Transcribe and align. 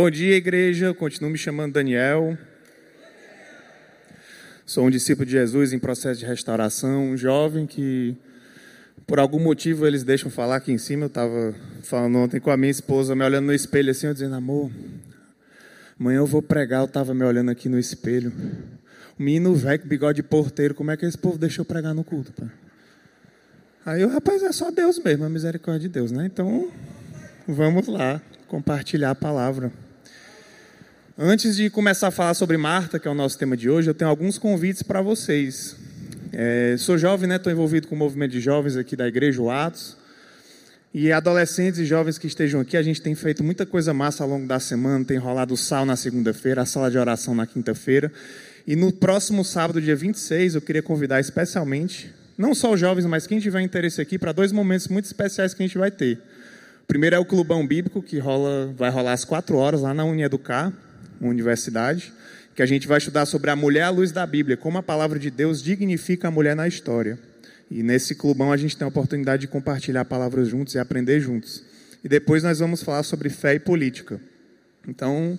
Bom 0.00 0.08
dia, 0.08 0.36
igreja. 0.36 0.94
Continuo 0.94 1.28
me 1.28 1.36
chamando 1.36 1.72
Daniel. 1.72 2.38
Sou 4.64 4.86
um 4.86 4.90
discípulo 4.90 5.26
de 5.26 5.32
Jesus 5.32 5.72
em 5.72 5.78
processo 5.80 6.20
de 6.20 6.24
restauração, 6.24 7.10
um 7.10 7.16
jovem 7.16 7.66
que, 7.66 8.16
por 9.08 9.18
algum 9.18 9.40
motivo, 9.40 9.84
eles 9.84 10.04
deixam 10.04 10.30
falar 10.30 10.54
aqui 10.54 10.70
em 10.70 10.78
cima. 10.78 11.06
Eu 11.06 11.08
estava 11.08 11.52
falando 11.82 12.16
ontem 12.16 12.38
com 12.38 12.48
a 12.48 12.56
minha 12.56 12.70
esposa, 12.70 13.16
me 13.16 13.24
olhando 13.24 13.46
no 13.46 13.52
espelho 13.52 13.90
assim, 13.90 14.06
eu 14.06 14.12
dizendo, 14.12 14.36
amor, 14.36 14.70
amanhã 15.98 16.18
eu 16.18 16.26
vou 16.26 16.42
pregar. 16.42 16.82
Eu 16.82 16.86
estava 16.86 17.12
me 17.12 17.24
olhando 17.24 17.50
aqui 17.50 17.68
no 17.68 17.76
espelho. 17.76 18.32
O 19.18 19.22
menino 19.24 19.52
velho 19.56 19.80
com 19.80 19.88
bigode 19.88 20.22
de 20.22 20.22
porteiro, 20.22 20.76
como 20.76 20.92
é 20.92 20.96
que 20.96 21.06
esse 21.06 21.18
povo 21.18 21.36
deixou 21.36 21.64
pregar 21.64 21.92
no 21.92 22.04
culto? 22.04 22.30
Pai? 22.30 22.48
Aí 23.84 24.04
o 24.04 24.08
rapaz 24.08 24.44
é 24.44 24.52
só 24.52 24.70
Deus 24.70 24.96
mesmo, 25.00 25.24
a 25.24 25.28
misericórdia 25.28 25.88
de 25.88 25.92
Deus, 25.92 26.12
né? 26.12 26.24
Então, 26.24 26.70
vamos 27.48 27.88
lá 27.88 28.22
compartilhar 28.46 29.10
a 29.10 29.14
palavra. 29.16 29.72
Antes 31.20 31.56
de 31.56 31.68
começar 31.68 32.06
a 32.06 32.10
falar 32.12 32.32
sobre 32.32 32.56
Marta, 32.56 32.96
que 32.96 33.08
é 33.08 33.10
o 33.10 33.14
nosso 33.14 33.36
tema 33.36 33.56
de 33.56 33.68
hoje, 33.68 33.90
eu 33.90 33.94
tenho 33.94 34.08
alguns 34.08 34.38
convites 34.38 34.84
para 34.84 35.02
vocês. 35.02 35.74
É, 36.32 36.76
sou 36.78 36.96
jovem, 36.96 37.28
né? 37.28 37.34
Estou 37.34 37.52
envolvido 37.52 37.88
com 37.88 37.96
o 37.96 37.98
movimento 37.98 38.30
de 38.30 38.40
jovens 38.40 38.76
aqui 38.76 38.94
da 38.94 39.08
igreja, 39.08 39.42
o 39.42 39.50
Atos. 39.50 39.96
E 40.94 41.10
adolescentes 41.10 41.80
e 41.80 41.84
jovens 41.84 42.18
que 42.18 42.28
estejam 42.28 42.60
aqui, 42.60 42.76
a 42.76 42.82
gente 42.82 43.02
tem 43.02 43.16
feito 43.16 43.42
muita 43.42 43.66
coisa 43.66 43.92
massa 43.92 44.22
ao 44.22 44.30
longo 44.30 44.46
da 44.46 44.60
semana. 44.60 45.04
Tem 45.04 45.18
rolado 45.18 45.54
o 45.54 45.56
sal 45.56 45.84
na 45.84 45.96
segunda-feira, 45.96 46.62
a 46.62 46.64
sala 46.64 46.88
de 46.88 46.96
oração 46.96 47.34
na 47.34 47.48
quinta-feira. 47.48 48.12
E 48.64 48.76
no 48.76 48.92
próximo 48.92 49.44
sábado, 49.44 49.80
dia 49.80 49.96
26, 49.96 50.54
eu 50.54 50.60
queria 50.60 50.84
convidar 50.84 51.18
especialmente, 51.18 52.14
não 52.38 52.54
só 52.54 52.72
os 52.74 52.78
jovens, 52.78 53.06
mas 53.06 53.26
quem 53.26 53.40
tiver 53.40 53.60
interesse 53.60 54.00
aqui, 54.00 54.20
para 54.20 54.30
dois 54.30 54.52
momentos 54.52 54.86
muito 54.86 55.06
especiais 55.06 55.52
que 55.52 55.64
a 55.64 55.66
gente 55.66 55.78
vai 55.78 55.90
ter. 55.90 56.20
Primeiro 56.86 57.16
é 57.16 57.18
o 57.18 57.24
Clubão 57.24 57.66
Bíblico, 57.66 58.00
que 58.00 58.20
rola, 58.20 58.72
vai 58.76 58.88
rolar 58.88 59.14
às 59.14 59.24
quatro 59.24 59.56
horas 59.56 59.80
lá 59.80 59.92
na 59.92 60.04
Unieducar, 60.04 60.72
universidade, 61.20 62.12
que 62.54 62.62
a 62.62 62.66
gente 62.66 62.86
vai 62.88 62.98
estudar 62.98 63.26
sobre 63.26 63.50
a 63.50 63.56
mulher 63.56 63.82
à 63.82 63.90
luz 63.90 64.12
da 64.12 64.26
Bíblia, 64.26 64.56
como 64.56 64.78
a 64.78 64.82
palavra 64.82 65.18
de 65.18 65.30
Deus 65.30 65.62
dignifica 65.62 66.28
a 66.28 66.30
mulher 66.30 66.56
na 66.56 66.66
história. 66.66 67.18
E 67.70 67.82
nesse 67.82 68.14
clubão 68.14 68.52
a 68.52 68.56
gente 68.56 68.76
tem 68.76 68.84
a 68.84 68.88
oportunidade 68.88 69.42
de 69.42 69.48
compartilhar 69.48 70.04
palavras 70.04 70.48
juntos 70.48 70.74
e 70.74 70.78
aprender 70.78 71.20
juntos. 71.20 71.62
E 72.02 72.08
depois 72.08 72.42
nós 72.42 72.58
vamos 72.58 72.82
falar 72.82 73.02
sobre 73.02 73.28
fé 73.28 73.54
e 73.54 73.58
política. 73.58 74.20
Então, 74.86 75.38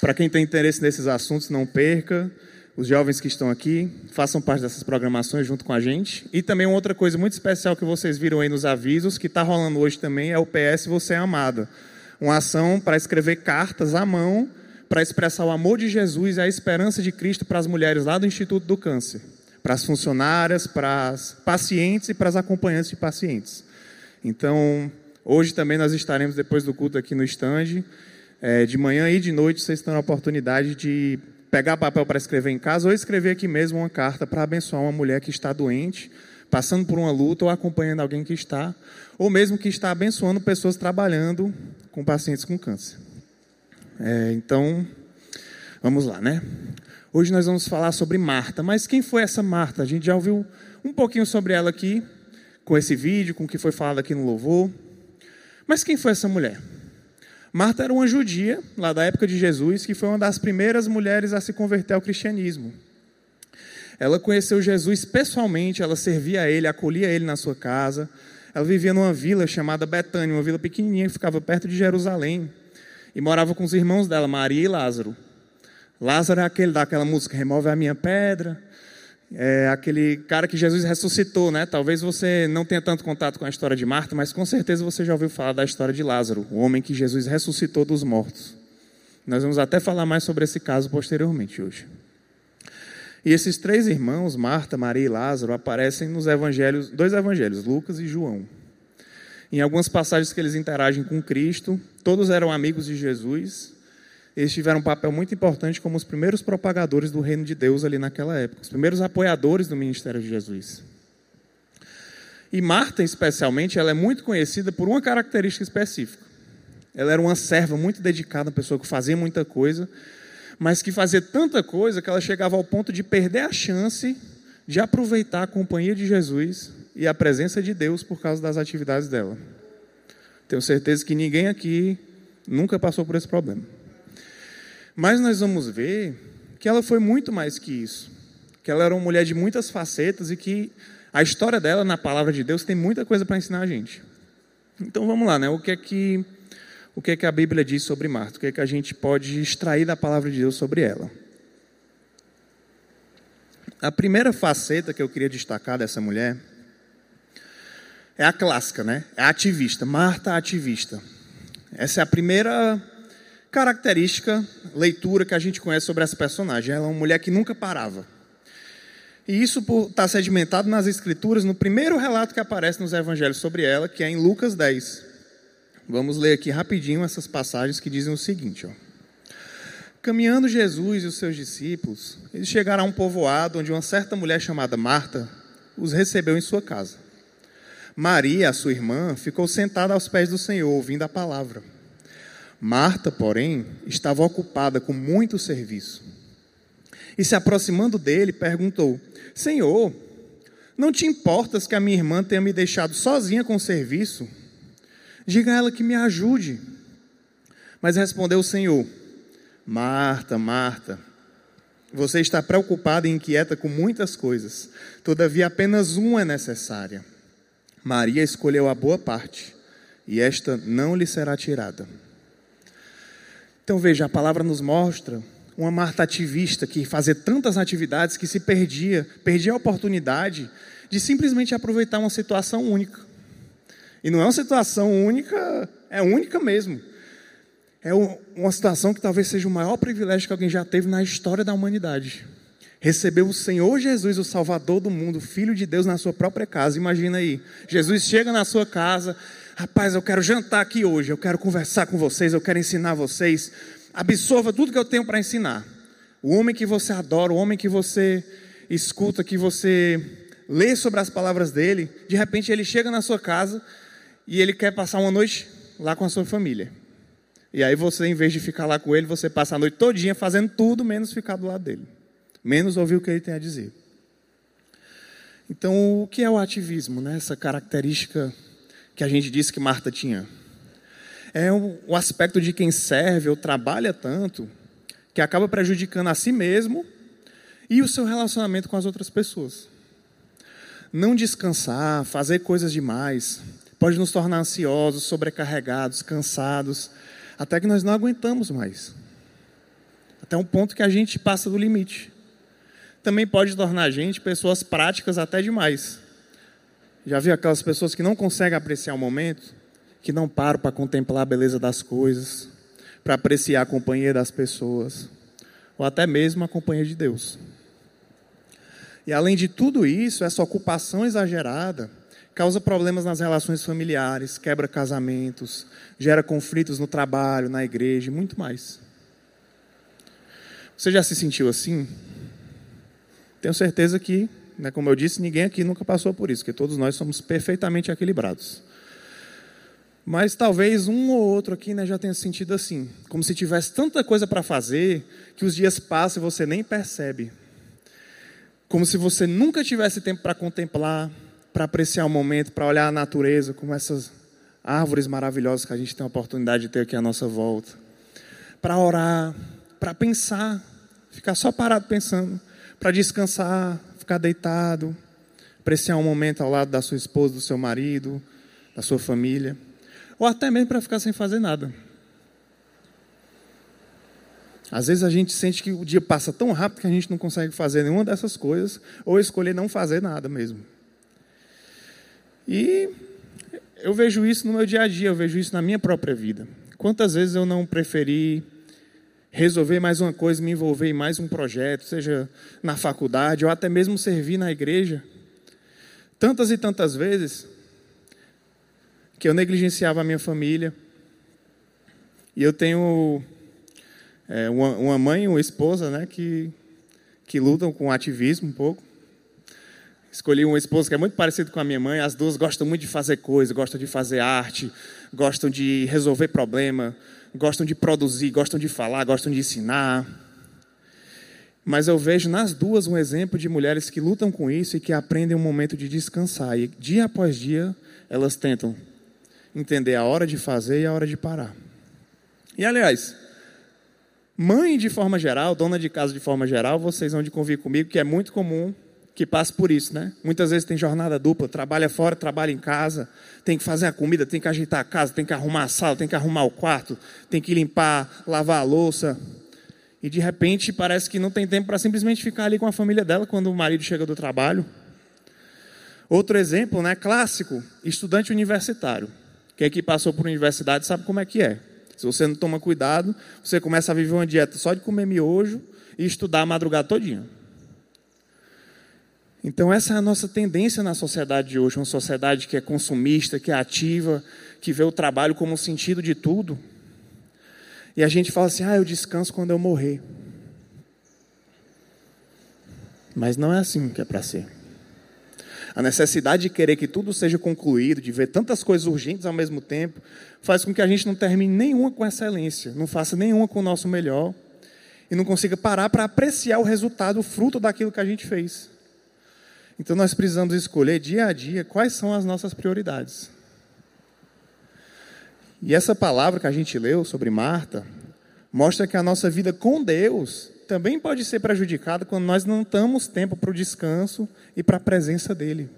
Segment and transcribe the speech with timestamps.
[0.00, 2.30] para quem tem interesse nesses assuntos, não perca
[2.76, 6.28] os jovens que estão aqui, façam parte dessas programações junto com a gente.
[6.32, 9.42] E também uma outra coisa muito especial que vocês viram aí nos avisos, que está
[9.42, 11.68] rolando hoje também, é o PS Você é Amada.
[12.20, 14.48] Uma ação para escrever cartas à mão,
[14.88, 18.18] para expressar o amor de Jesus e a esperança de Cristo para as mulheres lá
[18.18, 19.20] do Instituto do Câncer.
[19.62, 23.64] Para as funcionárias, para as pacientes e para as acompanhantes de pacientes.
[24.24, 24.90] Então,
[25.24, 27.84] hoje também nós estaremos, depois do culto aqui no estande,
[28.40, 31.18] é, de manhã e de noite, vocês terão a oportunidade de
[31.50, 34.92] pegar papel para escrever em casa ou escrever aqui mesmo uma carta para abençoar uma
[34.92, 36.10] mulher que está doente,
[36.50, 38.74] passando por uma luta ou acompanhando alguém que está,
[39.18, 41.52] ou mesmo que está abençoando pessoas trabalhando
[41.90, 43.05] com pacientes com câncer.
[43.98, 44.86] É, então,
[45.82, 46.42] vamos lá, né?
[47.10, 49.82] Hoje nós vamos falar sobre Marta, mas quem foi essa Marta?
[49.82, 50.44] A gente já ouviu
[50.84, 52.02] um pouquinho sobre ela aqui,
[52.62, 54.70] com esse vídeo, com o que foi falado aqui no louvor.
[55.66, 56.60] Mas quem foi essa mulher?
[57.50, 61.32] Marta era uma judia, lá da época de Jesus, que foi uma das primeiras mulheres
[61.32, 62.74] a se converter ao cristianismo.
[63.98, 68.10] Ela conheceu Jesus pessoalmente, ela servia a ele, acolhia ele na sua casa.
[68.54, 72.50] Ela vivia numa vila chamada Betânia, uma vila pequenininha que ficava perto de Jerusalém.
[73.16, 75.16] E morava com os irmãos dela, Maria e Lázaro.
[76.00, 78.62] Lázaro é aquele daquela música, remove a minha pedra
[79.34, 81.66] é aquele cara que Jesus ressuscitou, né?
[81.66, 85.04] Talvez você não tenha tanto contato com a história de Marta, mas com certeza você
[85.04, 88.54] já ouviu falar da história de Lázaro, o homem que Jesus ressuscitou dos mortos.
[89.26, 91.86] Nós vamos até falar mais sobre esse caso posteriormente hoje.
[93.24, 98.06] E esses três irmãos, Marta, Maria e Lázaro, aparecem nos evangelhos, dois evangelhos, Lucas e
[98.06, 98.46] João.
[99.52, 103.76] Em algumas passagens que eles interagem com Cristo, todos eram amigos de Jesus
[104.36, 107.98] eles tiveram um papel muito importante como os primeiros propagadores do reino de Deus ali
[107.98, 110.82] naquela época, os primeiros apoiadores do ministério de Jesus.
[112.52, 116.22] E Marta, especialmente, ela é muito conhecida por uma característica específica.
[116.94, 119.88] Ela era uma serva muito dedicada, uma pessoa que fazia muita coisa,
[120.58, 124.16] mas que fazia tanta coisa que ela chegava ao ponto de perder a chance
[124.66, 129.06] de aproveitar a companhia de Jesus e a presença de Deus por causa das atividades
[129.06, 129.36] dela.
[130.48, 131.98] Tenho certeza que ninguém aqui
[132.48, 133.62] nunca passou por esse problema.
[134.94, 136.14] Mas nós vamos ver
[136.58, 138.10] que ela foi muito mais que isso.
[138.62, 140.72] Que ela era uma mulher de muitas facetas e que
[141.12, 144.02] a história dela na palavra de Deus tem muita coisa para ensinar a gente.
[144.80, 145.50] Então vamos lá, né?
[145.50, 146.24] O que é que
[146.94, 148.38] o que é que a Bíblia diz sobre Marta?
[148.38, 151.10] O que é que a gente pode extrair da palavra de Deus sobre ela?
[153.82, 156.38] A primeira faceta que eu queria destacar dessa mulher
[158.18, 159.04] é a clássica, né?
[159.16, 161.00] É ativista, Marta ativista.
[161.72, 162.82] Essa é a primeira
[163.50, 166.74] característica, leitura que a gente conhece sobre essa personagem.
[166.74, 168.06] Ela é uma mulher que nunca parava.
[169.28, 173.88] E isso está sedimentado nas Escrituras, no primeiro relato que aparece nos Evangelhos sobre ela,
[173.88, 175.04] que é em Lucas 10.
[175.88, 178.70] Vamos ler aqui rapidinho essas passagens que dizem o seguinte: ó.
[180.00, 184.40] Caminhando Jesus e os seus discípulos, eles chegaram a um povoado onde uma certa mulher
[184.40, 185.28] chamada Marta
[185.76, 187.05] os recebeu em sua casa.
[187.96, 191.62] Maria, sua irmã, ficou sentada aos pés do Senhor, ouvindo a palavra.
[192.60, 196.04] Marta, porém, estava ocupada com muito serviço.
[197.16, 199.00] E se aproximando dele, perguntou:
[199.34, 199.90] Senhor,
[200.76, 204.28] não te importas que a minha irmã tenha me deixado sozinha com o serviço?
[205.26, 206.60] Diga a ela que me ajude.
[207.80, 208.86] Mas respondeu o Senhor:
[209.66, 210.98] Marta, Marta,
[211.94, 214.68] você está preocupada e inquieta com muitas coisas,
[215.02, 217.15] todavia apenas uma é necessária.
[217.86, 219.54] Maria escolheu a boa parte,
[220.08, 221.86] e esta não lhe será tirada.
[223.62, 225.22] Então veja, a palavra nos mostra
[225.56, 230.50] uma Marta ativista que fazia tantas atividades que se perdia, perdia a oportunidade
[230.90, 232.98] de simplesmente aproveitar uma situação única.
[234.02, 236.80] E não é uma situação única, é única mesmo.
[237.84, 241.44] É uma situação que talvez seja o maior privilégio que alguém já teve na história
[241.44, 242.26] da humanidade.
[242.86, 246.78] Receber o Senhor Jesus, o Salvador do mundo, Filho de Deus, na sua própria casa.
[246.78, 249.16] Imagina aí, Jesus chega na sua casa,
[249.56, 253.50] rapaz, eu quero jantar aqui hoje, eu quero conversar com vocês, eu quero ensinar vocês.
[253.92, 255.66] Absorva tudo que eu tenho para ensinar.
[256.22, 258.22] O homem que você adora, o homem que você
[258.70, 260.00] escuta, que você
[260.48, 263.60] lê sobre as palavras dele, de repente ele chega na sua casa
[264.28, 265.48] e ele quer passar uma noite
[265.80, 266.70] lá com a sua família.
[267.52, 270.14] E aí você, em vez de ficar lá com ele, você passa a noite todinha
[270.14, 271.95] fazendo tudo menos ficar do lado dele.
[272.46, 273.72] Menos ouvir o que ele tem a dizer.
[275.50, 277.00] Então, o que é o ativismo?
[277.00, 277.16] Né?
[277.16, 278.32] Essa característica
[278.94, 280.28] que a gente disse que Marta tinha
[281.34, 284.48] é o aspecto de quem serve ou trabalha tanto
[285.12, 286.86] que acaba prejudicando a si mesmo
[287.68, 289.68] e o seu relacionamento com as outras pessoas.
[290.92, 293.40] Não descansar, fazer coisas demais,
[293.76, 296.92] pode nos tornar ansiosos, sobrecarregados, cansados,
[297.36, 298.94] até que nós não aguentamos mais.
[300.22, 302.14] Até um ponto que a gente passa do limite.
[303.06, 306.00] Também pode tornar a gente pessoas práticas até demais.
[307.06, 309.54] Já viu aquelas pessoas que não conseguem apreciar o momento?
[310.06, 312.48] que não param para contemplar a beleza das coisas,
[313.02, 315.08] para apreciar a companhia das pessoas,
[315.76, 317.40] ou até mesmo a companhia de Deus.
[319.04, 321.90] E além de tudo isso, essa ocupação exagerada
[322.36, 325.66] causa problemas nas relações familiares, quebra casamentos,
[325.98, 328.78] gera conflitos no trabalho, na igreja e muito mais.
[330.76, 331.88] Você já se sentiu assim?
[333.46, 334.28] Tenho certeza que,
[334.58, 337.92] né, como eu disse, ninguém aqui nunca passou por isso, porque todos nós somos perfeitamente
[337.92, 338.60] equilibrados.
[340.04, 344.02] Mas talvez um ou outro aqui né, já tenha sentido assim, como se tivesse tanta
[344.02, 345.06] coisa para fazer
[345.36, 347.30] que os dias passam e você nem percebe.
[348.68, 351.08] Como se você nunca tivesse tempo para contemplar,
[351.52, 354.10] para apreciar o momento, para olhar a natureza, como essas
[354.64, 357.70] árvores maravilhosas que a gente tem a oportunidade de ter aqui à nossa volta.
[358.60, 359.32] Para orar,
[359.78, 360.60] para pensar,
[361.12, 362.40] ficar só parado pensando,
[362.78, 364.96] para descansar, ficar deitado,
[365.60, 368.22] apreciar um momento ao lado da sua esposa, do seu marido,
[368.74, 369.56] da sua família
[370.18, 371.72] ou até mesmo para ficar sem fazer nada.
[374.70, 377.18] Às vezes a gente sente que o dia passa tão rápido que a gente não
[377.18, 380.58] consegue fazer nenhuma dessas coisas, ou escolher não fazer nada mesmo.
[382.48, 382.88] E
[383.82, 386.48] eu vejo isso no meu dia a dia, eu vejo isso na minha própria vida.
[386.76, 388.42] Quantas vezes eu não preferi
[389.36, 392.26] resolver mais uma coisa, me envolver em mais um projeto, seja
[392.62, 395.04] na faculdade ou até mesmo servir na igreja.
[396.18, 397.46] Tantas e tantas vezes
[399.18, 400.72] que eu negligenciava a minha família.
[402.34, 403.22] E eu tenho
[404.26, 406.50] é, uma, uma, mãe e uma esposa né, que,
[407.26, 408.82] que lutam com ativismo um pouco.
[410.10, 412.00] Escolhi uma esposa que é muito parecida com a minha mãe.
[412.00, 414.72] As duas gostam muito de fazer coisas, gostam de fazer arte,
[415.12, 416.96] gostam de resolver problema,
[417.36, 420.06] gostam de produzir, gostam de falar, gostam de ensinar.
[421.64, 424.92] Mas eu vejo nas duas um exemplo de mulheres que lutam com isso e que
[424.92, 426.58] aprendem um momento de descansar.
[426.58, 427.74] E dia após dia
[428.08, 428.74] elas tentam
[429.54, 431.54] entender a hora de fazer e a hora de parar.
[432.56, 433.16] E aliás,
[434.36, 437.90] mãe de forma geral, dona de casa de forma geral, vocês vão de convir comigo
[437.90, 438.72] que é muito comum
[439.16, 440.12] que passe por isso, né?
[440.22, 443.08] Muitas vezes tem jornada dupla, trabalha fora, trabalha em casa,
[443.46, 445.96] tem que fazer a comida, tem que ajeitar a casa, tem que arrumar a sala,
[445.96, 446.98] tem que arrumar o quarto,
[447.30, 449.18] tem que limpar, lavar a louça.
[450.02, 453.06] E de repente parece que não tem tempo para simplesmente ficar ali com a família
[453.06, 454.66] dela quando o marido chega do trabalho.
[456.10, 459.08] Outro exemplo, né, clássico, estudante universitário.
[459.56, 461.58] Quem aqui passou por universidade sabe como é que é.
[461.96, 465.62] Se você não toma cuidado, você começa a viver uma dieta só de comer miojo
[465.98, 467.24] e estudar a madrugada todinha.
[469.46, 473.38] Então essa é a nossa tendência na sociedade de hoje, uma sociedade que é consumista,
[473.38, 474.20] que é ativa,
[474.60, 476.58] que vê o trabalho como o sentido de tudo.
[477.96, 480.02] E a gente fala assim: "Ah, eu descanso quando eu morrer".
[483.14, 484.48] Mas não é assim que é para ser.
[485.76, 489.60] A necessidade de querer que tudo seja concluído, de ver tantas coisas urgentes ao mesmo
[489.60, 490.00] tempo,
[490.42, 493.62] faz com que a gente não termine nenhuma com excelência, não faça nenhuma com o
[493.62, 494.34] nosso melhor
[495.08, 498.74] e não consiga parar para apreciar o resultado, o fruto daquilo que a gente fez.
[499.78, 503.30] Então nós precisamos escolher dia a dia quais são as nossas prioridades.
[505.62, 507.86] E essa palavra que a gente leu sobre Marta
[508.52, 513.06] mostra que a nossa vida com Deus também pode ser prejudicada quando nós não damos
[513.06, 515.70] tempo para o descanso e para a presença dele.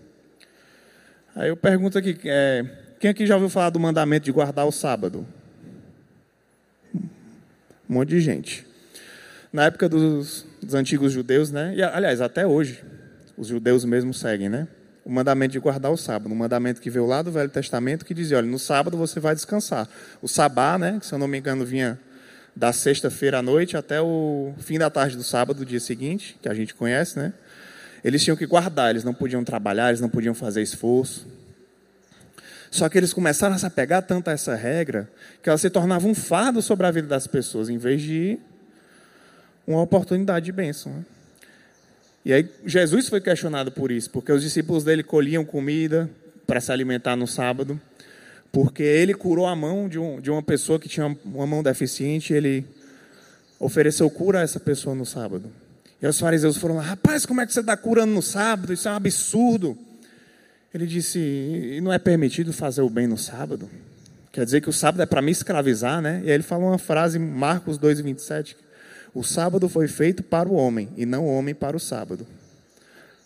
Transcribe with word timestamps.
Aí 1.34 1.48
eu 1.48 1.56
pergunto 1.56 1.98
aqui, 1.98 2.18
é, 2.24 2.64
quem 2.98 3.10
aqui 3.10 3.26
já 3.26 3.34
ouviu 3.34 3.50
falar 3.50 3.70
do 3.70 3.78
mandamento 3.78 4.24
de 4.24 4.32
guardar 4.32 4.66
o 4.66 4.72
sábado? 4.72 5.26
Um 7.88 7.94
monte 7.94 8.10
de 8.10 8.20
gente. 8.20 8.66
Na 9.52 9.64
época 9.64 9.88
dos, 9.88 10.44
dos 10.62 10.74
antigos 10.74 11.12
judeus, 11.12 11.50
né? 11.50 11.74
E, 11.76 11.82
aliás, 11.82 12.20
até 12.20 12.46
hoje, 12.46 12.82
os 13.38 13.46
judeus 13.46 13.84
mesmo 13.84 14.12
seguem, 14.12 14.48
né? 14.48 14.66
O 15.04 15.10
mandamento 15.10 15.52
de 15.52 15.60
guardar 15.60 15.92
o 15.92 15.96
sábado. 15.96 16.30
Um 16.30 16.36
mandamento 16.36 16.80
que 16.80 16.90
veio 16.90 17.06
lá 17.06 17.22
do 17.22 17.30
Velho 17.30 17.48
Testamento 17.48 18.04
que 18.04 18.12
dizia: 18.12 18.36
olha, 18.36 18.46
no 18.46 18.58
sábado 18.58 18.96
você 18.96 19.20
vai 19.20 19.34
descansar. 19.34 19.88
O 20.20 20.28
sabá, 20.28 20.76
né? 20.76 20.98
Que 21.00 21.06
se 21.06 21.14
eu 21.14 21.18
não 21.18 21.28
me 21.28 21.38
engano 21.38 21.64
vinha 21.64 21.98
da 22.54 22.72
sexta-feira 22.72 23.38
à 23.38 23.42
noite 23.42 23.76
até 23.76 24.00
o 24.00 24.52
fim 24.58 24.78
da 24.78 24.90
tarde 24.90 25.16
do 25.16 25.22
sábado, 25.22 25.58
do 25.58 25.64
dia 25.64 25.78
seguinte, 25.78 26.36
que 26.42 26.48
a 26.48 26.54
gente 26.54 26.74
conhece, 26.74 27.16
né? 27.16 27.32
Eles 28.04 28.22
tinham 28.22 28.36
que 28.36 28.46
guardar, 28.46 28.90
eles 28.90 29.04
não 29.04 29.14
podiam 29.14 29.44
trabalhar, 29.44 29.88
eles 29.88 30.00
não 30.00 30.08
podiam 30.08 30.34
fazer 30.34 30.60
esforço. 30.60 31.26
Só 32.70 32.88
que 32.88 32.98
eles 32.98 33.12
começaram 33.12 33.54
a 33.54 33.58
se 33.58 33.64
apegar 33.64 34.02
tanto 34.02 34.28
a 34.28 34.32
essa 34.32 34.54
regra 34.54 35.08
que 35.42 35.48
ela 35.48 35.56
se 35.56 35.70
tornava 35.70 36.06
um 36.06 36.14
fardo 36.14 36.60
sobre 36.60 36.86
a 36.86 36.90
vida 36.90 37.06
das 37.06 37.26
pessoas, 37.26 37.68
em 37.68 37.78
vez 37.78 38.02
de 38.02 38.38
uma 39.66 39.80
oportunidade 39.80 40.46
de 40.46 40.52
bênção. 40.52 40.92
Né? 40.92 41.04
E 42.28 42.32
aí 42.32 42.48
Jesus 42.64 43.08
foi 43.08 43.20
questionado 43.20 43.72
por 43.72 43.90
isso, 43.90 44.08
porque 44.10 44.30
os 44.30 44.42
discípulos 44.42 44.84
dele 44.84 45.02
colhiam 45.02 45.44
comida 45.44 46.08
para 46.46 46.60
se 46.60 46.70
alimentar 46.70 47.16
no 47.16 47.26
sábado 47.26 47.80
porque 48.52 48.82
ele 48.82 49.14
curou 49.14 49.46
a 49.46 49.54
mão 49.54 49.88
de, 49.88 49.98
um, 49.98 50.20
de 50.20 50.30
uma 50.30 50.42
pessoa 50.42 50.78
que 50.78 50.88
tinha 50.88 51.16
uma 51.24 51.46
mão 51.46 51.62
deficiente, 51.62 52.32
ele 52.32 52.64
ofereceu 53.58 54.08
cura 54.08 54.40
a 54.40 54.42
essa 54.42 54.58
pessoa 54.58 54.94
no 54.94 55.04
sábado. 55.04 55.50
E 56.00 56.06
os 56.06 56.18
fariseus 56.18 56.56
foram 56.56 56.76
lá, 56.76 56.82
rapaz, 56.82 57.26
como 57.26 57.40
é 57.40 57.46
que 57.46 57.52
você 57.52 57.60
está 57.60 57.76
curando 57.76 58.12
no 58.12 58.22
sábado? 58.22 58.72
Isso 58.72 58.88
é 58.88 58.92
um 58.92 58.94
absurdo. 58.94 59.76
Ele 60.72 60.86
disse, 60.86 61.78
não 61.82 61.92
é 61.92 61.98
permitido 61.98 62.52
fazer 62.52 62.82
o 62.82 62.90
bem 62.90 63.06
no 63.06 63.18
sábado? 63.18 63.68
Quer 64.32 64.44
dizer 64.44 64.60
que 64.60 64.68
o 64.68 64.72
sábado 64.72 65.02
é 65.02 65.06
para 65.06 65.20
me 65.20 65.32
escravizar, 65.32 66.00
né? 66.00 66.22
E 66.24 66.28
aí 66.28 66.34
ele 66.34 66.42
fala 66.42 66.64
uma 66.64 66.78
frase, 66.78 67.18
Marcos 67.18 67.78
2,27, 67.78 68.54
o 69.14 69.22
sábado 69.22 69.68
foi 69.68 69.88
feito 69.88 70.22
para 70.22 70.48
o 70.48 70.54
homem, 70.54 70.88
e 70.96 71.04
não 71.04 71.24
o 71.26 71.34
homem 71.34 71.54
para 71.54 71.76
o 71.76 71.80
sábado. 71.80 72.26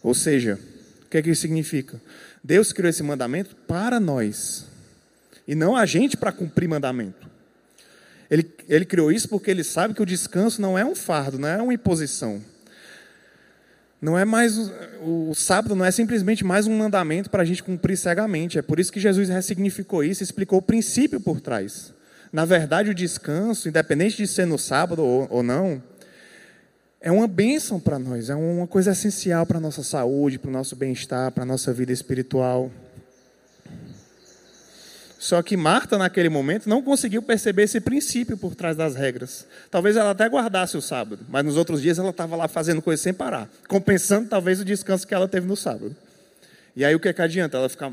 Ou 0.03 0.15
seja, 0.15 0.59
o 1.05 1.09
que, 1.09 1.19
é 1.19 1.23
que 1.23 1.31
isso 1.31 1.43
significa? 1.43 2.01
Deus 2.43 2.73
criou 2.73 2.91
esse 2.91 3.03
mandamento 3.03 3.55
para 3.69 4.01
nós 4.01 4.67
e 5.47 5.55
não 5.55 5.77
a 5.77 5.87
gente 5.87 6.17
para 6.17 6.33
cumprir 6.33 6.69
mandamento. 6.69 7.31
Ele, 8.31 8.51
ele 8.69 8.85
criou 8.85 9.13
isso 9.13 9.29
porque 9.29 9.51
ele 9.51 9.63
sabe 9.63 9.95
que 9.95 10.03
o 10.03 10.07
descanso 10.07 10.61
não 10.61 10.79
é 10.79 10.85
um 10.85 10.95
fardo, 10.95 11.39
não 11.39 11.49
é 11.49 11.61
uma 11.61 11.75
imposição. 11.75 12.43
Não 14.01 14.19
é 14.19 14.25
mais 14.25 14.59
o, 15.01 15.31
o 15.31 15.35
sábado 15.35 15.77
não 15.77 15.85
é 15.85 15.91
simplesmente 15.91 16.45
mais 16.45 16.67
um 16.67 16.77
mandamento 16.77 17.31
para 17.31 17.43
a 17.43 17.45
gente 17.45 17.63
cumprir 17.63 17.97
cegamente. 17.97 18.59
É 18.59 18.63
por 18.63 18.81
isso 18.81 18.91
que 18.91 18.99
Jesus 18.99 19.29
ressignificou 19.29 20.03
isso 20.03 20.23
explicou 20.23 20.59
o 20.59 20.63
princípio 20.63 21.21
por 21.21 21.41
trás. 21.41 21.95
Na 22.33 22.47
verdade, 22.47 22.91
o 22.91 22.95
descanso, 22.95 23.69
independente 23.69 24.17
de 24.17 24.27
ser 24.27 24.47
no 24.47 24.59
sábado 24.59 25.05
ou, 25.05 25.27
ou 25.31 25.43
não, 25.43 25.83
é 26.99 27.11
uma 27.11 27.29
bênção 27.29 27.79
para 27.79 27.99
nós, 27.99 28.31
é 28.31 28.35
uma 28.35 28.67
coisa 28.67 28.93
essencial 28.93 29.45
para 29.45 29.59
a 29.59 29.61
nossa 29.61 29.83
saúde, 29.83 30.39
para 30.39 30.49
o 30.49 30.53
nosso 30.53 30.75
bem-estar, 30.75 31.31
para 31.33 31.43
a 31.43 31.47
nossa 31.47 31.73
vida 31.73 31.93
espiritual. 31.93 32.71
Só 35.19 35.43
que 35.43 35.57
Marta, 35.57 35.99
naquele 35.99 36.29
momento, 36.29 36.69
não 36.69 36.83
conseguiu 36.83 37.23
perceber 37.23 37.65
esse 37.65 37.81
princípio 37.81 38.37
por 38.37 38.55
trás 38.55 38.77
das 38.77 38.97
regras. 38.97 39.47
Talvez 39.71 39.97
ela 39.97 40.11
até 40.11 40.27
guardasse 40.27 40.77
o 40.77 40.83
sábado, 40.83 41.25
mas 41.29 41.45
nos 41.45 41.57
outros 41.57 41.83
dias 41.83 41.99
ela 41.99 42.11
estava 42.11 42.35
lá 42.35 42.49
fazendo 42.49 42.81
coisa 42.81 43.01
sem 43.03 43.13
parar, 43.13 43.49
compensando 43.69 44.29
talvez 44.29 44.59
o 44.59 44.65
descanso 44.65 45.07
que 45.07 45.15
ela 45.15 45.29
teve 45.29 45.47
no 45.47 45.57
sábado. 45.57 45.95
E 46.75 46.85
aí 46.85 46.95
o 46.95 46.99
que, 46.99 47.09
é 47.09 47.13
que 47.13 47.23
adianta? 47.23 47.57
Ela 47.57 47.69
ficar 47.69 47.93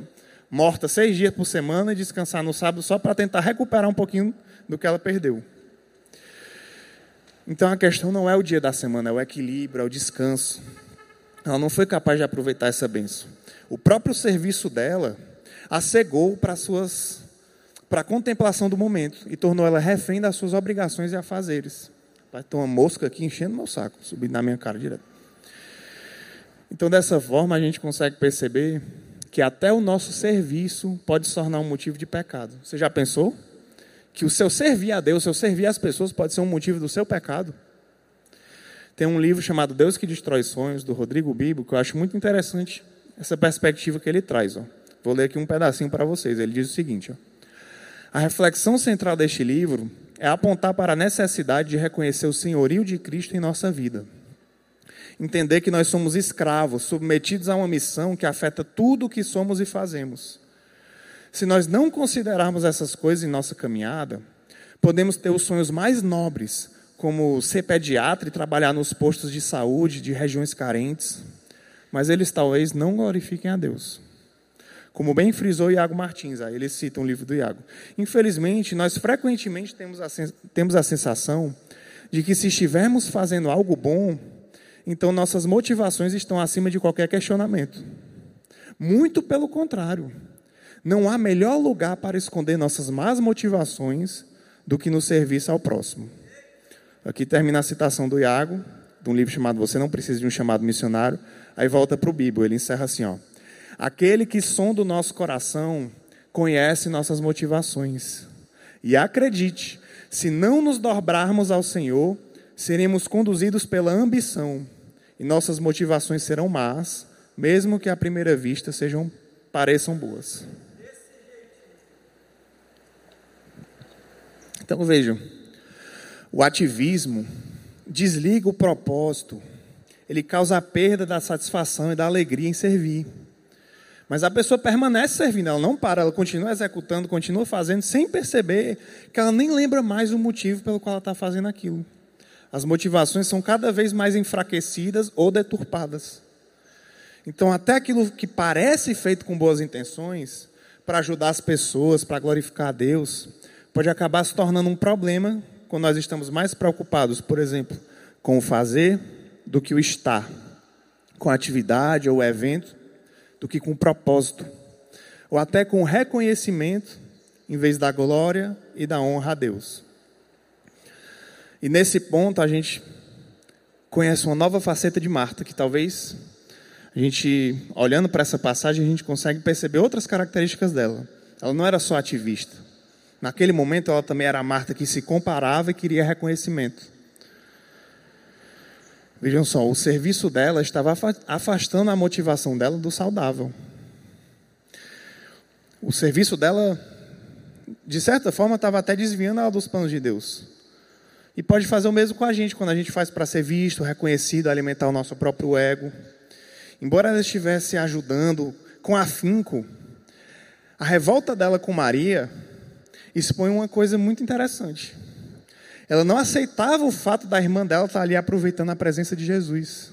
morta 0.50 0.88
seis 0.88 1.16
dias 1.16 1.34
por 1.34 1.46
semana 1.46 1.94
e 1.94 1.96
descansar 1.96 2.44
no 2.44 2.54
sábado 2.54 2.82
só 2.82 2.98
para 2.98 3.14
tentar 3.14 3.40
recuperar 3.42 3.90
um 3.90 3.94
pouquinho 3.94 4.34
do 4.68 4.78
que 4.78 4.88
ela 4.88 5.00
perdeu. 5.00 5.44
Então 7.48 7.72
a 7.72 7.78
questão 7.78 8.12
não 8.12 8.30
é 8.30 8.36
o 8.36 8.44
dia 8.44 8.62
da 8.62 8.72
semana, 8.72 9.10
é 9.10 9.14
o 9.14 9.20
equilíbrio, 9.20 9.82
é 9.82 9.86
o 9.86 9.90
descanso. 9.90 10.62
Ela 11.44 11.58
não 11.58 11.70
foi 11.70 11.86
capaz 11.86 12.18
de 12.18 12.24
aproveitar 12.24 12.68
essa 12.68 12.88
benção. 12.88 13.28
O 13.70 13.78
próprio 13.78 14.14
serviço 14.14 14.70
dela 14.70 15.18
a 15.70 15.82
cegou 15.82 16.36
para 16.38 16.56
suas 16.56 17.24
para 17.90 18.02
a 18.02 18.04
contemplação 18.04 18.70
do 18.70 18.78
momento 18.78 19.26
e 19.28 19.36
tornou 19.36 19.66
ela 19.66 19.80
refém 19.80 20.22
das 20.22 20.36
suas 20.36 20.54
obrigações 20.54 21.12
e 21.12 21.16
afazeres. 21.16 21.92
Vai 22.32 22.44
ter 22.44 22.56
uma 22.56 22.68
mosca 22.68 23.08
aqui 23.08 23.26
enchendo 23.26 23.56
meu 23.56 23.66
saco, 23.66 23.98
subindo 24.02 24.32
na 24.32 24.44
minha 24.44 24.58
cara 24.58 24.78
direto. 24.78 25.02
Então, 26.72 26.88
dessa 26.88 27.20
forma, 27.20 27.56
a 27.56 27.60
gente 27.60 27.80
consegue 27.80 28.18
perceber 28.18 28.80
que 29.32 29.42
até 29.42 29.72
o 29.72 29.80
nosso 29.80 30.12
serviço 30.12 31.00
pode 31.06 31.28
se 31.28 31.36
tornar 31.36 31.60
um 31.60 31.64
motivo 31.64 31.98
de 31.98 32.06
pecado. 32.06 32.54
Você 32.64 32.78
já 32.78 32.90
pensou? 32.90 33.36
Que 34.14 34.26
o 34.26 34.30
seu 34.30 34.50
servir 34.50 34.92
a 34.92 35.00
Deus, 35.00 35.24
o 35.24 35.26
seu 35.26 35.34
servir 35.34 35.68
às 35.68 35.78
pessoas 35.78 36.12
pode 36.12 36.34
ser 36.34 36.42
um 36.42 36.46
motivo 36.46 36.80
do 36.80 36.90
seu 36.90 37.06
pecado? 37.06 37.54
Tem 38.96 39.08
um 39.08 39.20
livro 39.20 39.42
chamado 39.42 39.74
Deus 39.74 39.98
que 39.98 40.06
Destrói 40.06 40.44
Sonhos, 40.44 40.84
do 40.84 40.94
Rodrigo 40.94 41.34
Bibo, 41.34 41.64
que 41.64 41.74
eu 41.74 41.78
acho 41.78 41.98
muito 41.98 42.18
interessante 42.18 42.84
essa 43.18 43.38
perspectiva 43.38 44.00
que 44.00 44.10
ele 44.10 44.22
traz. 44.22 44.58
Ó. 44.58 44.64
Vou 45.04 45.14
ler 45.14 45.26
aqui 45.26 45.38
um 45.38 45.46
pedacinho 45.46 45.90
para 45.90 46.04
vocês. 46.04 46.40
Ele 46.40 46.52
diz 46.52 46.70
o 46.70 46.74
seguinte: 46.74 47.12
ó, 47.12 47.16
A 48.12 48.20
reflexão 48.20 48.78
central 48.78 49.16
deste 49.16 49.44
livro 49.44 49.90
é 50.18 50.28
apontar 50.28 50.74
para 50.74 50.94
a 50.94 50.96
necessidade 50.96 51.70
de 51.70 51.78
reconhecer 51.78 52.28
o 52.28 52.34
senhorio 52.34 52.84
de 52.84 52.98
Cristo 52.98 53.38
em 53.38 53.40
nossa 53.40 53.72
vida. 53.72 54.06
Entender 55.20 55.60
que 55.60 55.70
nós 55.70 55.88
somos 55.88 56.16
escravos, 56.16 56.84
submetidos 56.84 57.50
a 57.50 57.56
uma 57.56 57.68
missão 57.68 58.16
que 58.16 58.26
afeta 58.26 58.64
tudo 58.64 59.06
o 59.06 59.10
que 59.10 59.24
somos 59.24 59.60
e 59.60 59.66
fazemos. 59.66 60.40
Se 61.32 61.46
nós 61.46 61.68
não 61.68 61.92
considerarmos 61.92 62.64
essas 62.64 62.96
coisas 62.96 63.24
em 63.24 63.28
nossa 63.28 63.54
caminhada, 63.54 64.22
podemos 64.82 65.18
ter 65.18 65.30
os 65.30 65.44
sonhos 65.44 65.70
mais 65.70 66.02
nobres, 66.02 66.70
como 66.98 67.42
ser 67.42 67.64
pediatra 67.64 68.30
e 68.30 68.32
trabalhar 68.32 68.74
nos 68.74 68.94
postos 68.94 69.32
de 69.32 69.42
saúde 69.42 70.02
de 70.02 70.12
regiões 70.12 70.54
carentes, 70.54 71.22
mas 71.92 72.10
eles 72.10 72.32
talvez 72.32 72.74
não 72.74 72.96
glorifiquem 72.96 73.52
a 73.52 73.58
Deus. 73.58 74.02
Como 74.92 75.14
bem 75.14 75.32
frisou 75.32 75.72
Iago 75.72 75.96
Martins, 75.96 76.42
aí 76.42 76.56
ele 76.56 76.68
cita 76.68 77.00
um 77.00 77.06
livro 77.06 77.26
do 77.26 77.36
Iago. 77.36 77.60
Infelizmente, 77.98 78.76
nós 78.76 78.98
frequentemente 78.98 79.76
temos 79.76 80.02
a, 80.02 80.08
temos 80.54 80.76
a 80.76 80.84
sensação 80.84 81.56
de 82.12 82.24
que 82.24 82.36
se 82.36 82.48
estivermos 82.48 83.08
fazendo 83.08 83.50
algo 83.50 83.76
bom, 83.76 84.18
então 84.86 85.12
nossas 85.12 85.46
motivações 85.46 86.14
estão 86.14 86.40
acima 86.40 86.70
de 86.70 86.80
qualquer 86.80 87.08
questionamento. 87.08 87.84
Muito 88.78 89.22
pelo 89.22 89.48
contrário. 89.48 90.12
Não 90.84 91.10
há 91.10 91.18
melhor 91.18 91.58
lugar 91.58 91.98
para 91.98 92.18
esconder 92.18 92.58
nossas 92.58 92.90
más 92.90 93.20
motivações 93.20 94.26
do 94.66 94.78
que 94.78 94.90
no 94.90 95.02
serviço 95.02 95.52
ao 95.52 95.60
próximo. 95.60 96.10
Aqui 97.04 97.26
termina 97.26 97.60
a 97.60 97.64
citação 97.64 98.08
do 98.08 98.20
Iago, 98.20 98.64
de 99.02 99.10
um 99.10 99.16
livro 99.16 99.34
chamado 99.34 99.60
Você 99.60 99.78
Não 99.80 99.90
Precisa 99.90 100.20
de 100.20 100.28
um 100.28 100.30
Chamado 100.30 100.64
Missionário. 100.64 101.20
Aí 101.56 101.68
volta 101.68 101.98
para 101.98 102.10
o 102.10 102.14
Bíblia, 102.14 102.46
ele 102.46 102.56
encerra 102.56 102.86
assim: 102.86 103.04
ó. 103.04 103.18
Aquele 103.78 104.26
que 104.26 104.42
sonda 104.42 104.82
o 104.82 104.86
nosso 104.86 105.14
coração 105.14 105.92
conhece 106.32 106.90
nossas 106.90 107.20
motivações. 107.20 108.28
E 108.84 108.96
acredite, 108.96 109.80
se 110.10 110.30
não 110.30 110.62
nos 110.62 110.78
dobrarmos 110.78 111.52
ao 111.52 111.64
Senhor, 111.64 112.18
seremos 112.60 113.08
conduzidos 113.08 113.66
pela 113.66 113.90
ambição 113.90 114.68
e 115.18 115.24
nossas 115.24 115.60
motivações 115.60 116.24
serão 116.24 116.50
más, 116.50 117.08
mesmo 117.38 117.80
que 117.80 117.90
à 117.90 117.96
primeira 117.96 118.36
vista 118.36 118.74
sejam 118.74 119.10
pareçam 119.50 119.96
boas. 119.96 120.46
Então 124.62 124.84
vejam, 124.84 125.18
o 126.34 126.44
ativismo 126.44 127.26
desliga 127.88 128.50
o 128.50 128.54
propósito, 128.54 129.42
ele 130.10 130.22
causa 130.22 130.58
a 130.58 130.62
perda 130.62 131.06
da 131.06 131.22
satisfação 131.22 131.94
e 131.94 131.96
da 131.96 132.08
alegria 132.08 132.50
em 132.50 132.54
servir. 132.54 133.08
Mas 134.10 134.22
a 134.22 134.30
pessoa 134.30 134.58
permanece 134.58 135.16
servindo, 135.16 135.48
ela 135.48 135.60
não 135.60 135.78
para, 135.78 136.02
ela 136.02 136.12
continua 136.12 136.52
executando, 136.52 137.08
continua 137.08 137.46
fazendo, 137.46 137.84
sem 137.84 138.10
perceber 138.10 138.78
que 139.14 139.20
ela 139.20 139.32
nem 139.32 139.50
lembra 139.50 139.82
mais 139.82 140.12
o 140.12 140.20
motivo 140.20 140.62
pelo 140.62 140.78
qual 140.78 140.96
ela 140.96 141.00
está 141.00 141.16
fazendo 141.16 141.48
aquilo. 141.48 141.86
As 142.52 142.66
motivações 142.66 143.28
são 143.28 143.42
cada 143.42 143.72
vez 143.72 143.94
mais 143.94 144.16
enfraquecidas 144.16 145.12
ou 145.16 145.30
deturpadas. 145.30 146.22
Então, 147.26 147.52
até 147.52 147.74
aquilo 147.74 148.10
que 148.10 148.26
parece 148.26 148.96
feito 148.96 149.26
com 149.26 149.38
boas 149.38 149.62
intenções, 149.62 150.50
para 150.86 150.98
ajudar 150.98 151.30
as 151.30 151.40
pessoas, 151.40 152.04
para 152.04 152.18
glorificar 152.18 152.70
a 152.70 152.72
Deus, 152.72 153.30
pode 153.72 153.90
acabar 153.90 154.24
se 154.24 154.34
tornando 154.34 154.70
um 154.70 154.76
problema 154.76 155.44
quando 155.68 155.84
nós 155.84 155.98
estamos 155.98 156.32
mais 156.32 156.56
preocupados, 156.56 157.22
por 157.22 157.38
exemplo, 157.38 157.78
com 158.24 158.40
o 158.40 158.42
fazer 158.42 159.00
do 159.46 159.62
que 159.62 159.76
o 159.76 159.80
estar, 159.80 160.28
com 161.20 161.30
a 161.30 161.36
atividade 161.36 162.10
ou 162.10 162.18
o 162.18 162.24
evento 162.24 162.76
do 163.40 163.48
que 163.48 163.60
com 163.60 163.76
propósito, 163.76 164.46
ou 165.30 165.38
até 165.38 165.64
com 165.64 165.84
reconhecimento, 165.84 166.98
em 167.48 167.58
vez 167.58 167.78
da 167.78 167.92
glória 167.92 168.58
e 168.76 168.88
da 168.88 169.00
honra 169.00 169.32
a 169.32 169.36
Deus. 169.36 169.89
E 171.62 171.70
nesse 171.70 172.00
ponto 172.00 172.42
a 172.42 172.48
gente 172.48 172.82
conhece 173.90 174.26
uma 174.26 174.36
nova 174.36 174.60
faceta 174.60 175.00
de 175.00 175.10
Marta, 175.10 175.44
que 175.44 175.54
talvez 175.54 176.16
a 176.96 177.00
gente, 177.00 177.56
olhando 177.76 178.10
para 178.10 178.22
essa 178.22 178.40
passagem, 178.40 178.86
a 178.86 178.88
gente 178.88 179.04
consegue 179.04 179.42
perceber 179.42 179.80
outras 179.80 180.08
características 180.08 180.72
dela. 180.72 181.08
Ela 181.42 181.54
não 181.54 181.66
era 181.66 181.80
só 181.80 181.98
ativista, 181.98 182.70
Naquele 183.22 183.52
momento, 183.52 183.92
ela 183.92 184.02
também 184.02 184.28
era 184.28 184.40
a 184.40 184.44
Marta 184.44 184.74
que 184.74 184.86
se 184.86 185.02
comparava 185.02 185.72
e 185.72 185.74
queria 185.74 186.04
reconhecimento. 186.04 186.88
Vejam 189.22 189.44
só, 189.44 189.70
o 189.70 189.76
serviço 189.76 190.30
dela 190.30 190.62
estava 190.62 190.96
afastando 191.28 191.92
a 191.92 191.96
motivação 191.96 192.58
dela 192.58 192.78
do 192.78 192.90
saudável. 192.90 193.52
O 195.82 195.92
serviço 195.92 196.38
dela, 196.38 196.80
de 197.86 198.00
certa 198.00 198.32
forma, 198.32 198.56
estava 198.56 198.80
até 198.80 198.96
desviando 198.96 199.42
ela 199.42 199.52
dos 199.52 199.68
planos 199.68 199.92
de 199.92 200.00
Deus. 200.00 200.48
E 201.36 201.44
pode 201.44 201.68
fazer 201.68 201.88
o 201.88 201.92
mesmo 201.92 202.18
com 202.18 202.26
a 202.26 202.34
gente, 202.34 202.56
quando 202.56 202.70
a 202.70 202.76
gente 202.76 202.92
faz 202.92 203.10
para 203.10 203.26
ser 203.26 203.44
visto, 203.44 203.84
reconhecido, 203.84 204.48
alimentar 204.48 204.88
o 204.88 204.92
nosso 204.92 205.16
próprio 205.16 205.58
ego. 205.58 205.92
Embora 206.82 207.10
ela 207.10 207.20
estivesse 207.20 207.78
ajudando 207.78 208.54
com 208.82 208.96
afinco, 208.96 209.66
a 210.78 210.86
revolta 210.86 211.36
dela 211.36 211.60
com 211.60 211.74
Maria 211.74 212.30
expõe 213.14 213.50
uma 213.50 213.68
coisa 213.68 213.98
muito 213.98 214.24
interessante. 214.24 214.96
Ela 215.90 216.04
não 216.04 216.18
aceitava 216.18 216.86
o 216.86 216.92
fato 216.92 217.28
da 217.28 217.42
irmã 217.42 217.66
dela 217.66 217.86
estar 217.86 218.02
ali 218.02 218.16
aproveitando 218.16 218.70
a 218.70 218.76
presença 218.76 219.16
de 219.16 219.26
Jesus. 219.26 219.92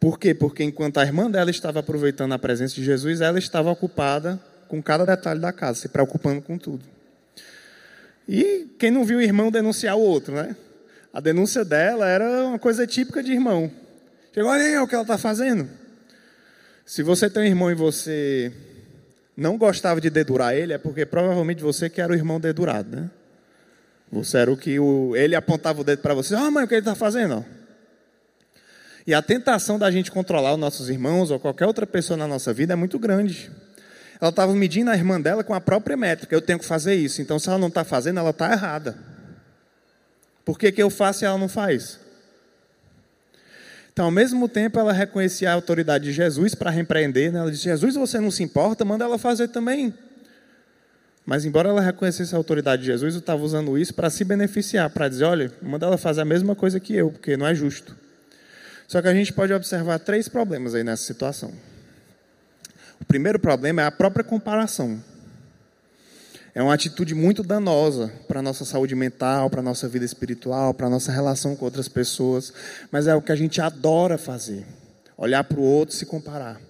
Por 0.00 0.18
quê? 0.18 0.32
Porque 0.32 0.64
enquanto 0.64 0.98
a 0.98 1.04
irmã 1.04 1.30
dela 1.30 1.50
estava 1.50 1.80
aproveitando 1.80 2.32
a 2.32 2.38
presença 2.38 2.74
de 2.74 2.84
Jesus, 2.84 3.20
ela 3.20 3.38
estava 3.38 3.70
ocupada 3.70 4.40
com 4.66 4.82
cada 4.82 5.04
detalhe 5.04 5.40
da 5.40 5.52
casa, 5.52 5.80
se 5.80 5.88
preocupando 5.88 6.40
com 6.40 6.56
tudo. 6.56 6.97
E 8.28 8.74
quem 8.78 8.90
não 8.90 9.04
viu 9.04 9.18
o 9.18 9.22
irmão 9.22 9.50
denunciar 9.50 9.96
o 9.96 10.00
outro, 10.00 10.34
né? 10.34 10.54
A 11.12 11.20
denúncia 11.20 11.64
dela 11.64 12.06
era 12.06 12.44
uma 12.44 12.58
coisa 12.58 12.86
típica 12.86 13.22
de 13.22 13.32
irmão. 13.32 13.70
Chegou, 14.34 14.50
olha 14.50 14.62
aí 14.62 14.78
o 14.78 14.86
que 14.86 14.94
ela 14.94 15.02
está 15.02 15.16
fazendo. 15.16 15.68
Se 16.84 17.02
você 17.02 17.30
tem 17.30 17.44
um 17.44 17.46
irmão 17.46 17.70
e 17.70 17.74
você 17.74 18.52
não 19.36 19.56
gostava 19.56 20.00
de 20.00 20.10
dedurar 20.10 20.54
ele, 20.54 20.74
é 20.74 20.78
porque 20.78 21.06
provavelmente 21.06 21.62
você 21.62 21.88
que 21.88 22.00
era 22.00 22.12
o 22.12 22.14
irmão 22.14 22.38
dedurado, 22.38 22.94
né? 22.94 23.10
Você 24.12 24.38
era 24.38 24.52
o 24.52 24.56
que 24.56 24.78
o, 24.78 25.14
ele 25.16 25.34
apontava 25.34 25.80
o 25.80 25.84
dedo 25.84 26.00
para 26.00 26.14
você, 26.14 26.34
ah, 26.34 26.44
oh, 26.48 26.50
mãe, 26.50 26.64
o 26.64 26.68
que 26.68 26.74
ele 26.74 26.80
está 26.80 26.94
fazendo? 26.94 27.44
E 29.06 29.14
a 29.14 29.22
tentação 29.22 29.78
da 29.78 29.90
gente 29.90 30.10
controlar 30.10 30.52
os 30.52 30.58
nossos 30.58 30.90
irmãos 30.90 31.30
ou 31.30 31.38
qualquer 31.38 31.66
outra 31.66 31.86
pessoa 31.86 32.16
na 32.16 32.26
nossa 32.26 32.52
vida 32.52 32.74
é 32.74 32.76
muito 32.76 32.98
grande. 32.98 33.50
Ela 34.20 34.30
estava 34.30 34.54
medindo 34.54 34.90
a 34.90 34.96
irmã 34.96 35.20
dela 35.20 35.44
com 35.44 35.54
a 35.54 35.60
própria 35.60 35.96
métrica, 35.96 36.34
eu 36.34 36.40
tenho 36.40 36.58
que 36.58 36.64
fazer 36.64 36.94
isso. 36.94 37.22
Então, 37.22 37.38
se 37.38 37.48
ela 37.48 37.58
não 37.58 37.68
está 37.68 37.84
fazendo, 37.84 38.18
ela 38.18 38.30
está 38.30 38.50
errada. 38.52 38.96
Por 40.44 40.58
que, 40.58 40.72
que 40.72 40.82
eu 40.82 40.90
faço 40.90 41.24
e 41.24 41.26
ela 41.26 41.38
não 41.38 41.48
faz? 41.48 42.00
Então, 43.92 44.06
ao 44.06 44.10
mesmo 44.10 44.48
tempo, 44.48 44.78
ela 44.78 44.92
reconhecia 44.92 45.50
a 45.50 45.54
autoridade 45.54 46.04
de 46.04 46.12
Jesus 46.12 46.54
para 46.54 46.70
repreender. 46.70 47.32
Né? 47.32 47.38
Ela 47.38 47.50
disse: 47.50 47.64
Jesus, 47.64 47.94
você 47.94 48.18
não 48.18 48.30
se 48.30 48.42
importa, 48.42 48.84
manda 48.84 49.04
ela 49.04 49.18
fazer 49.18 49.48
também. 49.48 49.92
Mas, 51.26 51.44
embora 51.44 51.68
ela 51.68 51.80
reconhecesse 51.80 52.34
a 52.34 52.38
autoridade 52.38 52.82
de 52.82 52.86
Jesus, 52.86 53.14
eu 53.14 53.20
estava 53.20 53.42
usando 53.42 53.76
isso 53.76 53.92
para 53.92 54.08
se 54.08 54.24
beneficiar, 54.24 54.88
para 54.88 55.08
dizer: 55.08 55.24
olha, 55.24 55.52
manda 55.60 55.84
ela 55.84 55.98
fazer 55.98 56.22
a 56.22 56.24
mesma 56.24 56.56
coisa 56.56 56.80
que 56.80 56.94
eu, 56.94 57.10
porque 57.10 57.36
não 57.36 57.46
é 57.46 57.54
justo. 57.54 57.94
Só 58.86 59.02
que 59.02 59.08
a 59.08 59.14
gente 59.14 59.32
pode 59.32 59.52
observar 59.52 59.98
três 59.98 60.28
problemas 60.28 60.74
aí 60.74 60.82
nessa 60.82 61.02
situação. 61.02 61.52
O 63.00 63.04
primeiro 63.04 63.38
problema 63.38 63.82
é 63.82 63.84
a 63.84 63.90
própria 63.90 64.24
comparação. 64.24 65.02
É 66.54 66.62
uma 66.62 66.74
atitude 66.74 67.14
muito 67.14 67.42
danosa 67.42 68.12
para 68.26 68.40
a 68.40 68.42
nossa 68.42 68.64
saúde 68.64 68.94
mental, 68.94 69.48
para 69.48 69.60
a 69.60 69.62
nossa 69.62 69.86
vida 69.88 70.04
espiritual, 70.04 70.74
para 70.74 70.86
a 70.86 70.90
nossa 70.90 71.12
relação 71.12 71.54
com 71.54 71.64
outras 71.64 71.88
pessoas. 71.88 72.52
Mas 72.90 73.06
é 73.06 73.14
o 73.14 73.22
que 73.22 73.32
a 73.32 73.36
gente 73.36 73.60
adora 73.60 74.18
fazer: 74.18 74.66
olhar 75.16 75.44
para 75.44 75.60
o 75.60 75.62
outro 75.62 75.94
e 75.94 75.98
se 75.98 76.06
comparar. 76.06 76.60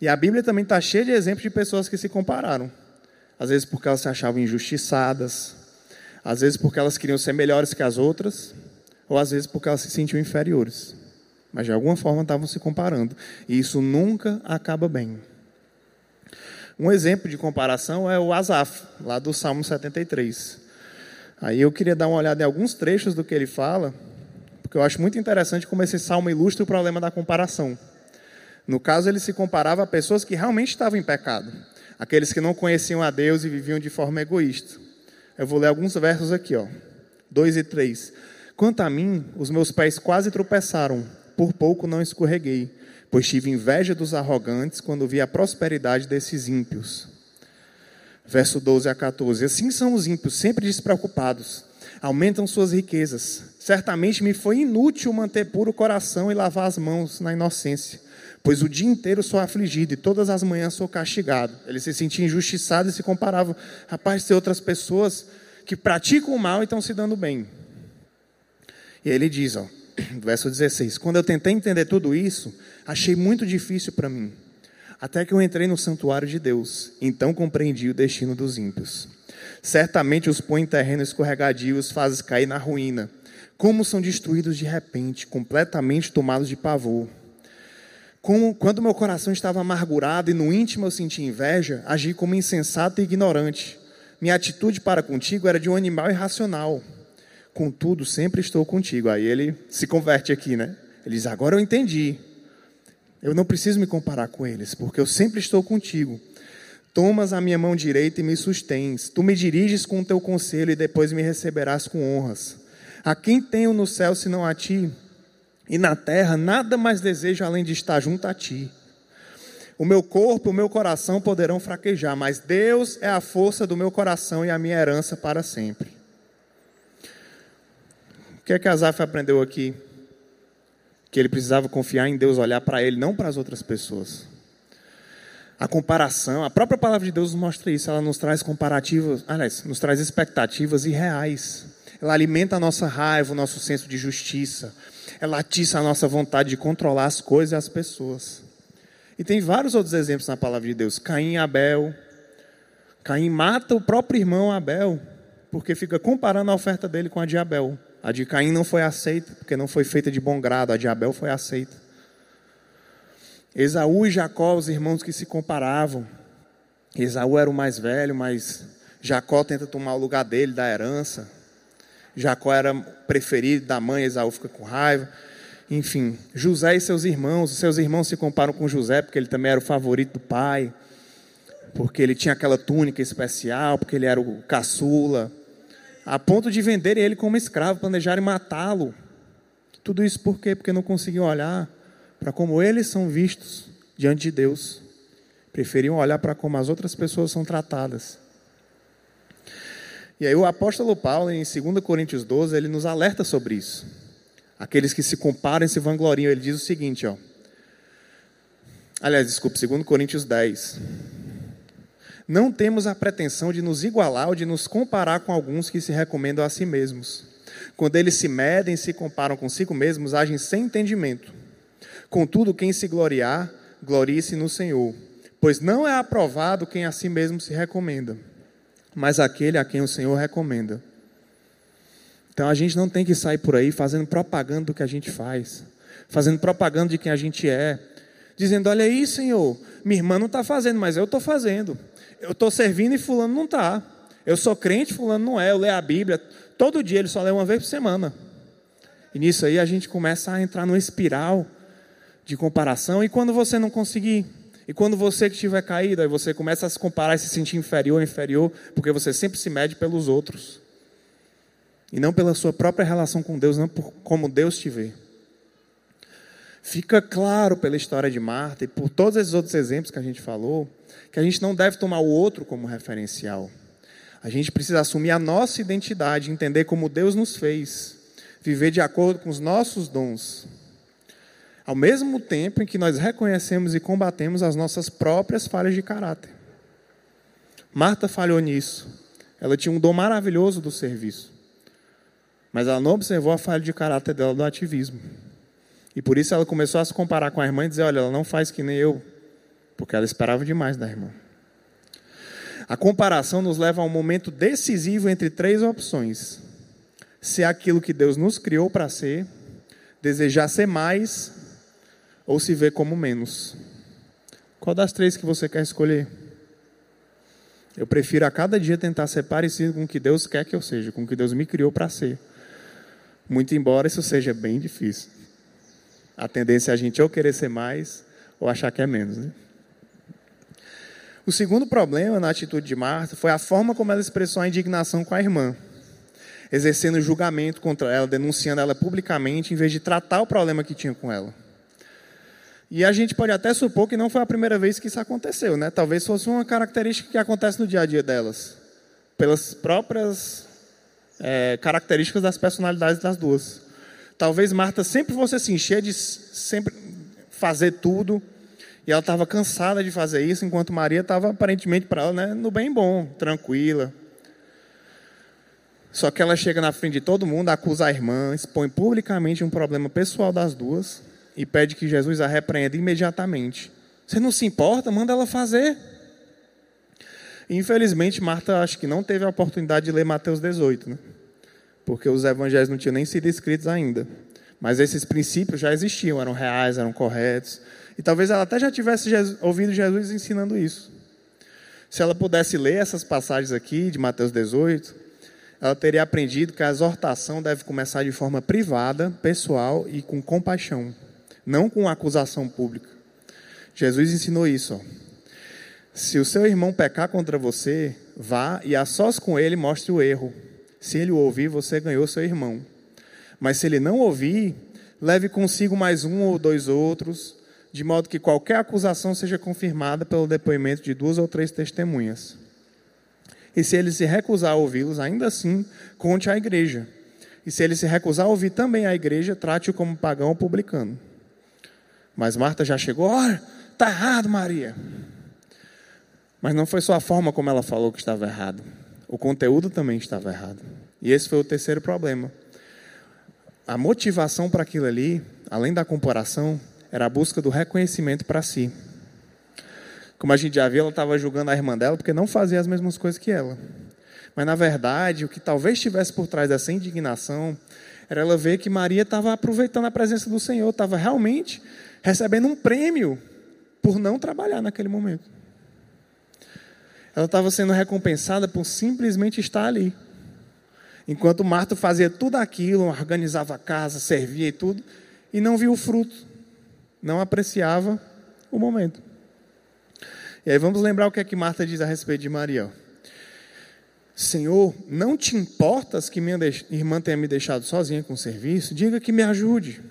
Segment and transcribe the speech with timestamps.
[0.00, 2.70] E a Bíblia também está cheia de exemplos de pessoas que se compararam
[3.38, 5.54] às vezes porque elas se achavam injustiçadas,
[6.24, 8.54] às vezes porque elas queriam ser melhores que as outras,
[9.08, 10.95] ou às vezes porque elas se sentiam inferiores.
[11.52, 13.16] Mas de alguma forma estavam se comparando,
[13.48, 15.18] e isso nunca acaba bem.
[16.78, 20.58] Um exemplo de comparação é o Asaf, lá do Salmo 73.
[21.40, 23.94] Aí eu queria dar uma olhada em alguns trechos do que ele fala,
[24.62, 27.78] porque eu acho muito interessante como esse salmo ilustra o problema da comparação.
[28.66, 31.50] No caso, ele se comparava a pessoas que realmente estavam em pecado
[31.98, 34.78] aqueles que não conheciam a Deus e viviam de forma egoísta.
[35.36, 36.66] Eu vou ler alguns versos aqui, ó.
[37.30, 38.12] 2 e 3.
[38.56, 41.04] Quanto a mim, os meus pés quase tropeçaram,
[41.36, 42.74] por pouco não escorreguei,
[43.10, 47.08] pois tive inveja dos arrogantes quando vi a prosperidade desses ímpios.
[48.26, 49.44] Verso 12 a 14.
[49.44, 51.64] Assim são os ímpios, sempre despreocupados,
[52.00, 53.42] aumentam suas riquezas.
[53.60, 58.06] Certamente me foi inútil manter puro o coração e lavar as mãos na inocência
[58.46, 61.52] pois o dia inteiro sou afligido e todas as manhãs sou castigado.
[61.66, 63.56] Ele se sentia injustiçado e se comparava,
[63.88, 65.26] rapaz, tem outras pessoas
[65.64, 67.48] que praticam o mal e estão se dando bem.
[69.04, 69.66] E ele diz, ó,
[70.22, 72.54] verso 16: Quando eu tentei entender tudo isso,
[72.86, 74.32] achei muito difícil para mim,
[75.00, 79.08] até que eu entrei no santuário de Deus, então compreendi o destino dos ímpios.
[79.62, 83.10] Certamente os põe em terreno escorregadio, os fazes cair na ruína.
[83.56, 87.08] Como são destruídos de repente, completamente tomados de pavor.
[88.20, 93.00] Como, quando meu coração estava amargurado e no íntimo eu sentia inveja, agi como insensato
[93.00, 93.78] e ignorante.
[94.20, 96.82] Minha atitude para contigo era de um animal irracional.
[97.56, 99.08] Contudo, sempre estou contigo.
[99.08, 100.76] Aí ele se converte aqui, né?
[101.04, 102.16] Ele diz: Agora eu entendi.
[103.22, 106.20] Eu não preciso me comparar com eles, porque eu sempre estou contigo.
[106.92, 109.08] Tomas a minha mão direita e me sustens.
[109.08, 112.56] Tu me diriges com o teu conselho e depois me receberás com honras.
[113.02, 114.92] A quem tenho no céu senão a ti?
[115.68, 118.70] e na terra nada mais desejo além de estar junto a ti.
[119.78, 123.90] O meu corpo, o meu coração poderão fraquejar, mas Deus é a força do meu
[123.90, 125.95] coração e a minha herança para sempre.
[128.46, 129.74] O que é que Asaf aprendeu aqui?
[131.10, 134.24] Que ele precisava confiar em Deus, olhar para ele, não para as outras pessoas.
[135.58, 139.64] A comparação, a própria palavra de Deus nos mostra isso, ela nos traz comparativas, aliás,
[139.64, 141.66] nos traz expectativas irreais.
[142.00, 144.72] Ela alimenta a nossa raiva, o nosso senso de justiça,
[145.20, 148.44] ela atiça a nossa vontade de controlar as coisas e as pessoas.
[149.18, 151.00] E tem vários outros exemplos na palavra de Deus.
[151.00, 151.92] Caim e Abel.
[153.02, 155.00] Caim mata o próprio irmão Abel,
[155.50, 157.76] porque fica comparando a oferta dele com a de Abel.
[158.02, 160.86] A de Caim não foi aceita, porque não foi feita de bom grado, a de
[160.86, 161.76] Abel foi aceita.
[163.54, 166.06] Esaú e Jacó, os irmãos que se comparavam.
[166.94, 168.64] Esaú era o mais velho, mas
[169.00, 171.28] Jacó tenta tomar o lugar dele, da herança.
[172.14, 175.08] Jacó era preferido da mãe, Esaú fica com raiva.
[175.70, 179.58] Enfim, José e seus irmãos, seus irmãos se comparam com José porque ele também era
[179.58, 180.72] o favorito do pai.
[181.74, 185.30] porque ele tinha aquela túnica especial, porque ele era o caçula,
[186.06, 188.94] a ponto de vender ele como escravo, planejarem matá-lo.
[189.82, 190.54] Tudo isso por quê?
[190.54, 191.68] Porque não conseguiam olhar
[192.20, 194.80] para como eles são vistos diante de Deus.
[195.52, 198.20] Preferiam olhar para como as outras pessoas são tratadas.
[200.20, 203.84] E aí o apóstolo Paulo, em 2 Coríntios 12, ele nos alerta sobre isso.
[204.58, 207.16] Aqueles que se comparam e se vangloriam, ele diz o seguinte, ó.
[209.00, 210.80] Aliás, desculpe, 2 Coríntios 10.
[212.26, 215.92] Não temos a pretensão de nos igualar ou de nos comparar com alguns que se
[215.92, 217.24] recomendam a si mesmos.
[217.76, 221.32] Quando eles se medem e se comparam consigo mesmos, agem sem entendimento.
[222.10, 224.94] Contudo, quem se gloriar, glorie-se no Senhor.
[225.40, 228.16] Pois não é aprovado quem a si mesmo se recomenda
[228.96, 230.82] mas aquele a quem o Senhor recomenda.
[232.32, 235.10] Então a gente não tem que sair por aí fazendo propaganda do que a gente
[235.10, 235.64] faz,
[236.08, 237.78] fazendo propaganda de quem a gente é,
[238.38, 241.78] dizendo: Olha aí, Senhor, minha irmã não está fazendo, mas eu estou fazendo.
[242.20, 243.82] Eu estou servindo e Fulano não está.
[244.24, 245.50] Eu sou crente, Fulano não é.
[245.50, 246.18] Eu leio a Bíblia
[246.58, 248.12] todo dia, ele só lê uma vez por semana.
[249.14, 251.46] E nisso aí a gente começa a entrar numa espiral
[252.24, 253.02] de comparação.
[253.02, 254.26] E quando você não conseguir
[254.68, 257.56] e quando você que estiver caído, aí você começa a se comparar e se sentir
[257.56, 260.60] inferior, inferior, porque você sempre se mede pelos outros.
[261.92, 264.92] E não pela sua própria relação com Deus, não por como Deus te vê.
[266.62, 270.20] Fica claro pela história de Marta e por todos esses outros exemplos que a gente
[270.20, 270.68] falou,
[271.10, 273.50] que a gente não deve tomar o outro como referencial.
[274.22, 277.96] A gente precisa assumir a nossa identidade, entender como Deus nos fez,
[278.42, 280.48] viver de acordo com os nossos dons
[281.66, 286.30] ao mesmo tempo em que nós reconhecemos e combatemos as nossas próprias falhas de caráter.
[287.74, 289.04] Marta falhou nisso.
[289.40, 291.34] Ela tinha um dom maravilhoso do serviço.
[292.52, 294.98] Mas ela não observou a falha de caráter dela do ativismo.
[295.94, 298.10] E por isso ela começou a se comparar com a irmã e dizer: Olha, ela
[298.10, 299.02] não faz que nem eu.
[299.76, 301.10] Porque ela esperava demais da irmã.
[302.68, 306.40] A comparação nos leva a um momento decisivo entre três opções:
[307.20, 309.26] ser aquilo que Deus nos criou para ser,
[310.02, 311.32] desejar ser mais
[312.26, 313.56] ou se vê como menos?
[314.58, 316.08] Qual das três que você quer escolher?
[317.76, 320.62] Eu prefiro a cada dia tentar ser parecido com o que Deus quer que eu
[320.62, 322.18] seja, com o que Deus me criou para ser.
[323.28, 325.10] Muito embora isso seja bem difícil.
[326.16, 328.02] A tendência é a gente ou querer ser mais
[328.40, 329.18] ou achar que é menos.
[329.18, 329.30] Né?
[331.26, 335.04] O segundo problema na atitude de Marta foi a forma como ela expressou a indignação
[335.04, 335.56] com a irmã,
[336.52, 340.94] exercendo julgamento contra ela, denunciando ela publicamente, em vez de tratar o problema que tinha
[340.94, 341.34] com ela.
[342.70, 345.56] E a gente pode até supor que não foi a primeira vez que isso aconteceu,
[345.56, 345.68] né?
[345.68, 348.56] Talvez fosse uma característica que acontece no dia a dia delas,
[349.18, 350.46] pelas próprias
[351.18, 353.62] é, características das personalidades das duas.
[354.16, 356.72] Talvez Marta sempre fosse assim, cheia de sempre
[357.30, 358.22] fazer tudo,
[358.86, 362.50] e ela estava cansada de fazer isso, enquanto Maria estava aparentemente para ela né, no
[362.50, 363.92] bem bom, tranquila.
[365.90, 369.50] Só que ela chega na frente de todo mundo, acusa a irmã, expõe publicamente um
[369.50, 371.02] problema pessoal das duas
[371.36, 373.72] e pede que Jesus a repreenda imediatamente.
[374.06, 374.90] Você não se importa?
[374.90, 375.76] Manda ela fazer.
[377.48, 380.98] Infelizmente, Marta acho que não teve a oportunidade de ler Mateus 18, né?
[381.86, 384.06] porque os evangelhos não tinham nem sido escritos ainda.
[384.60, 387.60] Mas esses princípios já existiam, eram reais, eram corretos.
[387.98, 390.92] E talvez ela até já tivesse ouvido Jesus ensinando isso.
[391.88, 394.94] Se ela pudesse ler essas passagens aqui de Mateus 18,
[395.60, 400.94] ela teria aprendido que a exortação deve começar de forma privada, pessoal e com compaixão
[401.46, 402.88] não com acusação pública.
[403.74, 404.74] Jesus ensinou isso.
[404.74, 404.80] Ó.
[405.94, 410.02] Se o seu irmão pecar contra você, vá e a sós com ele mostre o
[410.02, 410.32] erro.
[410.80, 412.60] Se ele o ouvir, você ganhou seu irmão.
[413.38, 414.54] Mas se ele não ouvir,
[415.00, 417.35] leve consigo mais um ou dois outros,
[417.76, 422.38] de modo que qualquer acusação seja confirmada pelo depoimento de duas ou três testemunhas.
[423.54, 425.62] E se ele se recusar a ouvi-los, ainda assim,
[425.98, 426.88] conte à igreja.
[427.44, 430.98] E se ele se recusar a ouvir também a igreja, trate-o como pagão ou publicano.
[432.16, 434.74] Mas Marta já chegou, olha, está errado, Maria.
[436.40, 438.62] Mas não foi só a forma como ela falou que estava errado.
[439.06, 440.60] O conteúdo também estava errado.
[441.02, 442.32] E esse foi o terceiro problema.
[443.66, 446.58] A motivação para aquilo ali, além da comparação,
[446.90, 448.70] era a busca do reconhecimento para si.
[450.18, 452.66] Como a gente já viu, ela estava julgando a irmã dela porque não fazia as
[452.66, 453.58] mesmas coisas que ela.
[454.34, 457.56] Mas na verdade, o que talvez estivesse por trás dessa indignação
[458.08, 461.62] era ela ver que Maria estava aproveitando a presença do Senhor, estava realmente
[462.02, 463.18] recebendo um prêmio
[463.82, 465.28] por não trabalhar naquele momento.
[467.14, 469.94] Ela estava sendo recompensada por simplesmente estar ali.
[471.08, 474.82] Enquanto Marta fazia tudo aquilo, organizava a casa, servia e tudo,
[475.32, 476.25] e não via o fruto,
[477.06, 478.02] não apreciava
[478.50, 479.00] o momento.
[480.44, 482.68] E aí vamos lembrar o que é que Marta diz a respeito de Maria.
[484.14, 486.36] Senhor, não te importas que minha
[486.68, 488.74] irmã tenha me deixado sozinha com o serviço?
[488.74, 489.82] Diga que me ajude.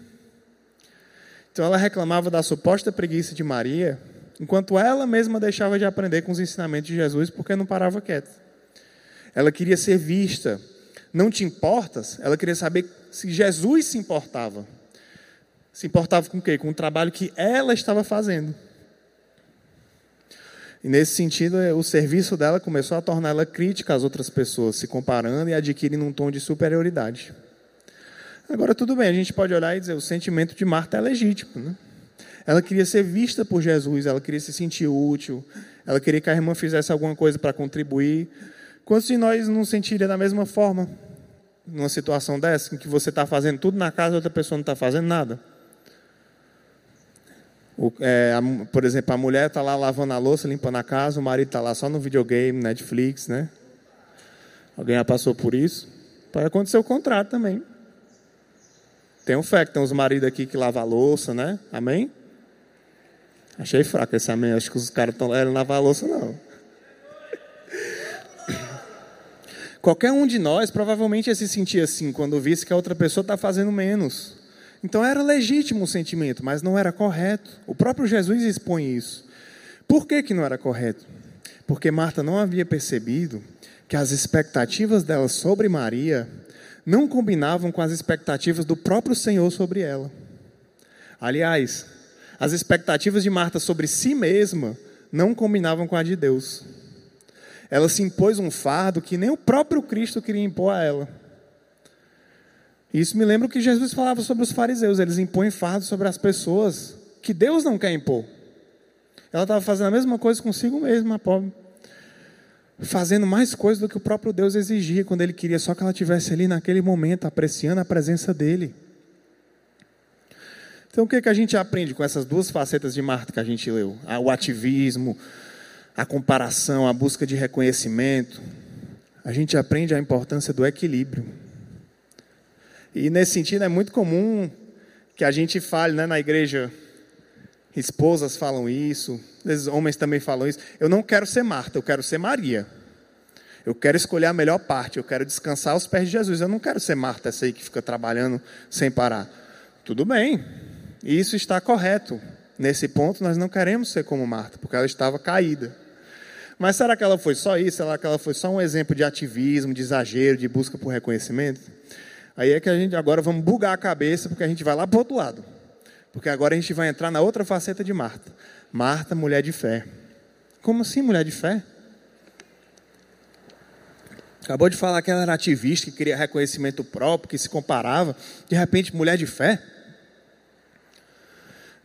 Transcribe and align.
Então 1.53 1.63
ela 1.63 1.77
reclamava 1.77 2.29
da 2.29 2.43
suposta 2.43 2.91
preguiça 2.91 3.33
de 3.33 3.43
Maria, 3.43 3.97
enquanto 4.37 4.77
ela 4.77 5.07
mesma 5.07 5.39
deixava 5.39 5.79
de 5.79 5.85
aprender 5.85 6.21
com 6.23 6.33
os 6.33 6.39
ensinamentos 6.39 6.87
de 6.87 6.95
Jesus 6.95 7.29
porque 7.29 7.55
não 7.55 7.65
parava 7.65 8.01
quieta. 8.01 8.29
Ela 9.33 9.53
queria 9.53 9.77
ser 9.77 9.97
vista. 9.97 10.59
Não 11.13 11.29
te 11.29 11.45
importas? 11.45 12.19
Ela 12.19 12.35
queria 12.35 12.55
saber 12.55 12.85
se 13.09 13.31
Jesus 13.31 13.85
se 13.85 13.97
importava. 13.97 14.67
Se 15.75 15.87
importava 15.87 16.29
com 16.29 16.37
o 16.37 16.41
quê? 16.41 16.57
Com 16.57 16.69
o 16.69 16.73
trabalho 16.73 17.11
que 17.11 17.33
ela 17.35 17.73
estava 17.73 18.01
fazendo. 18.01 18.55
E 20.81 20.87
nesse 20.87 21.15
sentido, 21.15 21.57
é, 21.57 21.73
o 21.73 21.83
serviço 21.83 22.37
dela 22.37 22.61
começou 22.61 22.97
a 22.97 23.01
torná-la 23.01 23.45
crítica 23.45 23.93
às 23.93 24.01
outras 24.01 24.29
pessoas, 24.29 24.77
se 24.77 24.87
comparando 24.87 25.49
e 25.49 25.53
adquirindo 25.53 26.05
um 26.05 26.13
tom 26.13 26.31
de 26.31 26.39
superioridade. 26.39 27.33
Agora, 28.49 28.73
tudo 28.73 28.95
bem, 28.95 29.09
a 29.09 29.13
gente 29.13 29.33
pode 29.33 29.53
olhar 29.53 29.75
e 29.75 29.81
dizer: 29.81 29.91
o 29.91 29.99
sentimento 29.99 30.55
de 30.55 30.63
Marta 30.63 30.95
é 30.95 31.01
legítimo. 31.01 31.51
Né? 31.61 31.75
Ela 32.47 32.61
queria 32.61 32.85
ser 32.85 33.03
vista 33.03 33.43
por 33.43 33.61
Jesus, 33.61 34.05
ela 34.05 34.21
queria 34.21 34.39
se 34.39 34.53
sentir 34.53 34.87
útil, 34.87 35.43
ela 35.85 35.99
queria 35.99 36.21
que 36.21 36.29
a 36.29 36.33
irmã 36.33 36.55
fizesse 36.55 36.89
alguma 36.89 37.17
coisa 37.17 37.37
para 37.37 37.51
contribuir. 37.51 38.29
Quantos 38.85 39.07
de 39.07 39.17
nós 39.17 39.49
não 39.49 39.65
sentiria 39.65 40.07
da 40.07 40.17
mesma 40.17 40.45
forma 40.45 40.89
numa 41.67 41.89
situação 41.89 42.39
dessa, 42.39 42.73
em 42.73 42.77
que 42.77 42.87
você 42.87 43.09
está 43.09 43.25
fazendo 43.25 43.59
tudo 43.59 43.77
na 43.77 43.91
casa 43.91 44.13
e 44.13 44.15
outra 44.15 44.29
pessoa 44.29 44.55
não 44.55 44.61
está 44.61 44.73
fazendo 44.73 45.07
nada? 45.07 45.37
O, 47.77 47.91
é, 47.99 48.33
a, 48.33 48.65
por 48.67 48.85
exemplo, 48.85 49.13
a 49.13 49.17
mulher 49.17 49.47
está 49.47 49.61
lá 49.61 49.75
lavando 49.75 50.13
a 50.13 50.17
louça, 50.17 50.47
limpando 50.47 50.77
a 50.77 50.83
casa, 50.83 51.19
o 51.19 51.23
marido 51.23 51.47
está 51.47 51.59
lá 51.59 51.75
só 51.75 51.89
no 51.89 51.99
videogame, 51.99 52.61
Netflix, 52.61 53.27
né? 53.27 53.49
Alguém 54.77 54.95
já 54.95 55.05
passou 55.05 55.35
por 55.35 55.53
isso? 55.53 55.87
Pode 56.31 56.45
acontecer 56.45 56.77
o 56.77 56.83
contrário 56.83 57.29
também. 57.29 57.61
Tem 59.25 59.35
um 59.35 59.43
fé 59.43 59.65
que 59.65 59.73
tem 59.73 59.81
uns 59.81 59.91
maridos 59.91 60.27
aqui 60.27 60.45
que 60.45 60.55
lavam 60.55 60.81
a 60.81 60.85
louça, 60.85 61.33
né? 61.33 61.59
Amém? 61.71 62.11
Achei 63.57 63.83
fraco 63.83 64.15
esse 64.15 64.31
amém. 64.31 64.51
Acho 64.51 64.69
que 64.69 64.77
os 64.77 64.89
caras 64.89 65.15
estão 65.15 65.29
lá 65.29 65.43
lavar 65.43 65.77
a 65.77 65.79
louça, 65.79 66.07
não. 66.07 66.37
Qualquer 69.81 70.11
um 70.11 70.25
de 70.25 70.39
nós 70.39 70.71
provavelmente 70.71 71.27
ia 71.27 71.35
se 71.35 71.47
sentir 71.47 71.79
assim 71.79 72.11
quando 72.11 72.39
visse 72.39 72.65
que 72.65 72.73
a 72.73 72.75
outra 72.75 72.95
pessoa 72.95 73.21
está 73.21 73.37
fazendo 73.37 73.71
menos. 73.71 74.34
Então 74.85 75.03
era 75.03 75.23
legítimo 75.23 75.83
o 75.83 75.87
sentimento, 75.87 76.45
mas 76.45 76.61
não 76.61 76.77
era 76.77 76.91
correto. 76.91 77.59
O 77.65 77.73
próprio 77.73 78.05
Jesus 78.05 78.43
expõe 78.43 78.95
isso. 78.95 79.25
Por 79.87 80.05
que, 80.05 80.21
que 80.21 80.31
não 80.31 80.45
era 80.45 80.59
correto? 80.59 81.07
Porque 81.65 81.89
Marta 81.89 82.21
não 82.21 82.37
havia 82.37 82.63
percebido 82.63 83.41
que 83.87 83.95
as 83.95 84.11
expectativas 84.11 85.01
dela 85.01 85.27
sobre 85.27 85.67
Maria 85.67 86.29
não 86.85 87.07
combinavam 87.07 87.71
com 87.71 87.81
as 87.81 87.91
expectativas 87.91 88.63
do 88.63 88.77
próprio 88.77 89.15
Senhor 89.15 89.49
sobre 89.49 89.79
ela. 89.79 90.11
Aliás, 91.19 91.87
as 92.39 92.51
expectativas 92.51 93.23
de 93.23 93.29
Marta 93.31 93.57
sobre 93.57 93.87
si 93.87 94.13
mesma 94.13 94.77
não 95.11 95.33
combinavam 95.33 95.87
com 95.87 95.95
a 95.95 96.03
de 96.03 96.15
Deus. 96.15 96.63
Ela 97.71 97.89
se 97.89 98.03
impôs 98.03 98.37
um 98.37 98.51
fardo 98.51 99.01
que 99.01 99.17
nem 99.17 99.31
o 99.31 99.37
próprio 99.37 99.81
Cristo 99.81 100.21
queria 100.21 100.43
impor 100.43 100.75
a 100.75 100.83
ela. 100.83 101.24
Isso 102.99 103.17
me 103.17 103.25
lembra 103.25 103.45
o 103.45 103.49
que 103.49 103.59
Jesus 103.59 103.93
falava 103.93 104.21
sobre 104.21 104.41
os 104.41 104.53
fariseus. 104.53 104.99
Eles 104.99 105.17
impõem 105.17 105.51
fardo 105.51 105.83
sobre 105.83 106.07
as 106.07 106.17
pessoas 106.17 106.95
que 107.21 107.33
Deus 107.33 107.61
não 107.61 107.77
quer 107.77 107.91
impor. 107.91 108.23
Ela 109.33 109.43
estava 109.43 109.59
fazendo 109.59 109.87
a 109.87 109.91
mesma 109.91 110.17
coisa 110.17 110.41
consigo 110.41 110.79
mesma, 110.79 111.15
a 111.15 111.19
pobre. 111.19 111.51
Fazendo 112.79 113.27
mais 113.27 113.53
coisas 113.53 113.81
do 113.81 113.89
que 113.89 113.97
o 113.97 113.99
próprio 113.99 114.31
Deus 114.31 114.55
exigia, 114.55 115.03
quando 115.03 115.19
Ele 115.19 115.33
queria 115.33 115.59
só 115.59 115.75
que 115.75 115.81
ela 115.81 115.91
estivesse 115.91 116.31
ali 116.31 116.47
naquele 116.47 116.81
momento, 116.81 117.25
apreciando 117.25 117.81
a 117.81 117.85
presença 117.85 118.33
dEle. 118.33 118.73
Então, 120.89 121.03
o 121.03 121.07
que, 121.07 121.17
é 121.17 121.21
que 121.21 121.27
a 121.27 121.33
gente 121.33 121.57
aprende 121.57 121.93
com 121.93 122.01
essas 122.01 122.23
duas 122.23 122.49
facetas 122.49 122.93
de 122.93 123.01
Marta 123.01 123.33
que 123.33 123.41
a 123.41 123.43
gente 123.43 123.69
leu? 123.69 123.97
O 124.23 124.29
ativismo, 124.29 125.17
a 125.97 126.05
comparação, 126.05 126.87
a 126.87 126.93
busca 126.93 127.27
de 127.27 127.35
reconhecimento. 127.35 128.41
A 129.21 129.33
gente 129.33 129.57
aprende 129.57 129.93
a 129.93 129.99
importância 129.99 130.53
do 130.53 130.65
equilíbrio. 130.65 131.25
E 132.95 133.09
nesse 133.09 133.33
sentido 133.33 133.65
é 133.65 133.67
muito 133.67 133.91
comum 133.91 134.49
que 135.17 135.25
a 135.25 135.31
gente 135.31 135.59
fale 135.59 135.93
né, 135.93 136.05
na 136.05 136.17
igreja, 136.17 136.71
esposas 137.75 138.37
falam 138.37 138.69
isso, 138.69 139.19
vezes 139.43 139.67
homens 139.67 139.97
também 139.97 140.21
falam 140.21 140.47
isso. 140.47 140.59
Eu 140.79 140.87
não 140.87 141.03
quero 141.03 141.25
ser 141.25 141.43
Marta, 141.43 141.77
eu 141.77 141.83
quero 141.83 142.01
ser 142.01 142.17
Maria. 142.17 142.65
Eu 143.65 143.75
quero 143.75 143.97
escolher 143.97 144.27
a 144.27 144.33
melhor 144.33 144.59
parte, 144.59 144.97
eu 144.97 145.03
quero 145.03 145.25
descansar 145.25 145.73
aos 145.73 145.85
pés 145.85 146.05
de 146.05 146.11
Jesus. 146.11 146.39
Eu 146.39 146.47
não 146.47 146.57
quero 146.57 146.79
ser 146.79 146.95
Marta, 146.95 147.27
essa 147.27 147.43
aí 147.43 147.51
que 147.51 147.61
fica 147.63 147.81
trabalhando 147.81 148.41
sem 148.69 148.89
parar. 148.89 149.29
Tudo 149.83 150.05
bem, 150.05 150.41
isso 151.03 151.35
está 151.35 151.59
correto. 151.59 152.21
Nesse 152.57 152.87
ponto, 152.87 153.21
nós 153.21 153.35
não 153.35 153.49
queremos 153.49 153.91
ser 153.91 154.05
como 154.05 154.25
Marta, 154.25 154.57
porque 154.57 154.75
ela 154.75 154.85
estava 154.85 155.19
caída. 155.19 155.75
Mas 156.57 156.77
será 156.77 156.95
que 156.95 157.03
ela 157.03 157.17
foi 157.17 157.35
só 157.35 157.57
isso? 157.57 157.77
Será 157.77 157.97
que 157.97 158.05
ela 158.05 158.17
foi 158.17 158.33
só 158.33 158.49
um 158.49 158.61
exemplo 158.61 158.95
de 158.95 159.03
ativismo, 159.03 159.73
de 159.73 159.81
exagero, 159.81 160.37
de 160.37 160.47
busca 160.47 160.77
por 160.77 160.93
reconhecimento? 160.93 161.59
Aí 162.37 162.51
é 162.51 162.59
que 162.59 162.69
a 162.69 162.77
gente 162.77 162.95
agora 162.95 163.21
vamos 163.21 163.43
bugar 163.43 163.73
a 163.73 163.77
cabeça, 163.77 164.27
porque 164.27 164.43
a 164.43 164.47
gente 164.47 164.63
vai 164.63 164.75
lá 164.75 164.85
para 164.85 164.97
o 164.97 164.99
outro 164.99 165.15
lado. 165.15 165.43
Porque 166.11 166.27
agora 166.27 166.53
a 166.53 166.59
gente 166.59 166.73
vai 166.73 166.89
entrar 166.89 167.09
na 167.09 167.21
outra 167.21 167.45
faceta 167.45 167.83
de 167.83 167.93
Marta. 167.93 168.31
Marta, 168.71 169.15
mulher 169.15 169.41
de 169.41 169.53
fé. 169.53 169.85
Como 170.61 170.81
assim, 170.81 171.01
mulher 171.01 171.23
de 171.23 171.31
fé? 171.31 171.63
Acabou 174.43 174.69
de 174.69 174.75
falar 174.75 175.01
que 175.01 175.09
ela 175.09 175.21
era 175.21 175.33
ativista, 175.33 175.89
que 175.89 175.97
queria 175.97 176.15
reconhecimento 176.15 176.83
próprio, 176.83 177.29
que 177.29 177.37
se 177.37 177.49
comparava. 177.49 178.15
De 178.49 178.55
repente, 178.55 178.95
mulher 178.95 179.17
de 179.17 179.25
fé? 179.25 179.61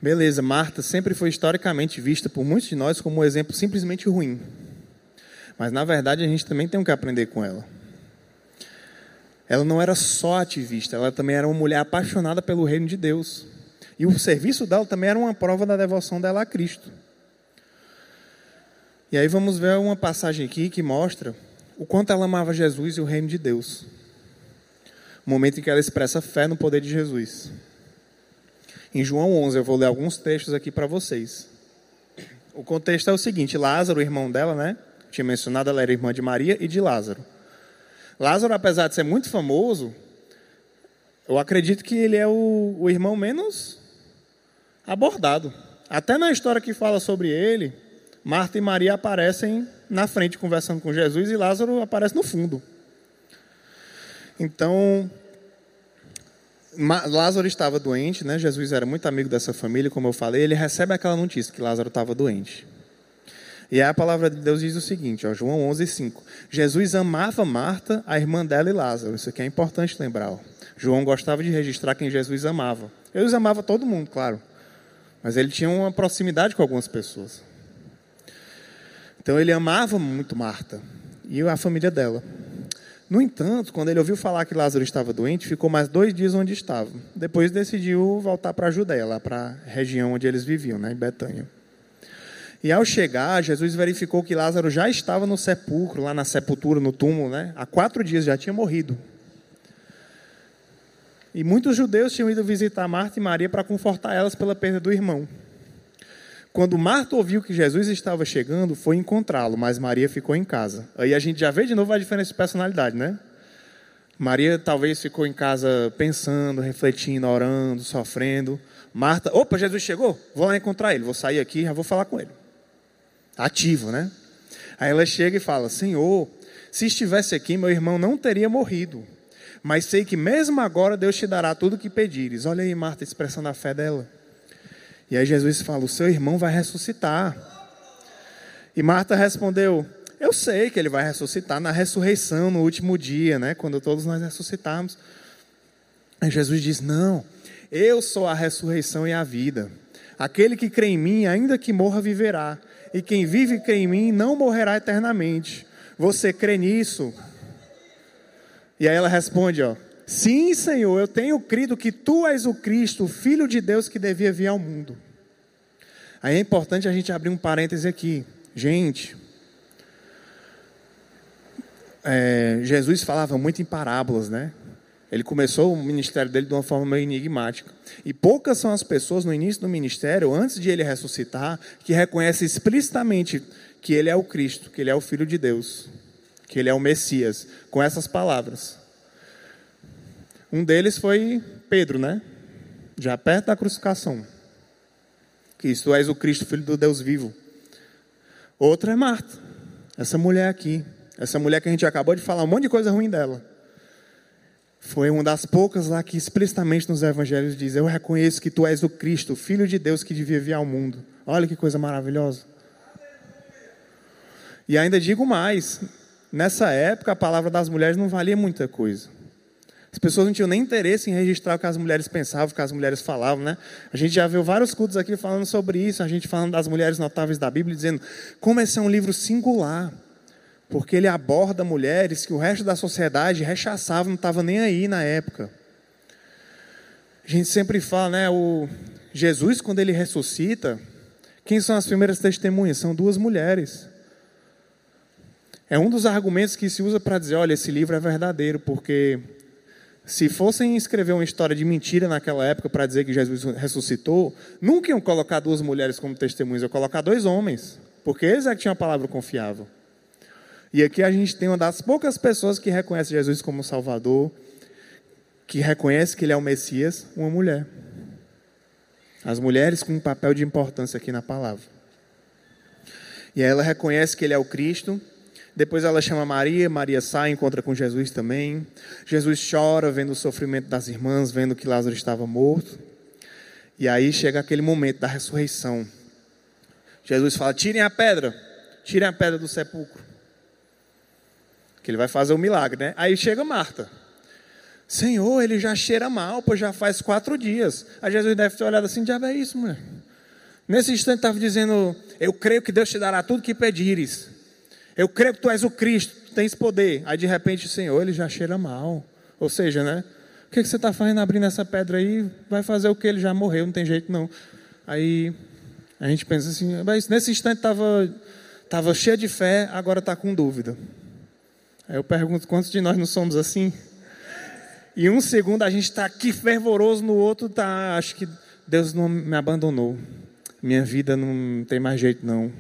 Beleza, 0.03 0.43
Marta 0.43 0.83
sempre 0.83 1.15
foi 1.15 1.29
historicamente 1.29 2.01
vista 2.01 2.29
por 2.29 2.45
muitos 2.45 2.69
de 2.69 2.75
nós 2.75 3.01
como 3.01 3.21
um 3.21 3.25
exemplo 3.25 3.55
simplesmente 3.55 4.09
ruim. 4.09 4.41
Mas 5.59 5.71
na 5.71 5.85
verdade 5.85 6.25
a 6.25 6.27
gente 6.27 6.45
também 6.45 6.67
tem 6.67 6.83
que 6.83 6.91
aprender 6.91 7.27
com 7.27 7.45
ela 7.45 7.65
ela 9.51 9.65
não 9.65 9.83
era 9.83 9.97
só 9.97 10.39
ativista, 10.39 10.95
ela 10.95 11.11
também 11.11 11.35
era 11.35 11.49
uma 11.49 11.59
mulher 11.59 11.79
apaixonada 11.79 12.41
pelo 12.41 12.63
reino 12.63 12.87
de 12.87 12.97
Deus. 12.97 13.49
E 13.99 14.07
o 14.07 14.17
serviço 14.17 14.65
dela 14.65 14.87
também 14.87 15.11
era 15.11 15.19
uma 15.19 15.35
prova 15.35 15.67
da 15.67 15.77
devoção 15.77 16.21
dela 16.21 16.43
a 16.43 16.47
Cristo. 16.47 16.89
E 19.11 19.19
aí 19.19 19.27
vamos 19.27 19.59
ver 19.59 19.77
uma 19.77 19.97
passagem 19.97 20.47
aqui 20.47 20.71
que 20.71 20.85
mostra 20.85 21.35
o 21.77 21.85
quanto 21.85 22.13
ela 22.13 22.27
amava 22.27 22.55
Jesus 22.55 22.97
e 22.97 23.01
o 23.01 23.05
reino 23.05 23.27
de 23.27 23.39
Deus. 23.39 23.87
O 25.27 25.31
momento 25.31 25.59
em 25.59 25.63
que 25.65 25.69
ela 25.69 25.81
expressa 25.81 26.21
fé 26.21 26.47
no 26.47 26.57
poder 26.57 26.81
de 26.81 26.89
Jesus. 26.89 27.51
Em 28.95 29.03
João 29.03 29.35
11, 29.35 29.59
eu 29.59 29.65
vou 29.65 29.77
ler 29.77 29.87
alguns 29.87 30.17
textos 30.17 30.55
aqui 30.55 30.71
para 30.71 30.87
vocês. 30.87 31.49
O 32.55 32.63
contexto 32.63 33.11
é 33.11 33.13
o 33.13 33.19
seguinte: 33.19 33.59
Lázaro, 33.59 34.01
irmão 34.01 34.31
dela, 34.31 34.55
né? 34.55 34.77
Tinha 35.11 35.25
mencionado, 35.25 35.69
ela 35.71 35.83
era 35.83 35.91
irmã 35.91 36.13
de 36.13 36.23
Maria 36.23 36.57
e 36.61 36.69
de 36.69 36.81
Lázaro. 36.81 37.21
Lázaro, 38.21 38.53
apesar 38.53 38.87
de 38.87 38.95
ser 38.95 39.03
muito 39.03 39.31
famoso, 39.31 39.95
eu 41.27 41.39
acredito 41.39 41.83
que 41.83 41.97
ele 41.97 42.17
é 42.19 42.27
o, 42.27 42.77
o 42.79 42.91
irmão 42.91 43.17
menos 43.17 43.79
abordado. 44.87 45.51
Até 45.89 46.19
na 46.19 46.31
história 46.31 46.61
que 46.61 46.75
fala 46.75 47.01
sobre 47.01 47.31
ele, 47.31 47.73
Marta 48.23 48.59
e 48.59 48.61
Maria 48.61 48.93
aparecem 48.93 49.67
na 49.89 50.07
frente 50.07 50.37
conversando 50.37 50.83
com 50.83 50.93
Jesus 50.93 51.31
e 51.31 51.37
Lázaro 51.37 51.81
aparece 51.81 52.15
no 52.15 52.23
fundo. 52.23 52.63
Então, 54.39 55.11
Lázaro 57.07 57.47
estava 57.47 57.81
doente, 57.81 58.23
né? 58.23 58.39
Jesus 58.39 58.71
era 58.71 58.85
muito 58.85 59.07
amigo 59.07 59.31
dessa 59.31 59.55
família, 59.55 59.91
como 59.91 60.09
eu 60.09 60.13
falei. 60.13 60.43
Ele 60.43 60.55
recebe 60.55 60.93
aquela 60.93 61.17
notícia 61.17 61.55
que 61.55 61.63
Lázaro 61.63 61.89
estava 61.89 62.15
doente. 62.15 62.67
E 63.71 63.81
aí 63.81 63.89
a 63.89 63.95
palavra 63.95 64.29
de 64.29 64.37
Deus 64.37 64.61
diz 64.61 64.75
o 64.75 64.81
seguinte, 64.81 65.27
ó, 65.27 65.33
João 65.33 65.69
11, 65.69 65.87
5. 65.87 66.23
Jesus 66.51 66.95
amava 66.95 67.45
Marta, 67.45 68.03
a 68.07 68.19
irmã 68.19 68.45
dela 68.45 68.69
e 68.69 68.73
Lázaro. 68.73 69.15
Isso 69.15 69.29
aqui 69.29 69.43
é 69.43 69.47
importante 69.47 69.97
lembrar. 70.01 70.31
Ó. 70.31 70.39
João 70.77 71.05
gostava 71.05 71.43
de 71.43 71.51
registrar 71.51 71.95
quem 71.95 72.11
Jesus 72.11 72.45
amava. 72.45 72.91
Jesus 73.15 73.33
amava 73.33 73.63
todo 73.63 73.87
mundo, 73.87 74.11
claro. 74.11 74.41
Mas 75.23 75.37
ele 75.37 75.51
tinha 75.51 75.71
uma 75.71 75.93
proximidade 75.93 76.57
com 76.57 76.63
algumas 76.63 76.89
pessoas. 76.89 77.43
Então 79.23 79.39
ele 79.39 79.53
amava 79.53 79.99
muito 79.99 80.35
Marta 80.35 80.81
e 81.29 81.41
a 81.43 81.57
família 81.57 81.91
dela. 81.91 82.23
No 83.09 83.21
entanto, 83.21 83.73
quando 83.73 83.89
ele 83.89 83.99
ouviu 83.99 84.17
falar 84.17 84.45
que 84.45 84.55
Lázaro 84.55 84.83
estava 84.83 85.13
doente, 85.13 85.47
ficou 85.47 85.69
mais 85.69 85.89
dois 85.89 86.15
dias 86.15 86.35
onde 86.35 86.53
estava. 86.53 86.91
Depois 87.15 87.51
decidiu 87.51 88.19
voltar 88.21 88.55
para 88.55 88.69
a 88.69 88.71
Judéia, 88.71 89.05
lá 89.05 89.21
para 89.21 89.57
a 89.67 89.71
região 89.71 90.13
onde 90.13 90.27
eles 90.27 90.45
viviam, 90.45 90.79
né, 90.79 90.93
em 90.93 90.97
Betânia. 90.97 91.47
E 92.63 92.71
ao 92.71 92.85
chegar, 92.85 93.43
Jesus 93.43 93.75
verificou 93.75 94.23
que 94.23 94.35
Lázaro 94.35 94.69
já 94.69 94.89
estava 94.89 95.27
no 95.27 95.37
sepulcro, 95.37 96.03
lá 96.03 96.13
na 96.13 96.25
sepultura, 96.25 96.79
no 96.79 96.93
túmulo, 96.93 97.31
né? 97.31 97.55
Há 97.57 97.65
quatro 97.65 98.05
dias 98.05 98.25
já 98.25 98.37
tinha 98.37 98.53
morrido. 98.53 98.99
E 101.35 101.43
muitos 101.43 101.77
judeus 101.77 102.13
tinham 102.13 102.29
ido 102.29 102.45
visitar 102.45 102.87
Marta 102.87 103.19
e 103.19 103.23
Maria 103.23 103.49
para 103.49 103.65
confortar 103.65 104.15
elas 104.15 104.35
pela 104.35 104.55
perda 104.55 104.79
do 104.79 104.93
irmão. 104.93 105.27
Quando 106.53 106.77
Marta 106.77 107.15
ouviu 107.15 107.41
que 107.41 107.55
Jesus 107.55 107.87
estava 107.89 108.25
chegando, 108.25 108.75
foi 108.75 108.97
encontrá-lo, 108.97 109.57
mas 109.57 109.79
Maria 109.79 110.09
ficou 110.09 110.35
em 110.35 110.45
casa. 110.45 110.89
Aí 110.99 111.15
a 111.15 111.19
gente 111.19 111.39
já 111.39 111.51
vê 111.51 111.65
de 111.65 111.75
novo 111.75 111.93
a 111.93 111.99
diferença 111.99 112.31
de 112.31 112.35
personalidade, 112.35 112.97
né? 112.97 113.19
Maria 114.19 114.59
talvez 114.59 115.01
ficou 115.01 115.27
em 115.27 115.33
casa 115.33 115.95
pensando, 115.97 116.61
refletindo, 116.61 117.27
orando, 117.27 117.83
sofrendo. 117.83 118.61
Marta, 118.93 119.35
opa, 119.35 119.57
Jesus 119.57 119.83
chegou, 119.83 120.19
vou 120.35 120.47
lá 120.47 120.57
encontrar 120.57 120.95
ele, 120.95 121.05
vou 121.05 121.15
sair 121.15 121.39
aqui, 121.39 121.63
já 121.63 121.73
vou 121.73 121.85
falar 121.85 122.05
com 122.05 122.21
ele. 122.21 122.40
Ativo, 123.45 123.91
né? 123.91 124.11
Aí 124.79 124.91
ela 124.91 125.05
chega 125.07 125.37
e 125.37 125.41
fala: 125.41 125.69
Senhor, 125.69 126.29
se 126.71 126.87
estivesse 126.87 127.35
aqui, 127.35 127.57
meu 127.57 127.71
irmão 127.71 127.99
não 127.99 128.17
teria 128.17 128.49
morrido. 128.49 129.05
Mas 129.63 129.85
sei 129.85 130.05
que 130.05 130.17
mesmo 130.17 130.61
agora 130.61 130.97
Deus 130.97 131.17
te 131.17 131.27
dará 131.27 131.55
tudo 131.55 131.75
o 131.75 131.79
que 131.79 131.91
pedires. 131.91 132.47
Olha 132.47 132.63
aí, 132.63 132.75
Marta, 132.75 133.05
expressando 133.05 133.49
a 133.49 133.55
fé 133.55 133.75
dela. 133.75 134.09
E 135.11 135.17
aí 135.17 135.27
Jesus 135.27 135.61
fala: 135.61 135.85
O 135.85 135.89
seu 135.89 136.09
irmão 136.09 136.39
vai 136.39 136.53
ressuscitar. 136.53 137.37
E 138.77 138.83
Marta 138.83 139.15
respondeu: 139.15 139.85
Eu 140.19 140.33
sei 140.33 140.71
que 140.71 140.79
ele 140.79 140.89
vai 140.89 141.05
ressuscitar 141.05 141.61
na 141.61 141.71
ressurreição, 141.71 142.51
no 142.51 142.61
último 142.61 142.97
dia, 142.97 143.39
né? 143.39 143.55
Quando 143.55 143.81
todos 143.81 144.07
nós 144.07 144.23
ressuscitarmos. 144.23 144.97
Aí 146.21 146.31
Jesus 146.31 146.63
diz: 146.63 146.81
Não, 146.81 147.25
eu 147.71 148.01
sou 148.01 148.27
a 148.27 148.35
ressurreição 148.35 149.07
e 149.07 149.13
a 149.13 149.25
vida. 149.25 149.71
Aquele 150.19 150.57
que 150.57 150.71
crê 150.71 150.89
em 150.89 150.99
mim, 150.99 151.27
ainda 151.27 151.59
que 151.59 151.73
morra, 151.73 152.01
viverá. 152.01 152.59
E 152.93 153.01
quem 153.01 153.25
vive 153.25 153.57
e 153.57 153.61
crê 153.61 153.77
em 153.77 153.87
mim 153.87 154.13
não 154.13 154.35
morrerá 154.35 154.77
eternamente. 154.77 155.67
Você 155.99 156.33
crê 156.33 156.59
nisso? 156.59 157.13
E 158.79 158.89
aí 158.89 158.97
ela 158.97 159.09
responde, 159.09 159.63
ó: 159.63 159.77
Sim, 160.07 160.55
Senhor, 160.55 160.99
eu 160.99 161.07
tenho 161.07 161.39
crido 161.39 161.77
que 161.77 161.93
tu 161.93 162.27
és 162.27 162.47
o 162.47 162.55
Cristo, 162.55 163.05
o 163.05 163.09
Filho 163.09 163.47
de 163.47 163.61
Deus 163.61 163.89
que 163.89 163.99
devia 163.99 164.33
vir 164.33 164.49
ao 164.49 164.59
mundo. 164.59 164.97
Aí 166.23 166.37
é 166.37 166.41
importante 166.41 166.89
a 166.89 166.93
gente 166.93 167.13
abrir 167.13 167.29
um 167.29 167.37
parêntese 167.37 167.87
aqui. 167.87 168.27
Gente, 168.55 169.17
é, 172.03 172.61
Jesus 172.63 173.03
falava 173.03 173.39
muito 173.39 173.63
em 173.63 173.65
parábolas, 173.65 174.29
né? 174.29 174.53
Ele 175.11 175.25
começou 175.25 175.73
o 175.73 175.77
ministério 175.77 176.31
dele 176.31 176.47
de 176.47 176.55
uma 176.55 176.63
forma 176.63 176.87
meio 176.87 177.03
enigmática. 177.03 177.73
E 178.05 178.13
poucas 178.15 178.59
são 178.59 178.71
as 178.71 178.83
pessoas 178.83 179.25
no 179.25 179.35
início 179.35 179.61
do 179.61 179.69
ministério, 179.69 180.33
antes 180.33 180.61
de 180.61 180.71
ele 180.71 180.85
ressuscitar, 180.85 181.59
que 181.85 181.93
reconhecem 181.93 182.47
explicitamente 182.47 183.43
que 183.83 183.93
ele 183.93 184.09
é 184.09 184.15
o 184.15 184.23
Cristo, 184.23 184.71
que 184.71 184.81
ele 184.81 184.91
é 184.91 184.95
o 184.95 185.01
Filho 185.01 185.27
de 185.27 185.37
Deus, 185.37 185.89
que 186.47 186.59
ele 186.59 186.69
é 186.69 186.75
o 186.75 186.79
Messias, 186.79 187.47
com 187.71 187.83
essas 187.83 188.07
palavras. 188.07 188.79
Um 190.53 190.65
deles 190.65 190.97
foi 190.97 191.43
Pedro, 191.69 191.99
né? 191.99 192.23
Já 192.99 193.19
perto 193.19 193.47
da 193.47 193.57
crucificação. 193.57 194.25
Que 195.59 195.75
tu 195.75 195.95
és 195.95 196.09
o 196.09 196.15
Cristo, 196.15 196.47
Filho 196.47 196.63
do 196.63 196.77
Deus 196.77 197.01
vivo. 197.01 197.35
Outro 198.59 198.91
é 198.91 198.97
Marta, 198.97 199.39
essa 199.97 200.17
mulher 200.17 200.49
aqui. 200.49 200.85
Essa 201.19 201.39
mulher 201.39 201.61
que 201.61 201.69
a 201.69 201.71
gente 201.71 201.85
acabou 201.85 202.15
de 202.15 202.23
falar 202.23 202.45
um 202.45 202.47
monte 202.47 202.63
de 202.63 202.69
coisa 202.71 202.91
ruim 202.91 203.11
dela. 203.11 203.45
Foi 204.81 205.11
uma 205.11 205.23
das 205.23 205.45
poucas 205.45 205.89
lá 205.89 206.03
que 206.03 206.17
explicitamente 206.17 206.89
nos 206.89 207.03
evangelhos 207.03 207.57
diz: 207.57 207.77
Eu 207.77 207.85
reconheço 207.85 208.41
que 208.41 208.51
tu 208.51 208.67
és 208.67 208.83
o 208.83 208.89
Cristo, 208.89 209.37
Filho 209.37 209.69
de 209.69 209.79
Deus 209.79 210.03
que 210.03 210.15
devia 210.15 210.41
vir 210.41 210.55
ao 210.55 210.65
mundo. 210.65 211.05
Olha 211.27 211.47
que 211.47 211.55
coisa 211.55 211.79
maravilhosa. 211.79 212.43
E 214.67 214.79
ainda 214.79 214.99
digo 214.99 215.27
mais: 215.27 215.81
nessa 216.33 216.71
época 216.71 217.13
a 217.13 217.17
palavra 217.17 217.51
das 217.51 217.69
mulheres 217.69 217.97
não 217.97 218.09
valia 218.09 218.37
muita 218.37 218.67
coisa. 218.67 219.09
As 219.93 219.99
pessoas 219.99 220.27
não 220.27 220.33
tinham 220.33 220.49
nem 220.49 220.63
interesse 220.63 221.11
em 221.11 221.15
registrar 221.15 221.57
o 221.57 221.59
que 221.59 221.67
as 221.67 221.77
mulheres 221.77 222.07
pensavam, 222.07 222.47
o 222.47 222.55
que 222.55 222.63
as 222.63 222.71
mulheres 222.71 223.01
falavam, 223.03 223.45
né? 223.45 223.59
A 223.93 223.97
gente 223.97 224.15
já 224.15 224.27
viu 224.27 224.43
vários 224.43 224.73
cultos 224.73 224.97
aqui 224.97 225.17
falando 225.17 225.45
sobre 225.45 225.81
isso, 225.81 226.03
a 226.03 226.09
gente 226.09 226.29
falando 226.29 226.53
das 226.53 226.69
mulheres 226.69 226.99
notáveis 226.99 227.39
da 227.39 227.51
Bíblia, 227.51 227.75
dizendo 227.75 228.01
como 228.41 228.61
esse 228.61 228.79
é 228.79 228.83
um 228.83 228.89
livro 228.89 229.13
singular, 229.13 229.93
porque 230.71 230.95
ele 230.95 231.09
aborda 231.09 231.65
mulheres 231.65 232.25
que 232.25 232.33
o 232.33 232.39
resto 232.39 232.65
da 232.65 232.77
sociedade 232.77 233.43
rechaçava, 233.43 234.09
não 234.09 234.15
estava 234.15 234.43
nem 234.43 234.61
aí 234.61 234.87
na 234.87 235.03
época. 235.03 235.51
A 237.25 237.29
gente 237.29 237.49
sempre 237.49 237.81
fala, 237.81 238.11
né? 238.11 238.31
O 238.31 238.69
Jesus, 239.13 239.61
quando 239.61 239.81
ele 239.81 239.91
ressuscita, 239.91 240.79
quem 241.45 241.61
são 241.61 241.77
as 241.77 241.87
primeiras 241.87 242.21
testemunhas? 242.21 242.79
São 242.79 242.95
duas 242.95 243.17
mulheres. 243.17 243.89
É 245.69 245.79
um 245.79 245.91
dos 245.91 246.07
argumentos 246.07 246.55
que 246.55 246.71
se 246.71 246.83
usa 246.83 247.01
para 247.01 247.19
dizer: 247.19 247.35
olha, 247.35 247.55
esse 247.55 247.71
livro 247.73 247.97
é 247.97 248.01
verdadeiro, 248.01 248.61
porque 248.61 249.19
se 250.07 250.29
fossem 250.29 250.77
escrever 250.77 251.13
uma 251.13 251.25
história 251.25 251.55
de 251.55 251.65
mentira 251.65 252.07
naquela 252.07 252.45
época 252.47 252.69
para 252.71 252.87
dizer 252.87 253.05
que 253.05 253.13
Jesus 253.13 253.43
ressuscitou, 253.57 254.35
nunca 254.61 254.91
iam 254.91 255.01
colocar 255.01 255.41
duas 255.41 255.61
mulheres 255.61 255.99
como 255.99 256.15
testemunhas, 256.15 256.63
iam 256.63 256.69
colocar 256.69 257.01
dois 257.01 257.25
homens, 257.25 257.81
porque 258.05 258.25
eles 258.25 258.47
é 258.47 258.55
que 258.55 258.63
tinham 258.63 258.73
a 258.73 258.77
palavra 258.77 259.09
confiável. 259.09 259.67
E 260.73 260.83
aqui 260.83 261.03
a 261.03 261.11
gente 261.11 261.37
tem 261.37 261.49
uma 261.49 261.59
das 261.59 261.81
poucas 261.81 262.17
pessoas 262.17 262.59
que 262.59 262.71
reconhece 262.71 263.11
Jesus 263.11 263.43
como 263.43 263.65
Salvador, 263.65 264.31
que 265.47 265.59
reconhece 265.59 266.17
que 266.17 266.25
ele 266.25 266.33
é 266.33 266.37
o 266.37 266.41
Messias, 266.41 267.07
uma 267.17 267.29
mulher. 267.29 267.67
As 269.25 269.41
mulheres 269.41 269.83
com 269.83 269.93
um 269.93 270.01
papel 270.01 270.33
de 270.33 270.45
importância 270.45 270.97
aqui 270.97 271.11
na 271.11 271.21
palavra. 271.21 271.65
E 273.35 273.43
aí 273.43 273.49
ela 273.49 273.63
reconhece 273.63 274.17
que 274.17 274.25
ele 274.25 274.33
é 274.35 274.39
o 274.39 274.45
Cristo, 274.45 275.01
depois 275.55 275.85
ela 275.85 276.01
chama 276.01 276.25
Maria, 276.25 276.71
Maria 276.71 277.01
sai, 277.01 277.31
encontra 277.31 277.61
com 277.61 277.75
Jesus 277.75 278.11
também. 278.11 278.67
Jesus 279.05 279.47
chora, 279.51 279.91
vendo 279.91 280.13
o 280.13 280.15
sofrimento 280.15 280.69
das 280.69 280.89
irmãs, 280.89 281.31
vendo 281.31 281.55
que 281.55 281.67
Lázaro 281.67 281.95
estava 281.95 282.27
morto. 282.27 282.79
E 283.79 283.89
aí 283.89 284.13
chega 284.13 284.41
aquele 284.41 284.63
momento 284.63 285.01
da 285.01 285.07
ressurreição. 285.07 285.87
Jesus 287.05 287.37
fala: 287.37 287.53
tirem 287.53 287.83
a 287.83 287.91
pedra, 287.91 288.35
tirem 288.85 289.09
a 289.09 289.13
pedra 289.13 289.39
do 289.39 289.49
sepulcro. 289.49 290.10
Que 291.83 291.91
ele 291.91 291.99
vai 291.99 292.09
fazer 292.09 292.33
o 292.33 292.37
um 292.37 292.39
milagre, 292.39 292.79
né? 292.79 292.95
Aí 292.97 293.17
chega 293.17 293.45
Marta. 293.45 293.91
Senhor, 294.91 295.41
ele 295.41 295.59
já 295.59 295.73
cheira 295.75 296.11
mal, 296.11 296.43
pois 296.43 296.59
já 296.59 296.73
faz 296.73 297.01
quatro 297.01 297.39
dias. 297.39 297.87
Aí 298.03 298.11
Jesus 298.11 298.35
deve 298.35 298.57
ter 298.57 298.65
olhado 298.65 298.85
assim: 298.85 299.05
diabo 299.05 299.27
é 299.27 299.33
isso, 299.33 299.57
mulher. 299.57 299.79
Nesse 300.67 300.93
instante 300.93 301.19
estava 301.19 301.39
dizendo: 301.39 301.95
Eu 302.19 302.33
creio 302.33 302.61
que 302.61 302.73
Deus 302.73 302.89
te 302.89 302.99
dará 302.99 303.23
tudo 303.23 303.43
que 303.43 303.55
pedires. 303.55 304.29
Eu 304.97 305.09
creio 305.09 305.33
que 305.35 305.41
tu 305.41 305.49
és 305.49 305.63
o 305.63 305.71
Cristo, 305.71 306.33
tens 306.35 306.55
poder. 306.55 307.03
Aí 307.07 307.17
de 307.17 307.27
repente 307.27 307.69
Senhor, 307.69 308.03
ele 308.03 308.13
já 308.13 308.29
cheira 308.29 308.59
mal. 308.59 309.05
Ou 309.39 309.49
seja, 309.49 309.85
né? 309.85 310.05
O 310.49 310.51
que, 310.51 310.61
que 310.61 310.69
você 310.69 310.75
está 310.75 310.93
fazendo 310.93 311.21
abrindo 311.21 311.47
essa 311.47 311.65
pedra 311.65 311.99
aí? 311.99 312.29
Vai 312.51 312.65
fazer 312.65 312.89
o 312.89 312.95
que? 312.95 313.07
Ele 313.07 313.21
já 313.21 313.33
morreu, 313.33 313.67
não 313.67 313.73
tem 313.73 313.87
jeito 313.87 314.11
não. 314.11 314.29
Aí 314.87 315.33
a 316.01 316.09
gente 316.09 316.27
pensa 316.27 316.49
assim, 316.49 316.83
mas 316.83 317.09
nesse 317.09 317.31
instante 317.31 317.59
estava 317.59 318.13
tava 318.69 318.93
cheio 318.93 319.17
de 319.17 319.29
fé, 319.29 319.69
agora 319.73 320.01
está 320.01 320.17
com 320.17 320.35
dúvida. 320.35 320.77
Aí 321.91 321.97
eu 321.97 322.05
pergunto, 322.05 322.47
quantos 322.47 322.71
de 322.71 322.81
nós 322.81 322.97
não 322.97 323.05
somos 323.05 323.35
assim? 323.35 323.73
E 324.95 325.11
um 325.11 325.21
segundo 325.21 325.65
a 325.65 325.71
gente 325.71 325.83
está 325.83 326.05
aqui 326.05 326.33
fervoroso, 326.33 327.03
no 327.03 327.15
outro 327.15 327.49
está, 327.49 327.97
acho 327.99 328.15
que 328.15 328.29
Deus 328.65 328.95
não 328.95 329.09
me 329.09 329.35
abandonou. 329.35 329.99
Minha 330.63 330.85
vida 330.85 331.17
não 331.17 331.65
tem 331.65 331.81
mais 331.81 332.01
jeito 332.01 332.25
não. 332.25 332.53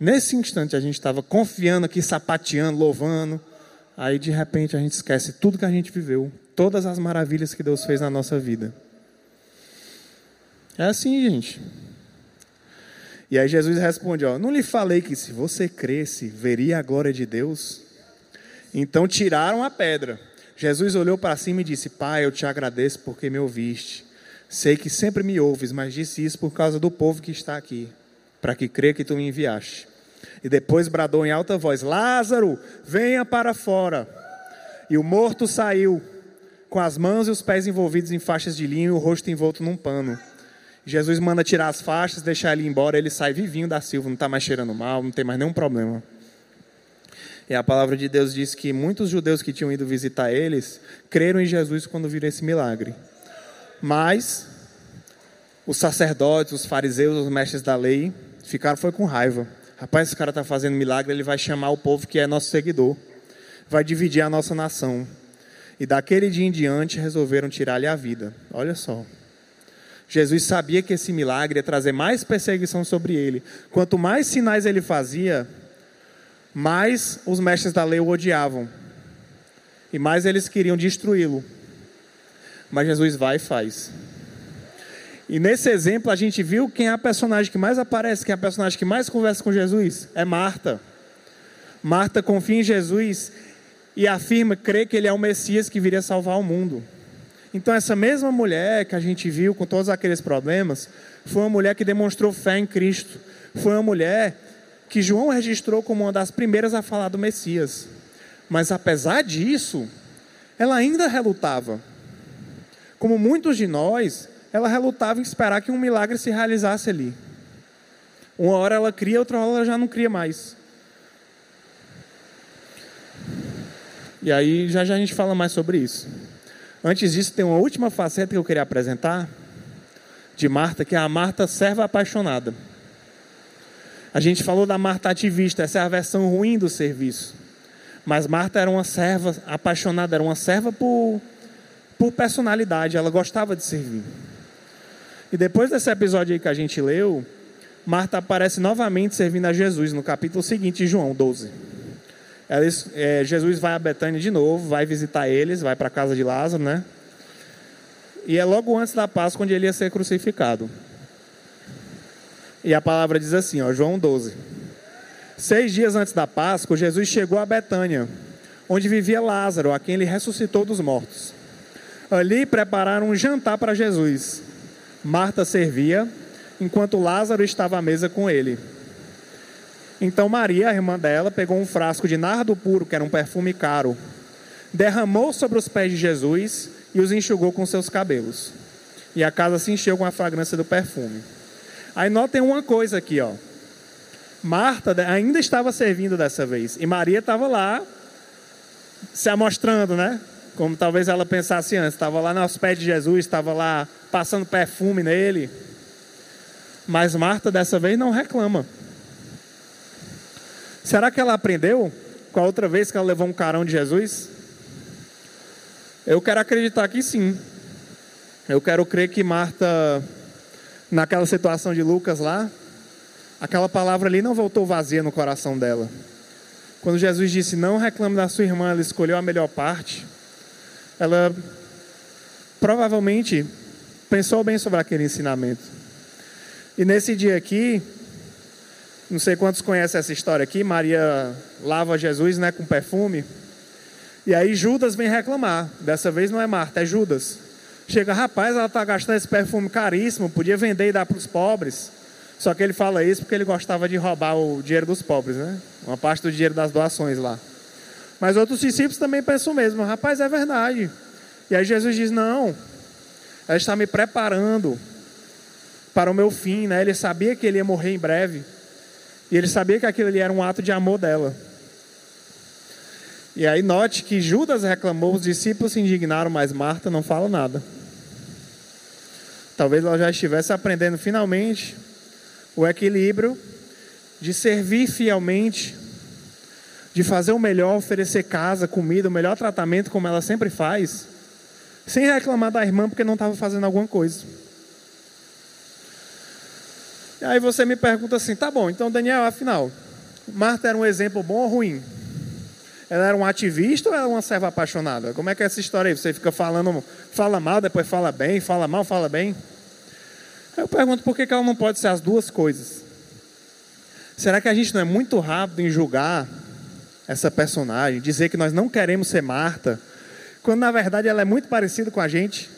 Nesse 0.00 0.36
instante 0.36 0.74
a 0.74 0.80
gente 0.80 0.94
estava 0.94 1.22
confiando 1.22 1.84
aqui, 1.84 2.00
sapateando, 2.00 2.78
louvando. 2.78 3.38
Aí 3.94 4.18
de 4.18 4.30
repente 4.30 4.74
a 4.74 4.80
gente 4.80 4.92
esquece 4.92 5.34
tudo 5.34 5.58
que 5.58 5.64
a 5.66 5.70
gente 5.70 5.92
viveu, 5.92 6.32
todas 6.54 6.86
as 6.86 6.98
maravilhas 6.98 7.52
que 7.52 7.62
Deus 7.62 7.84
fez 7.84 8.00
na 8.00 8.08
nossa 8.08 8.38
vida. 8.38 8.74
É 10.78 10.84
assim, 10.84 11.30
gente. 11.30 11.60
E 13.30 13.38
aí 13.38 13.48
Jesus 13.48 13.78
responde: 13.78 14.24
ó, 14.24 14.38
Não 14.38 14.50
lhe 14.50 14.62
falei 14.62 15.00
que 15.00 15.16
se 15.16 15.32
você 15.32 15.68
cresce, 15.68 16.28
veria 16.28 16.78
a 16.78 16.82
glória 16.82 17.12
de 17.12 17.26
Deus? 17.26 17.82
Então 18.74 19.08
tiraram 19.08 19.62
a 19.62 19.70
pedra. 19.70 20.20
Jesus 20.56 20.94
olhou 20.94 21.18
para 21.18 21.36
cima 21.36 21.60
e 21.60 21.64
disse: 21.64 21.88
Pai, 21.88 22.24
eu 22.24 22.32
te 22.32 22.46
agradeço 22.46 23.00
porque 23.00 23.28
me 23.28 23.38
ouviste. 23.38 24.04
Sei 24.48 24.76
que 24.76 24.88
sempre 24.88 25.22
me 25.22 25.40
ouves, 25.40 25.72
mas 25.72 25.92
disse 25.92 26.24
isso 26.24 26.38
por 26.38 26.52
causa 26.52 26.78
do 26.78 26.90
povo 26.90 27.20
que 27.20 27.32
está 27.32 27.56
aqui 27.56 27.88
para 28.46 28.54
que 28.54 28.68
crê 28.68 28.94
que 28.94 29.04
tu 29.04 29.16
me 29.16 29.26
enviaste. 29.26 29.88
E 30.42 30.48
depois 30.48 30.86
bradou 30.86 31.26
em 31.26 31.32
alta 31.32 31.58
voz: 31.58 31.82
Lázaro, 31.82 32.56
venha 32.84 33.24
para 33.24 33.52
fora. 33.52 34.08
E 34.88 34.96
o 34.96 35.02
morto 35.02 35.48
saiu, 35.48 36.00
com 36.70 36.78
as 36.78 36.96
mãos 36.96 37.26
e 37.26 37.30
os 37.32 37.42
pés 37.42 37.66
envolvidos 37.66 38.12
em 38.12 38.20
faixas 38.20 38.56
de 38.56 38.64
linho 38.64 38.88
e 38.88 38.90
o 38.92 38.98
rosto 38.98 39.28
envolto 39.30 39.64
num 39.64 39.76
pano. 39.76 40.16
Jesus 40.86 41.18
manda 41.18 41.42
tirar 41.42 41.68
as 41.68 41.80
faixas, 41.80 42.22
deixar 42.22 42.52
ele 42.52 42.66
embora, 42.66 42.96
ele 42.96 43.10
sai 43.10 43.32
vivinho 43.32 43.68
da 43.68 43.80
silva, 43.80 44.08
não 44.08 44.14
está 44.14 44.28
mais 44.28 44.42
cheirando 44.42 44.72
mal, 44.72 45.02
não 45.02 45.10
tem 45.10 45.24
mais 45.24 45.38
nenhum 45.38 45.52
problema. 45.52 46.02
E 47.50 47.54
a 47.54 47.62
palavra 47.62 47.96
de 47.96 48.08
Deus 48.08 48.32
diz 48.32 48.54
que 48.54 48.72
muitos 48.72 49.10
judeus 49.10 49.42
que 49.42 49.52
tinham 49.52 49.70
ido 49.70 49.84
visitar 49.84 50.32
eles 50.32 50.80
creram 51.10 51.40
em 51.40 51.46
Jesus 51.46 51.86
quando 51.86 52.08
viram 52.08 52.28
esse 52.28 52.44
milagre. 52.44 52.94
Mas 53.82 54.46
os 55.66 55.76
sacerdotes, 55.76 56.52
os 56.52 56.64
fariseus, 56.64 57.16
os 57.16 57.28
mestres 57.28 57.62
da 57.62 57.76
lei 57.76 58.12
Ficaram 58.46 58.76
foi 58.76 58.92
com 58.92 59.04
raiva. 59.04 59.46
Rapaz, 59.76 60.08
esse 60.08 60.16
cara 60.16 60.30
está 60.30 60.44
fazendo 60.44 60.74
milagre, 60.74 61.12
ele 61.12 61.24
vai 61.24 61.36
chamar 61.36 61.70
o 61.70 61.76
povo 61.76 62.06
que 62.06 62.18
é 62.18 62.28
nosso 62.28 62.48
seguidor. 62.48 62.96
Vai 63.68 63.82
dividir 63.82 64.22
a 64.22 64.30
nossa 64.30 64.54
nação. 64.54 65.06
E 65.80 65.84
daquele 65.84 66.30
dia 66.30 66.46
em 66.46 66.50
diante 66.52 67.00
resolveram 67.00 67.48
tirar-lhe 67.48 67.88
a 67.88 67.96
vida. 67.96 68.32
Olha 68.52 68.76
só. 68.76 69.04
Jesus 70.08 70.44
sabia 70.44 70.82
que 70.82 70.92
esse 70.92 71.12
milagre 71.12 71.58
ia 71.58 71.62
trazer 71.62 71.92
mais 71.92 72.22
perseguição 72.22 72.84
sobre 72.84 73.14
ele. 73.14 73.42
Quanto 73.70 73.98
mais 73.98 74.26
sinais 74.26 74.64
ele 74.64 74.80
fazia, 74.80 75.46
mais 76.54 77.18
os 77.26 77.40
mestres 77.40 77.72
da 77.72 77.84
lei 77.84 78.00
o 78.00 78.08
odiavam. 78.08 78.68
E 79.92 79.98
mais 79.98 80.24
eles 80.24 80.48
queriam 80.48 80.76
destruí-lo. 80.76 81.44
Mas 82.70 82.86
Jesus 82.86 83.16
vai 83.16 83.36
e 83.36 83.40
faz. 83.40 83.90
E 85.28 85.40
nesse 85.40 85.68
exemplo 85.70 86.10
a 86.10 86.16
gente 86.16 86.42
viu 86.42 86.70
quem 86.70 86.86
é 86.86 86.90
a 86.90 86.98
personagem 86.98 87.50
que 87.50 87.58
mais 87.58 87.78
aparece, 87.78 88.24
quem 88.24 88.32
é 88.32 88.34
a 88.34 88.38
personagem 88.38 88.78
que 88.78 88.84
mais 88.84 89.08
conversa 89.08 89.42
com 89.42 89.52
Jesus? 89.52 90.08
É 90.14 90.24
Marta. 90.24 90.80
Marta 91.82 92.22
confia 92.22 92.60
em 92.60 92.62
Jesus 92.62 93.32
e 93.96 94.06
afirma 94.06 94.54
crer 94.54 94.86
que 94.86 94.96
ele 94.96 95.08
é 95.08 95.12
o 95.12 95.18
Messias 95.18 95.68
que 95.68 95.80
viria 95.80 96.02
salvar 96.02 96.38
o 96.38 96.42
mundo. 96.44 96.82
Então, 97.56 97.72
essa 97.72 97.96
mesma 97.96 98.30
mulher 98.30 98.84
que 98.84 98.94
a 98.94 99.00
gente 99.00 99.30
viu 99.30 99.54
com 99.54 99.64
todos 99.64 99.88
aqueles 99.88 100.20
problemas, 100.20 100.90
foi 101.24 101.40
uma 101.40 101.48
mulher 101.48 101.74
que 101.74 101.86
demonstrou 101.86 102.30
fé 102.30 102.58
em 102.58 102.66
Cristo. 102.66 103.18
Foi 103.54 103.72
uma 103.72 103.82
mulher 103.82 104.36
que 104.90 105.00
João 105.00 105.30
registrou 105.30 105.82
como 105.82 106.04
uma 106.04 106.12
das 106.12 106.30
primeiras 106.30 106.74
a 106.74 106.82
falar 106.82 107.08
do 107.08 107.16
Messias. 107.16 107.88
Mas, 108.46 108.70
apesar 108.70 109.22
disso, 109.22 109.88
ela 110.58 110.76
ainda 110.76 111.08
relutava. 111.08 111.80
Como 112.98 113.18
muitos 113.18 113.56
de 113.56 113.66
nós, 113.66 114.28
ela 114.52 114.68
relutava 114.68 115.18
em 115.18 115.22
esperar 115.22 115.62
que 115.62 115.70
um 115.70 115.78
milagre 115.78 116.18
se 116.18 116.28
realizasse 116.28 116.90
ali. 116.90 117.14
Uma 118.38 118.58
hora 118.58 118.74
ela 118.74 118.92
cria, 118.92 119.18
outra 119.18 119.38
hora 119.38 119.56
ela 119.56 119.64
já 119.64 119.78
não 119.78 119.88
cria 119.88 120.10
mais. 120.10 120.54
E 124.22 124.30
aí 124.30 124.68
já 124.68 124.84
já 124.84 124.94
a 124.94 124.98
gente 124.98 125.14
fala 125.14 125.34
mais 125.34 125.52
sobre 125.52 125.78
isso. 125.78 126.06
Antes 126.88 127.14
disso, 127.14 127.32
tem 127.32 127.44
uma 127.44 127.58
última 127.58 127.90
faceta 127.90 128.30
que 128.30 128.36
eu 128.36 128.44
queria 128.44 128.62
apresentar 128.62 129.28
de 130.36 130.48
Marta, 130.48 130.84
que 130.84 130.94
é 130.94 130.98
a 130.98 131.08
Marta 131.08 131.44
serva 131.48 131.82
apaixonada. 131.82 132.54
A 134.14 134.20
gente 134.20 134.44
falou 134.44 134.64
da 134.66 134.78
Marta 134.78 135.10
ativista, 135.10 135.64
essa 135.64 135.80
é 135.80 135.82
a 135.82 135.88
versão 135.88 136.28
ruim 136.28 136.56
do 136.56 136.68
serviço. 136.68 137.34
Mas 138.04 138.28
Marta 138.28 138.60
era 138.60 138.70
uma 138.70 138.84
serva 138.84 139.34
apaixonada, 139.48 140.14
era 140.14 140.22
uma 140.22 140.36
serva 140.36 140.70
por, 140.70 141.20
por 141.98 142.12
personalidade, 142.12 142.96
ela 142.96 143.10
gostava 143.10 143.56
de 143.56 143.64
servir. 143.64 144.04
E 145.32 145.36
depois 145.36 145.70
desse 145.70 145.90
episódio 145.90 146.34
aí 146.34 146.38
que 146.38 146.46
a 146.46 146.54
gente 146.54 146.80
leu, 146.80 147.26
Marta 147.84 148.18
aparece 148.18 148.60
novamente 148.60 149.16
servindo 149.16 149.46
a 149.46 149.52
Jesus 149.52 149.92
no 149.92 150.04
capítulo 150.04 150.40
seguinte 150.40 150.86
João 150.86 151.12
12. 151.12 151.50
Eles, 152.48 152.88
é, 152.94 153.24
Jesus 153.24 153.58
vai 153.58 153.74
a 153.74 153.78
Betânia 153.78 154.20
de 154.20 154.30
novo, 154.30 154.68
vai 154.68 154.86
visitar 154.86 155.28
eles, 155.28 155.60
vai 155.60 155.74
para 155.74 155.88
a 155.88 155.90
casa 155.90 156.14
de 156.14 156.22
Lázaro, 156.22 156.62
né? 156.62 156.84
E 158.26 158.38
é 158.38 158.44
logo 158.44 158.76
antes 158.76 158.94
da 158.94 159.08
Páscoa 159.08 159.44
onde 159.44 159.54
ele 159.54 159.66
ia 159.66 159.72
ser 159.72 159.90
crucificado. 159.90 160.70
E 162.62 162.74
a 162.74 162.80
palavra 162.80 163.18
diz 163.18 163.32
assim, 163.32 163.60
ó, 163.60 163.72
João 163.72 163.98
12. 163.98 164.34
Seis 165.36 165.72
dias 165.72 165.94
antes 165.94 166.12
da 166.12 166.26
Páscoa, 166.26 166.76
Jesus 166.76 167.06
chegou 167.08 167.38
a 167.38 167.46
Betânia, 167.46 168.08
onde 168.68 168.88
vivia 168.88 169.20
Lázaro, 169.20 169.72
a 169.72 169.78
quem 169.78 169.94
ele 169.94 170.04
ressuscitou 170.04 170.64
dos 170.64 170.80
mortos. 170.80 171.32
Ali 172.10 172.46
prepararam 172.46 173.10
um 173.10 173.14
jantar 173.14 173.58
para 173.58 173.74
Jesus. 173.74 174.42
Marta 175.04 175.44
servia, 175.44 176.08
enquanto 176.60 177.00
Lázaro 177.00 177.44
estava 177.44 177.76
à 177.76 177.82
mesa 177.82 178.08
com 178.08 178.30
ele. 178.30 178.58
Então 180.00 180.28
Maria, 180.28 180.68
a 180.68 180.74
irmã 180.74 180.98
dela, 180.98 181.30
pegou 181.30 181.58
um 181.58 181.66
frasco 181.66 182.06
de 182.06 182.16
nardo 182.16 182.54
puro, 182.54 182.84
que 182.84 182.94
era 182.94 183.04
um 183.04 183.08
perfume 183.08 183.54
caro, 183.54 183.96
derramou 184.72 185.32
sobre 185.32 185.58
os 185.58 185.68
pés 185.68 185.90
de 185.90 185.96
Jesus 185.96 186.68
e 186.94 187.00
os 187.00 187.12
enxugou 187.12 187.52
com 187.52 187.64
seus 187.64 187.88
cabelos. 187.88 188.52
E 189.14 189.24
a 189.24 189.30
casa 189.30 189.58
se 189.58 189.72
encheu 189.72 189.96
com 189.96 190.04
a 190.04 190.10
fragrância 190.10 190.56
do 190.56 190.64
perfume. 190.64 191.22
Aí 191.94 192.10
notem 192.10 192.42
uma 192.42 192.62
coisa 192.62 192.98
aqui, 192.98 193.20
ó. 193.20 193.32
Marta 194.42 194.94
ainda 195.08 195.38
estava 195.38 195.72
servindo 195.72 196.16
dessa 196.16 196.44
vez 196.44 196.76
e 196.78 196.86
Maria 196.86 197.20
estava 197.20 197.46
lá 197.46 197.82
se 199.14 199.28
amostrando, 199.28 199.96
né? 199.96 200.20
Como 200.56 200.76
talvez 200.76 201.08
ela 201.08 201.24
pensasse 201.26 201.76
antes, 201.76 201.94
estava 201.94 202.20
lá 202.20 202.32
nos 202.32 202.56
pés 202.56 202.78
de 202.78 202.84
Jesus, 202.84 203.20
estava 203.20 203.52
lá 203.52 203.88
passando 204.10 204.46
perfume 204.46 205.02
nele. 205.02 205.50
Mas 206.86 207.14
Marta 207.14 207.50
dessa 207.50 207.78
vez 207.78 207.98
não 207.98 208.10
reclama. 208.10 208.64
Será 210.86 211.10
que 211.10 211.20
ela 211.20 211.34
aprendeu 211.34 211.92
com 212.30 212.38
a 212.38 212.44
outra 212.44 212.68
vez 212.68 212.92
que 212.92 212.96
ela 212.96 213.04
levou 213.04 213.26
um 213.26 213.32
carão 213.32 213.64
de 213.64 213.72
Jesus? 213.72 214.28
Eu 216.06 216.22
quero 216.22 216.38
acreditar 216.38 216.86
que 216.86 217.02
sim. 217.02 217.36
Eu 218.48 218.60
quero 218.60 218.86
crer 218.86 219.08
que 219.08 219.24
Marta, 219.24 219.66
naquela 220.88 221.26
situação 221.26 221.74
de 221.74 221.82
Lucas 221.82 222.20
lá, 222.20 222.48
aquela 223.40 223.68
palavra 223.68 224.08
ali 224.08 224.22
não 224.22 224.32
voltou 224.32 224.64
vazia 224.64 225.02
no 225.02 225.10
coração 225.10 225.58
dela. 225.58 225.90
Quando 226.80 226.98
Jesus 226.98 227.32
disse: 227.32 227.56
Não 227.56 227.78
reclame 227.78 228.14
da 228.14 228.28
sua 228.28 228.44
irmã, 228.44 228.70
ela 228.70 228.80
escolheu 228.80 229.16
a 229.16 229.22
melhor 229.22 229.48
parte. 229.48 230.06
Ela 231.00 231.34
provavelmente 232.60 233.44
pensou 234.08 234.44
bem 234.44 234.56
sobre 234.56 234.78
aquele 234.78 235.02
ensinamento. 235.02 235.64
E 236.78 236.84
nesse 236.84 237.16
dia 237.16 237.36
aqui, 237.36 237.82
não 239.10 239.18
sei 239.18 239.36
quantos 239.36 239.60
conhecem 239.60 239.98
essa 239.98 240.12
história 240.12 240.42
aqui. 240.42 240.64
Maria 240.64 241.32
lava 241.62 241.96
Jesus 241.96 242.38
né, 242.38 242.50
com 242.50 242.64
perfume. 242.64 243.24
E 244.26 244.34
aí 244.34 244.54
Judas 244.54 244.94
vem 244.94 245.08
reclamar. 245.08 245.70
Dessa 245.80 246.10
vez 246.10 246.30
não 246.30 246.40
é 246.40 246.46
Marta, 246.46 246.82
é 246.82 246.86
Judas. 246.86 247.38
Chega, 247.86 248.12
rapaz, 248.12 248.56
ela 248.56 248.66
está 248.66 248.84
gastando 248.84 249.16
esse 249.16 249.28
perfume 249.28 249.70
caríssimo, 249.70 250.28
podia 250.28 250.56
vender 250.56 250.88
e 250.88 250.92
dar 250.92 251.06
para 251.06 251.16
os 251.16 251.26
pobres. 251.26 251.92
Só 252.36 252.52
que 252.52 252.62
ele 252.62 252.72
fala 252.72 253.04
isso 253.04 253.22
porque 253.22 253.34
ele 253.34 253.44
gostava 253.44 253.88
de 253.88 253.96
roubar 253.96 254.36
o 254.36 254.60
dinheiro 254.60 254.86
dos 254.86 255.00
pobres, 255.02 255.36
né? 255.36 255.58
Uma 255.86 255.96
parte 255.96 256.22
do 256.22 256.32
dinheiro 256.32 256.52
das 256.52 256.72
doações 256.72 257.16
lá. 257.16 257.38
Mas 258.20 258.36
outros 258.36 258.60
discípulos 258.60 258.98
também 258.98 259.22
pensam 259.22 259.54
mesmo, 259.54 259.84
rapaz, 259.84 260.20
é 260.20 260.28
verdade. 260.28 260.90
E 261.48 261.54
aí 261.54 261.64
Jesus 261.64 261.94
diz: 261.94 262.10
não, 262.10 262.54
ela 263.46 263.56
está 263.56 263.76
me 263.76 263.86
preparando 263.86 264.78
para 265.94 266.10
o 266.10 266.14
meu 266.14 266.30
fim, 266.30 266.66
né? 266.66 266.82
Ele 266.82 266.92
sabia 266.92 267.36
que 267.36 267.46
ele 267.46 267.58
ia 267.58 267.64
morrer 267.64 267.94
em 267.94 267.98
breve. 267.98 268.44
E 269.30 269.36
ele 269.36 269.48
sabia 269.48 269.80
que 269.80 269.86
aquilo 269.86 270.08
ali 270.08 270.18
era 270.18 270.32
um 270.32 270.42
ato 270.42 270.62
de 270.62 270.70
amor 270.70 270.98
dela. 270.98 271.34
E 273.34 273.46
aí 273.46 273.62
note 273.62 274.02
que 274.02 274.20
Judas 274.20 274.62
reclamou, 274.62 275.14
os 275.14 275.22
discípulos 275.22 275.72
se 275.72 275.80
indignaram, 275.80 276.30
mas 276.30 276.52
Marta 276.52 276.88
não 276.88 277.02
fala 277.02 277.28
nada. 277.28 277.62
Talvez 279.56 279.84
ela 279.84 279.98
já 279.98 280.10
estivesse 280.10 280.52
aprendendo 280.52 280.96
finalmente 280.96 281.76
o 282.54 282.66
equilíbrio 282.66 283.36
de 284.20 284.32
servir 284.32 284.86
fielmente, 284.86 285.74
de 286.94 287.02
fazer 287.02 287.32
o 287.32 287.38
melhor, 287.38 287.76
oferecer 287.76 288.22
casa, 288.22 288.66
comida, 288.66 289.08
o 289.08 289.12
melhor 289.12 289.36
tratamento, 289.36 289.90
como 289.90 290.08
ela 290.08 290.22
sempre 290.22 290.48
faz, 290.48 291.06
sem 291.86 292.06
reclamar 292.06 292.50
da 292.50 292.64
irmã 292.64 292.88
porque 292.88 293.04
não 293.04 293.14
estava 293.14 293.34
fazendo 293.36 293.64
alguma 293.64 293.86
coisa. 293.86 294.24
Aí 297.22 297.40
você 297.40 297.64
me 297.64 297.76
pergunta 297.76 298.16
assim: 298.16 298.36
tá 298.36 298.50
bom, 298.50 298.68
então 298.68 298.90
Daniel, 298.90 299.24
afinal, 299.24 299.70
Marta 300.28 300.68
era 300.68 300.76
um 300.76 300.84
exemplo 300.84 301.22
bom 301.22 301.34
ou 301.34 301.48
ruim? 301.48 301.82
Ela 302.88 303.06
era 303.06 303.16
um 303.16 303.24
ativista 303.24 303.88
ou 303.88 303.94
era 303.94 304.06
uma 304.06 304.22
serva 304.22 304.48
apaixonada? 304.48 305.12
Como 305.12 305.28
é 305.28 305.34
que 305.34 305.42
é 305.42 305.46
essa 305.46 305.58
história 305.58 305.88
aí? 305.90 305.96
Você 305.96 306.12
fica 306.12 306.30
falando, 306.30 306.84
fala 307.12 307.40
mal, 307.40 307.60
depois 307.60 307.86
fala 307.86 308.12
bem, 308.12 308.40
fala 308.40 308.68
mal, 308.68 308.84
fala 308.84 309.08
bem. 309.08 309.34
Eu 310.56 310.68
pergunto 310.68 311.02
por 311.02 311.16
que 311.16 311.22
ela 311.22 311.42
não 311.42 311.56
pode 311.56 311.78
ser 311.78 311.88
as 311.88 312.00
duas 312.00 312.30
coisas? 312.30 312.82
Será 314.16 314.40
que 314.40 314.48
a 314.48 314.54
gente 314.54 314.72
não 314.72 314.80
é 314.80 314.84
muito 314.84 315.18
rápido 315.18 315.60
em 315.60 315.68
julgar 315.68 316.26
essa 317.08 317.30
personagem, 317.30 318.00
dizer 318.00 318.28
que 318.28 318.36
nós 318.36 318.52
não 318.52 318.68
queremos 318.68 319.08
ser 319.08 319.20
Marta, 319.20 319.80
quando 320.42 320.60
na 320.60 320.70
verdade 320.70 321.08
ela 321.08 321.20
é 321.20 321.24
muito 321.24 321.48
parecida 321.48 321.90
com 321.90 322.00
a 322.00 322.08
gente? 322.08 322.48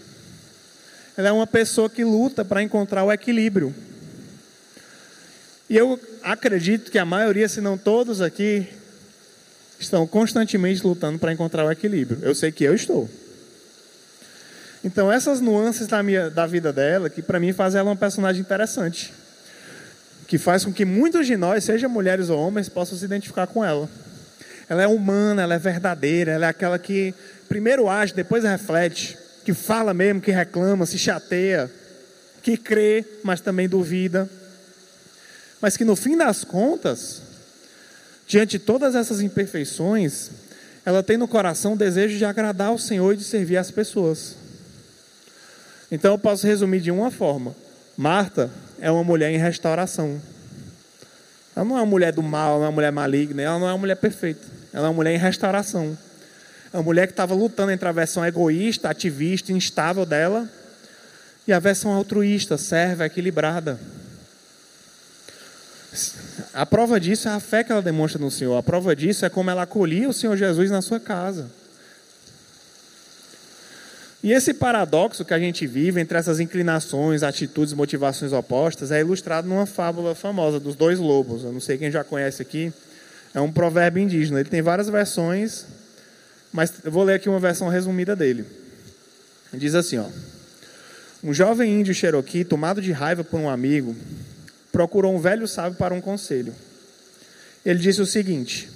Ela 1.16 1.28
é 1.30 1.32
uma 1.32 1.46
pessoa 1.46 1.90
que 1.90 2.04
luta 2.04 2.44
para 2.44 2.62
encontrar 2.62 3.02
o 3.02 3.10
equilíbrio 3.10 3.74
e 5.68 5.76
eu 5.76 6.00
acredito 6.22 6.90
que 6.90 6.98
a 6.98 7.04
maioria, 7.04 7.46
se 7.48 7.60
não 7.60 7.76
todos 7.76 8.22
aqui, 8.22 8.66
estão 9.78 10.06
constantemente 10.06 10.82
lutando 10.82 11.18
para 11.18 11.32
encontrar 11.32 11.64
o 11.66 11.70
equilíbrio. 11.70 12.20
Eu 12.22 12.34
sei 12.34 12.50
que 12.50 12.64
eu 12.64 12.74
estou. 12.74 13.08
Então, 14.82 15.12
essas 15.12 15.40
nuances 15.40 15.86
da, 15.86 16.02
minha, 16.02 16.30
da 16.30 16.46
vida 16.46 16.72
dela, 16.72 17.10
que 17.10 17.20
para 17.20 17.38
mim 17.38 17.52
fazem 17.52 17.80
ela 17.80 17.90
uma 17.90 17.96
personagem 17.96 18.40
interessante, 18.40 19.12
que 20.26 20.38
faz 20.38 20.64
com 20.64 20.72
que 20.72 20.86
muitos 20.86 21.26
de 21.26 21.36
nós, 21.36 21.64
seja 21.64 21.86
mulheres 21.86 22.30
ou 22.30 22.38
homens, 22.38 22.68
possam 22.68 22.96
se 22.96 23.04
identificar 23.04 23.46
com 23.46 23.62
ela. 23.62 23.88
Ela 24.70 24.82
é 24.82 24.86
humana, 24.86 25.42
ela 25.42 25.54
é 25.54 25.58
verdadeira, 25.58 26.32
ela 26.32 26.46
é 26.46 26.48
aquela 26.48 26.78
que 26.78 27.14
primeiro 27.46 27.90
age, 27.90 28.14
depois 28.14 28.44
reflete, 28.44 29.18
que 29.44 29.52
fala 29.52 29.92
mesmo, 29.92 30.20
que 30.20 30.30
reclama, 30.30 30.86
se 30.86 30.98
chateia, 30.98 31.70
que 32.42 32.56
crê, 32.56 33.04
mas 33.22 33.40
também 33.40 33.68
duvida 33.68 34.28
mas 35.60 35.76
que 35.76 35.84
no 35.84 35.96
fim 35.96 36.16
das 36.16 36.44
contas, 36.44 37.22
diante 38.26 38.52
de 38.52 38.58
todas 38.58 38.94
essas 38.94 39.20
imperfeições, 39.20 40.30
ela 40.84 41.02
tem 41.02 41.16
no 41.16 41.28
coração 41.28 41.74
o 41.74 41.76
desejo 41.76 42.16
de 42.16 42.24
agradar 42.24 42.68
ao 42.68 42.78
Senhor 42.78 43.12
e 43.12 43.16
de 43.16 43.24
servir 43.24 43.56
as 43.56 43.70
pessoas. 43.70 44.36
Então 45.90 46.12
eu 46.12 46.18
posso 46.18 46.46
resumir 46.46 46.80
de 46.80 46.90
uma 46.90 47.10
forma: 47.10 47.54
Marta 47.96 48.50
é 48.80 48.90
uma 48.90 49.04
mulher 49.04 49.30
em 49.30 49.38
restauração. 49.38 50.20
Ela 51.54 51.64
não 51.64 51.76
é 51.76 51.80
uma 51.80 51.86
mulher 51.86 52.12
do 52.12 52.22
mal, 52.22 52.58
não 52.58 52.64
é 52.64 52.68
uma 52.68 52.72
mulher 52.72 52.92
maligna, 52.92 53.42
ela 53.42 53.58
não 53.58 53.68
é 53.68 53.72
uma 53.72 53.78
mulher 53.78 53.96
perfeita. 53.96 54.46
Ela 54.72 54.86
é 54.86 54.88
uma 54.88 54.94
mulher 54.94 55.14
em 55.14 55.18
restauração. 55.18 55.98
É 56.72 56.76
uma 56.76 56.82
mulher 56.82 57.06
que 57.06 57.12
estava 57.12 57.34
lutando 57.34 57.72
entre 57.72 57.88
a 57.88 57.92
versão 57.92 58.24
egoísta, 58.24 58.88
ativista, 58.88 59.52
instável 59.52 60.06
dela 60.06 60.48
e 61.46 61.52
a 61.52 61.58
versão 61.58 61.92
altruísta, 61.92 62.58
serva, 62.58 63.06
equilibrada. 63.06 63.80
A 66.52 66.66
prova 66.66 67.00
disso 67.00 67.28
é 67.28 67.32
a 67.32 67.40
fé 67.40 67.64
que 67.64 67.72
ela 67.72 67.82
demonstra 67.82 68.20
no 68.20 68.30
Senhor. 68.30 68.56
A 68.56 68.62
prova 68.62 68.94
disso 68.94 69.24
é 69.24 69.30
como 69.30 69.50
ela 69.50 69.62
acolhia 69.62 70.08
o 70.08 70.12
Senhor 70.12 70.36
Jesus 70.36 70.70
na 70.70 70.82
sua 70.82 71.00
casa. 71.00 71.50
E 74.22 74.32
esse 74.32 74.52
paradoxo 74.52 75.24
que 75.24 75.32
a 75.32 75.38
gente 75.38 75.66
vive 75.66 76.00
entre 76.00 76.18
essas 76.18 76.40
inclinações, 76.40 77.22
atitudes, 77.22 77.72
motivações 77.72 78.32
opostas 78.32 78.90
é 78.90 79.00
ilustrado 79.00 79.48
numa 79.48 79.64
fábula 79.64 80.14
famosa 80.14 80.58
dos 80.58 80.74
dois 80.74 80.98
lobos. 80.98 81.44
Eu 81.44 81.52
não 81.52 81.60
sei 81.60 81.78
quem 81.78 81.90
já 81.90 82.02
conhece 82.02 82.42
aqui. 82.42 82.72
É 83.32 83.40
um 83.40 83.52
provérbio 83.52 84.02
indígena. 84.02 84.40
Ele 84.40 84.48
tem 84.48 84.60
várias 84.60 84.88
versões, 84.88 85.66
mas 86.52 86.72
eu 86.84 86.90
vou 86.90 87.04
ler 87.04 87.14
aqui 87.14 87.28
uma 87.28 87.38
versão 87.38 87.68
resumida 87.68 88.16
dele. 88.16 88.44
Diz 89.54 89.74
assim, 89.74 89.98
ó: 89.98 90.06
Um 91.22 91.32
jovem 91.32 91.80
índio 91.80 91.94
Cherokee, 91.94 92.44
tomado 92.44 92.82
de 92.82 92.90
raiva 92.90 93.22
por 93.22 93.38
um 93.38 93.48
amigo, 93.48 93.94
procurou 94.78 95.12
um 95.12 95.18
velho 95.18 95.48
sábio 95.48 95.76
para 95.76 95.92
um 95.92 96.00
conselho. 96.00 96.54
Ele 97.66 97.80
disse 97.80 98.00
o 98.00 98.06
seguinte: 98.06 98.70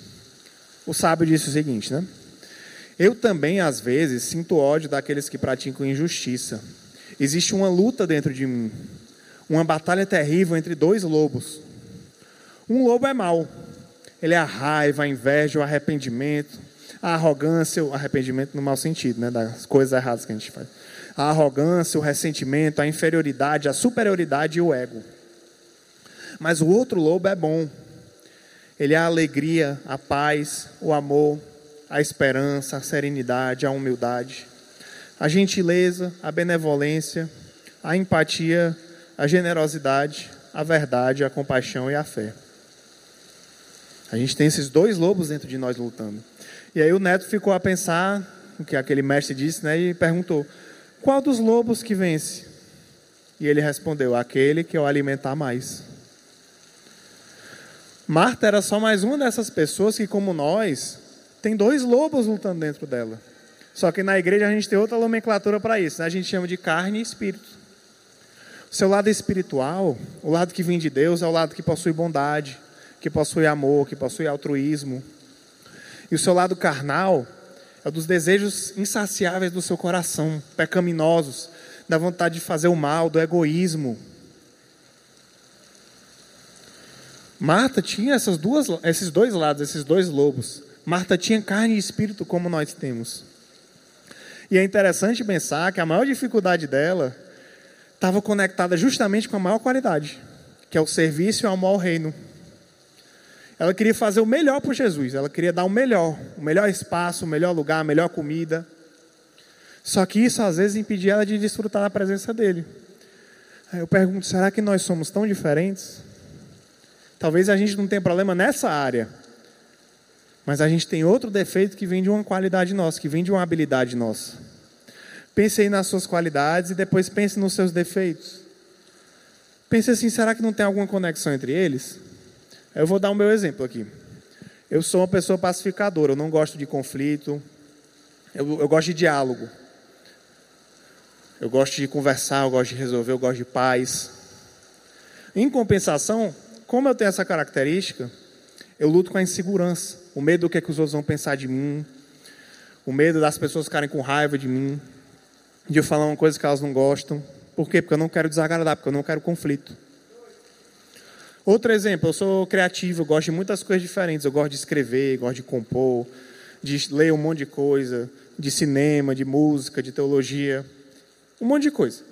O 0.85 0.93
sábio 0.93 1.25
disse 1.25 1.49
o 1.49 1.53
seguinte, 1.53 1.93
né? 1.93 2.05
Eu 2.99 3.15
também, 3.15 3.61
às 3.61 3.79
vezes, 3.79 4.25
sinto 4.25 4.57
ódio 4.57 4.89
daqueles 4.89 5.29
que 5.29 5.39
praticam 5.39 5.87
injustiça. 5.87 6.61
Existe 7.21 7.55
uma 7.55 7.69
luta 7.69 8.05
dentro 8.05 8.35
de 8.35 8.45
mim, 8.49 8.73
uma 9.49 9.63
batalha 9.63 10.05
terrível 10.05 10.57
entre 10.57 10.75
dois 10.75 11.05
lobos. 11.05 11.61
Um 12.69 12.85
lobo 12.85 13.07
é 13.07 13.15
mau, 13.15 13.47
ele 14.21 14.35
é 14.35 14.39
a 14.39 14.45
raiva, 14.45 15.05
a 15.05 15.07
inveja, 15.07 15.61
o 15.61 15.63
arrependimento, 15.63 16.59
a 17.01 17.15
arrogância, 17.15 17.85
o 17.85 17.95
arrependimento 17.95 18.57
no 18.57 18.63
mau 18.63 18.77
sentido, 18.77 19.21
né, 19.21 19.31
das 19.31 19.67
coisas 19.67 19.93
erradas 19.93 20.25
que 20.25 20.33
a 20.33 20.35
gente 20.35 20.51
faz. 20.51 20.67
A 21.17 21.31
arrogância, 21.31 22.01
o 22.01 22.03
ressentimento, 22.03 22.83
a 22.83 22.89
inferioridade, 22.89 23.69
a 23.69 23.73
superioridade 23.73 24.59
e 24.59 24.61
o 24.61 24.75
ego. 24.75 25.01
Mas 26.43 26.61
o 26.61 26.67
outro 26.67 27.01
lobo 27.01 27.29
é 27.29 27.37
bom. 27.37 27.69
Ele 28.79 28.95
é 28.95 28.97
a 28.97 29.05
alegria, 29.07 29.81
a 29.87 29.97
paz, 29.97 30.71
o 30.81 30.93
amor, 30.93 31.39
a 31.89 32.01
esperança, 32.01 32.77
a 32.77 32.81
serenidade, 32.81 33.65
a 33.65 33.71
humildade, 33.71 34.45
a 35.21 35.29
gentileza, 35.29 36.13
a 36.21 36.33
benevolência, 36.33 37.31
a 37.81 37.97
empatia, 37.97 38.77
a 39.17 39.29
generosidade, 39.29 40.33
a 40.53 40.65
verdade, 40.65 41.23
a 41.23 41.31
compaixão 41.31 41.89
e 41.89 41.95
a 41.95 42.03
fé. 42.03 42.35
A 44.11 44.17
gente 44.17 44.35
tem 44.35 44.49
esses 44.49 44.69
dois 44.69 44.99
lobos 44.99 45.29
dentro 45.29 45.47
de 45.47 45.57
nós 45.57 45.77
lutando. 45.77 46.19
E 46.75 46.83
aí 46.83 46.93
o 46.93 46.99
neto 46.99 47.25
ficou 47.25 47.53
a 47.53 47.61
pensar 47.61 48.21
o 48.59 48.65
que 48.65 48.75
aquele 48.75 49.01
mestre 49.01 49.33
disse, 49.33 49.63
né, 49.63 49.79
e 49.79 49.95
perguntou: 49.95 50.45
qual 51.01 51.23
dos 51.23 51.39
lobos 51.39 51.85
que 51.85 51.95
vence? 51.95 52.47
E 53.39 53.47
ele 53.47 53.61
respondeu: 53.61 54.17
aquele 54.17 54.65
que 54.65 54.77
eu 54.77 54.85
alimentar 54.85 55.37
mais. 55.37 55.92
Marta 58.07 58.47
era 58.47 58.61
só 58.61 58.81
mais 58.81 59.05
uma 59.05 59.17
dessas 59.17 59.49
pessoas 59.49 59.97
que, 59.97 60.07
como 60.07 60.33
nós, 60.33 60.99
tem 61.41 61.57
dois 61.57 61.83
lobos 61.83 62.27
lutando 62.27 62.61
dentro 62.61 62.87
dela. 62.87 63.21
Só 63.73 63.91
que 63.91 64.03
na 64.03 64.19
igreja 64.19 64.47
a 64.47 64.51
gente 64.51 64.69
tem 64.69 64.79
outra 64.79 64.99
nomenclatura 64.99 65.59
para 65.61 65.81
isso, 65.81 66.01
né? 66.01 66.07
a 66.07 66.11
gente 66.11 66.29
chama 66.29 66.47
de 66.47 66.57
carne 66.57 66.99
e 66.99 67.03
espírito. 67.03 67.49
O 68.71 68.75
seu 68.75 68.89
lado 68.89 69.09
espiritual, 69.09 69.97
o 70.23 70.31
lado 70.31 70.53
que 70.53 70.63
vem 70.63 70.79
de 70.79 70.91
Deus, 70.91 71.23
é 71.23 71.27
o 71.27 71.31
lado 71.31 71.55
que 71.55 71.63
possui 71.63 71.93
bondade, 71.93 72.59
que 73.01 73.09
possui 73.09 73.47
amor, 73.47 73.89
que 73.89 73.97
possui 73.97 74.27
altruísmo. 74.27 75.03
E 76.11 76.15
o 76.15 76.19
seu 76.19 76.35
lado 76.35 76.57
carnal 76.57 77.27
é 77.85 77.89
o 77.89 77.93
dos 77.93 78.07
desejos 78.07 78.77
insaciáveis 78.77 79.53
do 79.53 79.63
seu 79.63 79.77
coração, 79.77 80.43
pecaminosos, 80.57 81.49
da 81.89 81.99
vontade 81.99 82.37
de 82.37 82.41
fazer 82.41 82.69
o 82.69 82.77
mal, 82.77 83.11
do 83.11 83.21
egoísmo. 83.21 83.99
Marta 87.43 87.83
tinha 87.83 88.15
essas 88.15 88.39
duas, 88.39 88.69
esses 88.85 89.11
dois 89.11 89.35
lados, 89.35 89.61
esses 89.61 89.83
dois 89.83 90.09
lobos. 90.09 90.63
Marta 90.85 91.19
tinha 91.19 91.43
carne 91.43 91.75
e 91.75 91.79
espírito 91.79 92.25
como 92.25 92.49
nós 92.49 92.73
temos. 92.73 93.25
E 94.49 94.57
é 94.57 94.63
interessante 94.63 95.25
pensar 95.25 95.73
que 95.73 95.81
a 95.81 95.85
maior 95.85 96.07
dificuldade 96.07 96.69
dela 96.69 97.17
estava 97.97 98.23
conectada 98.23 98.77
justamente 98.77 99.29
com 99.29 99.35
a 99.35 99.41
maior 99.41 99.59
qualidade, 99.59 100.21
que 100.71 100.79
é 100.79 100.81
o 100.81 100.87
serviço 100.87 101.45
ao 101.49 101.77
reino. 101.77 102.15
Ela 103.59 103.75
queria 103.75 103.93
fazer 103.93 104.21
o 104.21 104.27
melhor 104.27 104.61
para 104.61 104.73
Jesus, 104.73 105.13
ela 105.13 105.29
queria 105.29 105.53
dar 105.53 105.65
o 105.65 105.69
melhor, 105.69 106.17
o 106.39 106.43
melhor 106.43 106.69
espaço, 106.69 107.25
o 107.25 107.29
melhor 107.29 107.51
lugar, 107.51 107.81
a 107.81 107.85
melhor 107.85 108.09
comida. 108.09 108.65
Só 109.83 110.07
que 110.07 110.21
isso 110.21 110.41
às 110.45 110.59
vezes 110.59 110.77
impedia 110.77 111.15
ela 111.15 111.27
de 111.27 111.37
desfrutar 111.41 111.83
da 111.83 111.91
presença 111.91 112.33
dele. 112.33 112.65
Aí 113.73 113.81
eu 113.81 113.89
pergunto: 113.89 114.27
será 114.27 114.49
que 114.49 114.63
nós 114.63 114.83
somos 114.83 115.11
tão 115.11 115.27
diferentes? 115.27 116.12
Talvez 117.23 117.49
a 117.49 117.57
gente 117.57 117.77
não 117.77 117.87
tenha 117.87 118.01
problema 118.01 118.35
nessa 118.35 118.69
área, 118.69 119.09
mas 120.45 120.61
a 120.61 120.69
gente 120.69 120.89
tem 120.89 121.05
outro 121.05 121.31
defeito 121.31 121.77
que 121.77 121.87
vem 121.87 122.03
de 122.03 122.11
uma 122.11 122.25
qualidade 122.25 122.75
nossa, 122.75 123.01
que 123.01 123.09
vem 123.09 123.23
de 123.23 123.31
uma 123.31 123.41
habilidade 123.41 123.95
nossa. 123.95 124.33
Pense 125.33 125.61
aí 125.61 125.69
nas 125.69 125.87
suas 125.87 126.05
qualidades 126.05 126.73
e 126.73 126.75
depois 126.75 127.09
pense 127.09 127.39
nos 127.39 127.53
seus 127.53 127.71
defeitos. 127.71 128.41
Pense 129.71 129.89
assim, 129.89 130.11
será 130.11 130.35
que 130.35 130.43
não 130.43 130.53
tem 130.53 130.67
alguma 130.67 130.85
conexão 130.85 131.33
entre 131.33 131.53
eles? 131.53 132.01
Eu 132.75 132.89
vou 132.89 132.99
dar 132.99 133.11
o 133.11 133.15
meu 133.15 133.31
exemplo 133.31 133.65
aqui. 133.65 133.87
Eu 134.69 134.83
sou 134.83 135.03
uma 135.03 135.07
pessoa 135.07 135.39
pacificadora, 135.39 136.13
eu 136.13 136.17
não 136.17 136.29
gosto 136.29 136.59
de 136.59 136.67
conflito, 136.67 137.41
eu, 138.35 138.59
eu 138.63 138.69
gosto 138.69 138.87
de 138.87 138.95
diálogo. 138.95 139.49
Eu 141.41 141.49
gosto 141.49 141.77
de 141.77 141.87
conversar, 141.87 142.47
eu 142.47 142.51
gosto 142.51 142.71
de 142.71 142.81
resolver, 142.81 143.13
eu 143.13 143.19
gosto 143.21 143.37
de 143.37 143.45
paz. 143.45 144.11
Em 145.37 145.49
compensação, 145.49 146.35
como 146.67 146.89
eu 146.89 146.95
tenho 146.95 147.09
essa 147.09 147.25
característica, 147.25 148.11
eu 148.79 148.89
luto 148.89 149.11
com 149.11 149.19
a 149.19 149.23
insegurança 149.23 149.99
o 150.15 150.21
medo 150.21 150.43
do 150.43 150.51
que, 150.51 150.59
é 150.59 150.61
que 150.61 150.71
os 150.71 150.79
outros 150.79 150.93
vão 150.93 151.03
pensar 151.03 151.37
de 151.37 151.49
mim, 151.49 151.85
o 152.85 152.93
medo 152.93 153.21
das 153.21 153.39
pessoas 153.39 153.67
ficarem 153.67 153.89
com 153.89 154.01
raiva 154.01 154.37
de 154.37 154.49
mim, 154.49 154.81
de 155.69 155.79
eu 155.79 155.85
falar 155.85 156.07
uma 156.07 156.17
coisa 156.17 156.39
que 156.39 156.45
elas 156.45 156.61
não 156.61 156.73
gostam. 156.73 157.23
Por 157.55 157.69
quê? 157.69 157.81
Porque 157.81 157.95
eu 157.95 157.99
não 157.99 158.09
quero 158.09 158.29
desagradar, 158.29 158.77
porque 158.77 158.89
eu 158.89 158.93
não 158.93 159.03
quero 159.03 159.21
conflito. 159.21 159.77
Outro 161.45 161.73
exemplo, 161.73 162.09
eu 162.09 162.13
sou 162.13 162.47
criativo, 162.47 163.03
eu 163.03 163.07
gosto 163.07 163.27
de 163.27 163.31
muitas 163.33 163.63
coisas 163.63 163.83
diferentes. 163.83 164.25
Eu 164.25 164.33
gosto 164.33 164.51
de 164.51 164.57
escrever, 164.57 165.19
gosto 165.19 165.37
de 165.37 165.43
compor, 165.43 166.07
de 166.63 166.89
ler 166.93 167.13
um 167.13 167.17
monte 167.17 167.39
de 167.39 167.47
coisa, 167.47 168.11
de 168.39 168.51
cinema, 168.51 169.15
de 169.15 169.25
música, 169.25 169.83
de 169.83 169.91
teologia, 169.91 170.65
um 171.41 171.47
monte 171.47 171.65
de 171.65 171.71
coisa. 171.71 172.03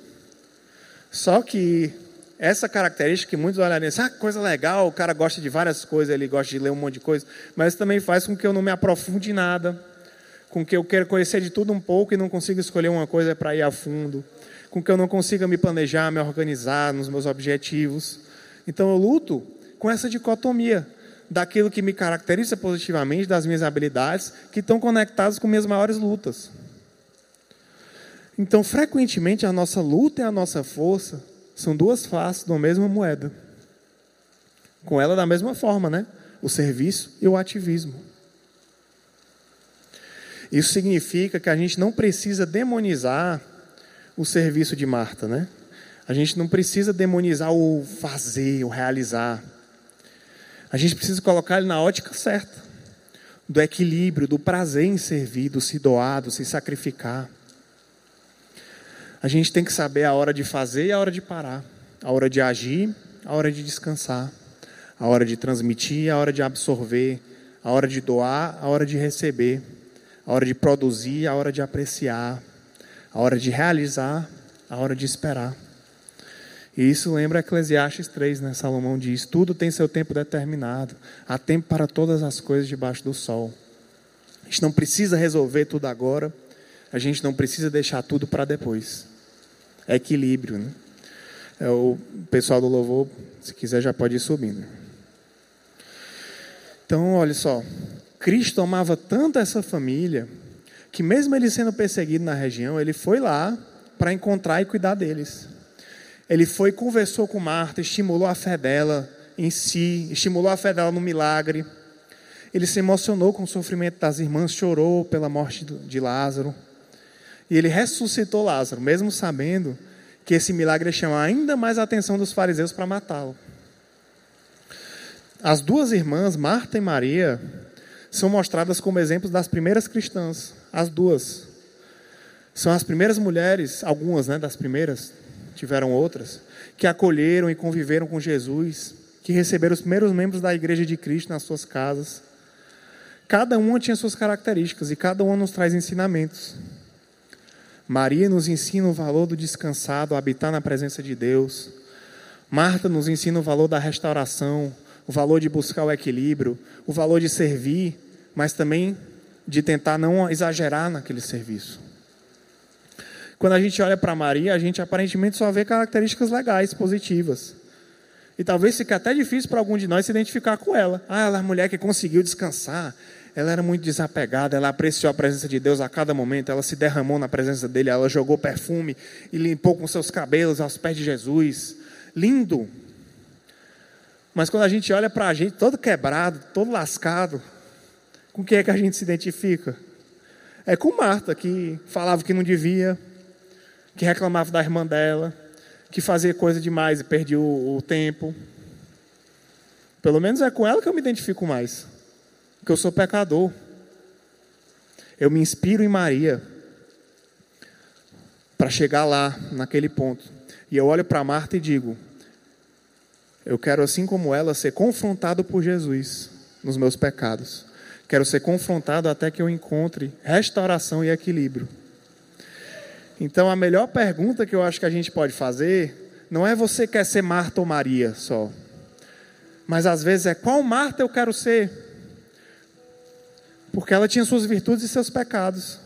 Só 1.11 1.43
que 1.43 1.93
essa 2.41 2.71
característica 2.71 3.29
que 3.29 3.37
muitos 3.37 3.59
olharem 3.59 3.87
assim, 3.87 4.01
ah, 4.01 4.09
coisa 4.09 4.41
legal, 4.41 4.89
o 4.89 4.93
cara 4.93 5.13
gosta 5.13 5.43
de 5.43 5.51
várias 5.51 5.85
coisas, 5.85 6.15
ele 6.15 6.27
gosta 6.27 6.51
de 6.51 6.59
ler 6.59 6.71
um 6.71 6.75
monte 6.75 6.95
de 6.95 7.01
coisa, 7.01 7.27
mas 7.55 7.75
também 7.75 8.01
faz 8.01 8.27
com 8.27 8.35
que 8.35 8.47
eu 8.47 8.53
não 8.55 8.63
me 8.63 8.71
aprofunde 8.71 9.31
em 9.31 9.35
nada, 9.35 9.79
com 10.49 10.65
que 10.65 10.75
eu 10.75 10.83
queira 10.83 11.05
conhecer 11.05 11.43
de 11.43 11.51
tudo 11.51 11.71
um 11.71 11.79
pouco 11.79 12.15
e 12.15 12.17
não 12.17 12.31
consiga 12.31 12.59
escolher 12.59 12.89
uma 12.89 13.07
coisa 13.07 13.37
para 13.37 13.55
ir 13.55 13.61
a 13.61 13.71
fundo, 13.71 14.25
com 14.71 14.83
que 14.83 14.91
eu 14.91 14.97
não 14.97 15.07
consiga 15.07 15.47
me 15.47 15.59
planejar, 15.59 16.11
me 16.11 16.19
organizar 16.19 16.95
nos 16.95 17.11
meus 17.11 17.27
objetivos. 17.27 18.21
Então 18.67 18.89
eu 18.89 18.97
luto 18.97 19.47
com 19.79 19.91
essa 19.91 20.09
dicotomia 20.09 20.87
daquilo 21.29 21.71
que 21.71 21.83
me 21.83 21.93
caracteriza 21.93 22.57
positivamente, 22.57 23.27
das 23.27 23.45
minhas 23.45 23.63
habilidades, 23.63 24.33
que 24.51 24.61
estão 24.61 24.81
conectadas 24.81 25.39
com 25.39 25.47
minhas 25.47 25.67
maiores 25.67 25.99
lutas. 25.99 26.51
Então, 28.39 28.65
frequentemente, 28.65 29.45
a 29.45 29.53
nossa 29.53 29.83
luta 29.83 30.23
e 30.23 30.25
a 30.25 30.33
nossa 30.33 30.65
força 30.65 31.30
são 31.61 31.77
duas 31.77 32.07
faces 32.07 32.45
uma 32.45 32.59
mesma 32.59 32.89
moeda. 32.89 33.31
Com 34.85 35.01
ela 35.01 35.15
da 35.15 35.27
mesma 35.27 35.55
forma, 35.55 35.91
né? 35.91 36.07
O 36.41 36.49
serviço 36.49 37.17
e 37.21 37.29
o 37.29 37.37
ativismo. 37.37 37.95
Isso 40.51 40.73
significa 40.73 41.39
que 41.39 41.51
a 41.51 41.57
gente 41.57 41.79
não 41.79 41.93
precisa 41.93 42.47
demonizar 42.47 43.41
o 44.17 44.25
serviço 44.25 44.75
de 44.75 44.87
Marta, 44.87 45.29
né? 45.29 45.47
A 46.09 46.15
gente 46.15 46.37
não 46.39 46.49
precisa 46.49 46.93
demonizar 46.93 47.53
o 47.53 47.87
fazer, 48.01 48.65
o 48.65 48.69
realizar. 48.69 49.43
A 50.73 50.77
gente 50.77 50.97
precisa 50.97 51.21
colocar 51.21 51.59
ele 51.59 51.67
na 51.67 51.81
ótica 51.81 52.13
certa, 52.15 52.57
do 53.49 53.61
equilíbrio, 53.61 54.27
do 54.27 54.39
prazer 54.39 54.87
em 54.87 54.97
servir, 54.97 55.51
do 55.51 55.61
se 55.61 55.79
doar, 55.79 56.23
do 56.23 56.31
se 56.31 56.45
sacrificar. 56.45 57.29
A 59.23 59.29
gente 59.29 59.53
tem 59.53 59.63
que 59.63 59.73
saber 59.73 60.05
a 60.05 60.13
hora 60.13 60.33
de 60.33 60.45
fazer 60.45 60.87
e 60.87 60.93
a 60.93 60.99
hora 60.99 61.11
de 61.11 61.21
parar, 61.21 61.65
a 62.03 62.11
hora 62.11 62.29
de 62.29 62.41
agir, 62.41 62.95
a 63.25 63.35
hora 63.35 63.53
de 63.53 63.63
descansar, 63.63 64.31
a 64.99 65.07
hora 65.07 65.25
de 65.25 65.37
transmitir, 65.37 66.13
a 66.13 66.17
hora 66.17 66.33
de 66.33 66.43
absorver, 66.43 67.21
a 67.63 67.71
hora 67.71 67.87
de 67.87 68.01
doar, 68.01 68.59
a 68.63 68.69
hora 68.69 68.87
de 68.87 68.97
receber, 68.97 69.61
a 70.27 70.33
hora 70.33 70.47
de 70.47 70.55
produzir, 70.55 71.27
a 71.27 71.35
hora 71.35 71.53
de 71.53 71.61
apreciar, 71.61 72.43
a 73.13 73.19
hora 73.19 73.39
de 73.39 73.51
realizar 73.51 74.29
a 74.71 74.77
hora 74.77 74.95
de 74.95 75.05
esperar. 75.05 75.55
E 76.77 76.89
isso 76.89 77.13
lembra 77.13 77.41
Eclesiastes 77.41 78.07
3, 78.07 78.41
né? 78.41 78.55
Salomão 78.55 78.97
diz: 78.97 79.27
Tudo 79.27 79.53
tem 79.53 79.71
seu 79.71 79.89
tempo 79.89 80.15
determinado, 80.15 80.95
há 81.29 81.37
tempo 81.37 81.67
para 81.69 81.89
todas 81.89 82.23
as 82.23 82.41
coisas 82.41 82.69
debaixo 82.69 83.03
do 83.03 83.13
sol. 83.13 83.53
A 84.43 84.47
gente 84.47 84.63
não 84.63 84.71
precisa 84.71 85.17
resolver 85.17 85.65
tudo 85.65 85.87
agora, 85.87 86.33
a 86.93 86.99
gente 86.99 87.23
não 87.25 87.35
precisa 87.35 87.69
deixar 87.69 88.03
tudo 88.03 88.27
para 88.27 88.45
depois. 88.45 89.10
É 89.87 89.97
equilíbrio, 89.97 90.59
né? 90.59 90.71
É 91.59 91.69
o 91.69 91.99
pessoal 92.31 92.61
do 92.61 92.69
louvor, 92.69 93.07
se 93.41 93.53
quiser, 93.53 93.81
já 93.81 93.93
pode 93.93 94.17
ir 94.17 94.21
subindo. 94.21 94.65
Então, 96.87 97.15
olha 97.15 97.35
só, 97.35 97.63
Cristo 98.19 98.61
amava 98.61 98.97
tanto 98.97 99.39
essa 99.39 99.63
família 99.63 100.27
que 100.91 101.03
mesmo 101.03 101.37
ele 101.37 101.51
sendo 101.51 101.73
perseguido 101.73 102.25
na 102.25 102.35
região, 102.35 102.81
ele 102.81 102.93
foi 102.93 103.21
lá 103.21 103.57
para 103.99 104.13
encontrar 104.13 104.61
e 104.61 104.65
cuidar 104.65 104.95
deles. 104.95 105.47
Ele 106.29 106.47
foi, 106.47 106.73
conversou 106.73 107.29
com 107.29 107.39
Marta, 107.39 107.81
estimulou 107.81 108.27
a 108.27 108.35
fé 108.35 108.57
dela 108.57 109.09
em 109.37 109.51
si, 109.51 110.09
estimulou 110.11 110.51
a 110.51 110.57
fé 110.57 110.73
dela 110.73 110.93
no 110.93 111.01
milagre. 111.01 111.65
Ele 112.53 112.67
se 112.67 112.79
emocionou 112.79 113.33
com 113.33 113.43
o 113.43 113.47
sofrimento 113.47 113.99
das 114.01 114.19
irmãs, 114.19 114.53
chorou 114.53 115.05
pela 115.05 115.29
morte 115.29 115.65
de 115.65 116.01
Lázaro. 116.01 116.55
E 117.51 117.59
ele 117.59 117.69
ressuscitou 117.69 118.45
Lázaro, 118.45 118.81
mesmo 118.81 119.11
sabendo 119.11 119.77
que 120.25 120.35
esse 120.35 120.53
milagre 120.53 120.89
ia 120.89 120.93
chamar 120.93 121.25
ainda 121.25 121.57
mais 121.57 121.77
a 121.77 121.83
atenção 121.83 122.17
dos 122.17 122.33
fariseus 122.33 122.71
para 122.71 122.87
matá-lo. 122.87 123.37
As 125.43 125.61
duas 125.61 125.91
irmãs, 125.91 126.37
Marta 126.37 126.79
e 126.79 126.81
Maria, 126.81 127.41
são 128.11 128.29
mostradas 128.29 128.79
como 128.79 128.99
exemplos 128.99 129.33
das 129.33 129.49
primeiras 129.49 129.89
cristãs. 129.89 130.55
As 130.73 130.89
duas. 130.89 131.49
São 132.55 132.71
as 132.73 132.85
primeiras 132.85 133.19
mulheres, 133.19 133.83
algumas 133.83 134.29
né, 134.29 134.39
das 134.39 134.55
primeiras, 134.55 135.13
tiveram 135.57 135.91
outras, 135.91 136.41
que 136.77 136.87
acolheram 136.87 137.51
e 137.51 137.55
conviveram 137.55 138.07
com 138.07 138.21
Jesus, 138.21 138.95
que 139.23 139.33
receberam 139.33 139.75
os 139.75 139.81
primeiros 139.81 140.13
membros 140.13 140.41
da 140.41 140.55
igreja 140.55 140.85
de 140.85 140.97
Cristo 140.97 141.31
nas 141.31 141.43
suas 141.43 141.65
casas. 141.65 142.23
Cada 143.27 143.59
uma 143.59 143.81
tinha 143.81 143.97
suas 143.97 144.15
características 144.15 144.91
e 144.91 144.97
cada 144.97 145.25
uma 145.25 145.37
nos 145.37 145.53
traz 145.53 145.73
ensinamentos. 145.73 146.57
Maria 147.91 148.29
nos 148.29 148.47
ensina 148.47 148.87
o 148.87 148.93
valor 148.93 149.27
do 149.27 149.37
descansado, 149.37 150.15
habitar 150.15 150.53
na 150.53 150.61
presença 150.61 151.03
de 151.03 151.13
Deus. 151.17 151.71
Marta 152.49 152.89
nos 152.89 153.09
ensina 153.09 153.41
o 153.41 153.43
valor 153.43 153.67
da 153.67 153.81
restauração, 153.81 154.73
o 155.09 155.11
valor 155.11 155.41
de 155.41 155.49
buscar 155.49 155.83
o 155.83 155.91
equilíbrio, 155.91 156.57
o 156.87 156.93
valor 156.93 157.21
de 157.21 157.29
servir, 157.29 157.99
mas 158.33 158.53
também 158.53 158.97
de 159.45 159.61
tentar 159.61 159.99
não 159.99 160.31
exagerar 160.31 160.89
naquele 160.89 161.21
serviço. 161.21 161.81
Quando 163.41 163.55
a 163.55 163.61
gente 163.61 163.83
olha 163.83 163.97
para 163.97 164.15
Maria, 164.15 164.55
a 164.55 164.59
gente 164.61 164.81
aparentemente 164.81 165.37
só 165.37 165.51
vê 165.51 165.65
características 165.65 166.31
legais, 166.31 166.73
positivas. 166.73 167.57
E 168.39 168.45
talvez 168.45 168.77
fique 168.77 168.95
até 168.95 169.13
difícil 169.13 169.51
para 169.51 169.59
algum 169.59 169.77
de 169.77 169.89
nós 169.89 170.07
se 170.07 170.13
identificar 170.13 170.57
com 170.59 170.77
ela. 170.77 171.05
Ah, 171.09 171.27
ela 171.27 171.39
é 171.39 171.41
a 171.41 171.43
mulher 171.43 171.69
que 171.69 171.77
conseguiu 171.77 172.23
descansar. 172.23 172.95
Ela 173.35 173.53
era 173.53 173.63
muito 173.63 173.83
desapegada, 173.83 174.57
ela 174.57 174.69
apreciou 174.69 175.11
a 175.11 175.15
presença 175.15 175.49
de 175.49 175.61
Deus 175.61 175.81
a 175.81 175.89
cada 175.89 176.13
momento, 176.13 176.51
ela 176.51 176.63
se 176.63 176.75
derramou 176.75 177.19
na 177.19 177.29
presença 177.29 177.69
dele, 177.69 177.89
ela 177.89 178.09
jogou 178.09 178.37
perfume 178.37 178.97
e 179.33 179.39
limpou 179.39 179.77
com 179.77 179.87
seus 179.87 180.11
cabelos 180.11 180.61
aos 180.61 180.77
pés 180.77 180.97
de 180.97 181.05
Jesus. 181.05 181.77
Lindo. 182.15 182.69
Mas 184.35 184.51
quando 184.51 184.65
a 184.65 184.69
gente 184.69 184.93
olha 184.93 185.09
para 185.09 185.29
a 185.29 185.35
gente 185.35 185.53
todo 185.53 185.79
quebrado, 185.79 186.41
todo 186.53 186.71
lascado, 186.71 187.41
com 188.33 188.45
quem 188.45 188.59
é 188.59 188.65
que 188.65 188.71
a 188.71 188.77
gente 188.77 188.97
se 188.97 189.05
identifica? 189.05 189.77
É 190.67 190.77
com 190.77 190.97
Marta, 190.97 191.35
que 191.35 191.79
falava 191.87 192.23
que 192.23 192.35
não 192.35 192.43
devia, 192.43 192.99
que 193.97 194.05
reclamava 194.05 194.51
da 194.51 194.61
irmã 194.61 194.87
dela, 194.87 195.33
que 195.91 196.01
fazia 196.01 196.33
coisa 196.33 196.61
demais 196.61 197.01
e 197.01 197.05
perdia 197.05 197.39
o, 197.41 197.77
o 197.77 197.83
tempo. 197.83 198.35
Pelo 200.01 200.21
menos 200.21 200.41
é 200.41 200.51
com 200.51 200.67
ela 200.67 200.81
que 200.81 200.89
eu 200.89 200.95
me 200.95 201.01
identifico 201.01 201.47
mais, 201.47 201.87
porque 202.61 202.71
eu 202.71 202.77
sou 202.77 202.93
pecador. 202.93 203.51
Eu 205.19 205.31
me 205.31 205.41
inspiro 205.41 205.83
em 205.83 205.89
Maria 205.89 206.41
para 208.57 208.71
chegar 208.71 209.05
lá, 209.05 209.39
naquele 209.53 209.89
ponto. 209.89 210.25
E 210.71 210.77
eu 210.77 210.87
olho 210.87 211.05
para 211.05 211.25
Marta 211.25 211.57
e 211.57 211.61
digo: 211.61 211.97
eu 213.45 213.59
quero, 213.59 213.83
assim 213.83 214.07
como 214.07 214.35
ela, 214.35 214.55
ser 214.55 214.73
confrontado 214.73 215.43
por 215.43 215.63
Jesus 215.63 216.31
nos 216.63 216.77
meus 216.77 216.95
pecados. 216.95 217.65
Quero 218.07 218.25
ser 218.25 218.41
confrontado 218.41 219.09
até 219.09 219.31
que 219.31 219.41
eu 219.41 219.49
encontre 219.49 220.13
restauração 220.23 221.05
e 221.05 221.11
equilíbrio. 221.11 221.69
Então, 223.21 223.51
a 223.51 223.57
melhor 223.57 223.87
pergunta 223.89 224.47
que 224.47 224.55
eu 224.55 224.63
acho 224.63 224.81
que 224.81 224.87
a 224.87 224.91
gente 224.91 225.11
pode 225.11 225.33
fazer 225.33 226.27
não 226.31 226.47
é 226.47 226.55
você 226.55 226.87
quer 226.87 227.05
ser 227.05 227.23
Marta 227.23 227.61
ou 227.61 227.67
Maria 227.67 228.15
só, 228.15 228.51
mas 229.67 229.85
às 229.85 230.03
vezes 230.03 230.27
é 230.27 230.35
qual 230.35 230.63
Marta 230.63 231.03
eu 231.03 231.09
quero 231.09 231.33
ser, 231.33 231.90
porque 233.73 233.95
ela 233.95 234.09
tinha 234.09 234.25
suas 234.25 234.45
virtudes 234.45 234.85
e 234.85 234.89
seus 234.89 235.11
pecados. 235.11 235.79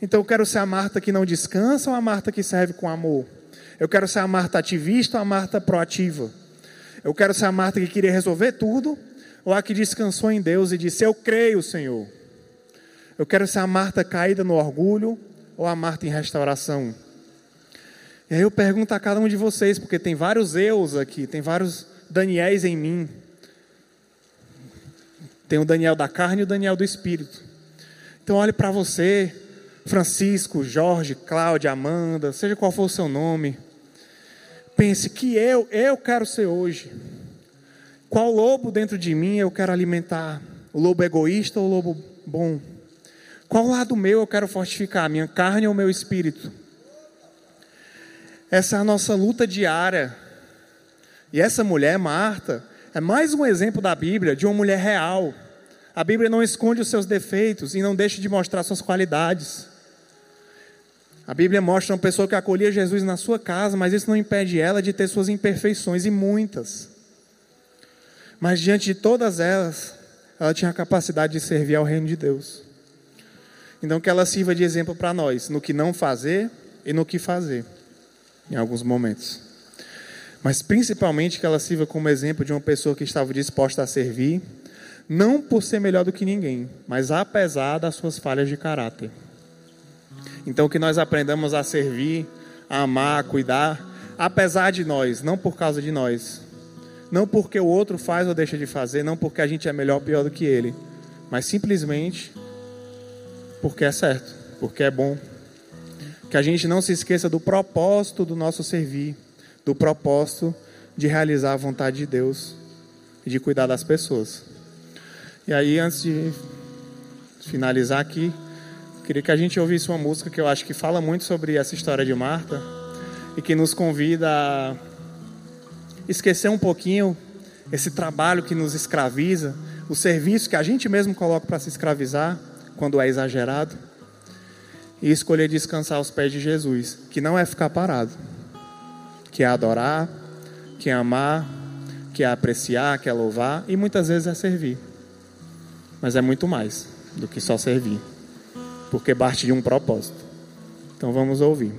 Então, 0.00 0.20
eu 0.20 0.24
quero 0.24 0.44
ser 0.44 0.58
a 0.58 0.66
Marta 0.66 1.00
que 1.00 1.10
não 1.10 1.24
descansa 1.24 1.90
ou 1.90 1.96
a 1.96 2.00
Marta 2.00 2.30
que 2.30 2.42
serve 2.42 2.74
com 2.74 2.88
amor? 2.88 3.24
Eu 3.80 3.88
quero 3.88 4.06
ser 4.06 4.20
a 4.20 4.28
Marta 4.28 4.58
ativista 4.58 5.18
ou 5.18 5.22
a 5.22 5.24
Marta 5.24 5.60
proativa? 5.60 6.30
Eu 7.02 7.14
quero 7.14 7.32
ser 7.32 7.46
a 7.46 7.52
Marta 7.52 7.80
que 7.80 7.86
queria 7.86 8.10
resolver 8.10 8.52
tudo 8.52 8.98
ou 9.44 9.54
a 9.54 9.62
que 9.62 9.72
descansou 9.72 10.30
em 10.30 10.40
Deus 10.40 10.72
e 10.72 10.78
disse: 10.78 11.04
Eu 11.04 11.14
creio, 11.14 11.62
Senhor. 11.62 12.06
Eu 13.18 13.24
quero 13.24 13.46
ser 13.46 13.60
a 13.60 13.66
Marta 13.66 14.04
caída 14.04 14.44
no 14.44 14.54
orgulho 14.54 15.18
ou 15.56 15.66
a 15.66 15.74
Marta 15.74 16.06
em 16.06 16.10
restauração. 16.10 16.94
E 18.28 18.34
aí 18.34 18.40
eu 18.40 18.50
pergunto 18.50 18.92
a 18.92 19.00
cada 19.00 19.20
um 19.20 19.28
de 19.28 19.36
vocês, 19.36 19.78
porque 19.78 19.98
tem 19.98 20.14
vários 20.14 20.56
eus 20.56 20.96
aqui, 20.96 21.26
tem 21.26 21.40
vários 21.40 21.86
Daniéis 22.10 22.64
em 22.64 22.76
mim. 22.76 23.08
Tem 25.48 25.58
o 25.58 25.64
Daniel 25.64 25.94
da 25.94 26.08
carne 26.08 26.40
e 26.40 26.44
o 26.44 26.46
Daniel 26.46 26.76
do 26.76 26.84
espírito. 26.84 27.42
Então 28.22 28.36
olhe 28.36 28.52
para 28.52 28.70
você, 28.70 29.34
Francisco, 29.86 30.64
Jorge, 30.64 31.14
Cláudia, 31.14 31.70
Amanda, 31.70 32.32
seja 32.32 32.56
qual 32.56 32.72
for 32.72 32.84
o 32.84 32.88
seu 32.88 33.08
nome. 33.08 33.56
Pense 34.76 35.08
que 35.08 35.36
eu, 35.36 35.68
eu 35.70 35.96
quero 35.96 36.26
ser 36.26 36.46
hoje. 36.46 36.92
Qual 38.10 38.30
lobo 38.30 38.70
dentro 38.70 38.98
de 38.98 39.14
mim 39.14 39.36
eu 39.36 39.50
quero 39.50 39.72
alimentar? 39.72 40.42
O 40.72 40.80
lobo 40.80 41.02
egoísta 41.02 41.60
ou 41.60 41.66
o 41.66 41.70
lobo 41.70 42.04
bom? 42.26 42.60
Qual 43.48 43.66
lado 43.66 43.94
meu 43.94 44.20
eu 44.20 44.26
quero 44.26 44.48
fortificar? 44.48 45.08
Minha 45.08 45.28
carne 45.28 45.68
ou 45.68 45.74
meu 45.74 45.88
espírito? 45.88 46.52
Essa 48.50 48.76
é 48.76 48.78
a 48.80 48.84
nossa 48.84 49.14
luta 49.14 49.46
diária. 49.46 50.16
E 51.32 51.40
essa 51.40 51.64
mulher, 51.64 51.98
Marta, 51.98 52.64
é 52.96 53.00
mais 53.00 53.34
um 53.34 53.44
exemplo 53.44 53.82
da 53.82 53.94
Bíblia 53.94 54.34
de 54.34 54.46
uma 54.46 54.54
mulher 54.54 54.78
real. 54.78 55.34
A 55.94 56.02
Bíblia 56.02 56.30
não 56.30 56.42
esconde 56.42 56.80
os 56.80 56.88
seus 56.88 57.04
defeitos 57.04 57.74
e 57.74 57.82
não 57.82 57.94
deixa 57.94 58.22
de 58.22 58.26
mostrar 58.26 58.62
suas 58.62 58.80
qualidades. 58.80 59.66
A 61.26 61.34
Bíblia 61.34 61.60
mostra 61.60 61.94
uma 61.94 62.00
pessoa 62.00 62.26
que 62.26 62.34
acolhia 62.34 62.72
Jesus 62.72 63.02
na 63.02 63.18
sua 63.18 63.38
casa, 63.38 63.76
mas 63.76 63.92
isso 63.92 64.08
não 64.08 64.16
impede 64.16 64.58
ela 64.58 64.80
de 64.80 64.94
ter 64.94 65.08
suas 65.08 65.28
imperfeições 65.28 66.06
e 66.06 66.10
muitas. 66.10 66.88
Mas 68.40 68.60
diante 68.60 68.86
de 68.86 68.94
todas 68.94 69.40
elas, 69.40 69.94
ela 70.40 70.54
tinha 70.54 70.70
a 70.70 70.74
capacidade 70.74 71.34
de 71.34 71.40
servir 71.40 71.74
ao 71.74 71.84
reino 71.84 72.06
de 72.06 72.16
Deus. 72.16 72.62
Então 73.82 74.00
que 74.00 74.08
ela 74.08 74.24
sirva 74.24 74.54
de 74.54 74.64
exemplo 74.64 74.96
para 74.96 75.12
nós 75.12 75.50
no 75.50 75.60
que 75.60 75.74
não 75.74 75.92
fazer 75.92 76.50
e 76.82 76.94
no 76.94 77.04
que 77.04 77.18
fazer, 77.18 77.62
em 78.50 78.56
alguns 78.56 78.82
momentos. 78.82 79.45
Mas 80.46 80.62
principalmente 80.62 81.40
que 81.40 81.44
ela 81.44 81.58
sirva 81.58 81.86
como 81.86 82.08
exemplo 82.08 82.44
de 82.44 82.52
uma 82.52 82.60
pessoa 82.60 82.94
que 82.94 83.02
estava 83.02 83.34
disposta 83.34 83.82
a 83.82 83.86
servir, 83.86 84.40
não 85.08 85.42
por 85.42 85.60
ser 85.60 85.80
melhor 85.80 86.04
do 86.04 86.12
que 86.12 86.24
ninguém, 86.24 86.70
mas 86.86 87.10
apesar 87.10 87.78
das 87.78 87.96
suas 87.96 88.16
falhas 88.16 88.48
de 88.48 88.56
caráter. 88.56 89.10
Então 90.46 90.68
que 90.68 90.78
nós 90.78 90.98
aprendamos 90.98 91.52
a 91.52 91.64
servir, 91.64 92.28
a 92.70 92.82
amar, 92.82 93.18
a 93.18 93.22
cuidar, 93.24 93.84
apesar 94.16 94.70
de 94.70 94.84
nós, 94.84 95.20
não 95.20 95.36
por 95.36 95.56
causa 95.56 95.82
de 95.82 95.90
nós. 95.90 96.42
Não 97.10 97.26
porque 97.26 97.58
o 97.58 97.66
outro 97.66 97.98
faz 97.98 98.28
ou 98.28 98.32
deixa 98.32 98.56
de 98.56 98.66
fazer, 98.66 99.02
não 99.02 99.16
porque 99.16 99.40
a 99.40 99.48
gente 99.48 99.68
é 99.68 99.72
melhor 99.72 99.96
ou 99.96 100.00
pior 100.00 100.22
do 100.22 100.30
que 100.30 100.44
ele, 100.44 100.72
mas 101.28 101.44
simplesmente 101.44 102.32
porque 103.60 103.84
é 103.84 103.90
certo, 103.90 104.32
porque 104.60 104.84
é 104.84 104.92
bom. 104.92 105.18
Que 106.30 106.36
a 106.36 106.42
gente 106.42 106.68
não 106.68 106.80
se 106.80 106.92
esqueça 106.92 107.28
do 107.28 107.40
propósito 107.40 108.24
do 108.24 108.36
nosso 108.36 108.62
servir, 108.62 109.16
do 109.66 109.74
propósito 109.74 110.54
de 110.96 111.06
realizar 111.06 111.52
a 111.52 111.56
vontade 111.56 111.98
de 111.98 112.06
Deus 112.06 112.54
e 113.26 113.28
de 113.28 113.38
cuidar 113.38 113.66
das 113.66 113.84
pessoas. 113.84 114.44
E 115.46 115.52
aí, 115.52 115.78
antes 115.78 116.02
de 116.02 116.32
finalizar 117.40 118.00
aqui, 118.00 118.32
Queria 119.06 119.22
que 119.22 119.30
a 119.30 119.36
gente 119.36 119.60
ouvisse 119.60 119.88
uma 119.88 119.96
música 119.96 120.28
que 120.28 120.40
eu 120.40 120.48
acho 120.48 120.64
que 120.64 120.74
fala 120.74 121.00
muito 121.00 121.22
sobre 121.22 121.54
essa 121.54 121.76
história 121.76 122.04
de 122.04 122.12
Marta 122.12 122.60
e 123.36 123.40
que 123.40 123.54
nos 123.54 123.72
convida 123.72 124.28
a 124.28 124.74
esquecer 126.08 126.48
um 126.48 126.58
pouquinho 126.58 127.16
esse 127.70 127.92
trabalho 127.92 128.42
que 128.42 128.52
nos 128.52 128.74
escraviza, 128.74 129.54
o 129.88 129.94
serviço 129.94 130.50
que 130.50 130.56
a 130.56 130.62
gente 130.64 130.88
mesmo 130.88 131.14
coloca 131.14 131.46
para 131.46 131.60
se 131.60 131.68
escravizar 131.68 132.36
quando 132.76 133.00
é 133.00 133.06
exagerado. 133.06 133.76
e 135.00 135.12
escolher 135.12 135.46
descansar 135.46 135.98
aos 135.98 136.10
pés 136.10 136.32
de 136.32 136.40
Jesus, 136.40 136.98
que 137.10 137.20
não 137.20 137.38
é 137.38 137.46
ficar 137.46 137.70
parado, 137.70 138.10
que 139.36 139.42
é 139.42 139.46
adorar, 139.46 140.08
que 140.78 140.88
é 140.88 140.94
amar, 140.94 141.46
que 142.14 142.22
é 142.22 142.26
apreciar, 142.26 142.98
que 142.98 143.06
é 143.06 143.12
louvar 143.12 143.66
e 143.68 143.76
muitas 143.76 144.08
vezes 144.08 144.26
é 144.26 144.32
servir. 144.32 144.78
Mas 146.00 146.16
é 146.16 146.22
muito 146.22 146.48
mais 146.48 146.88
do 147.14 147.28
que 147.28 147.38
só 147.38 147.58
servir, 147.58 148.00
porque 148.90 149.14
parte 149.14 149.44
de 149.44 149.52
um 149.52 149.60
propósito. 149.60 150.24
Então 150.96 151.12
vamos 151.12 151.42
ouvir. 151.42 151.74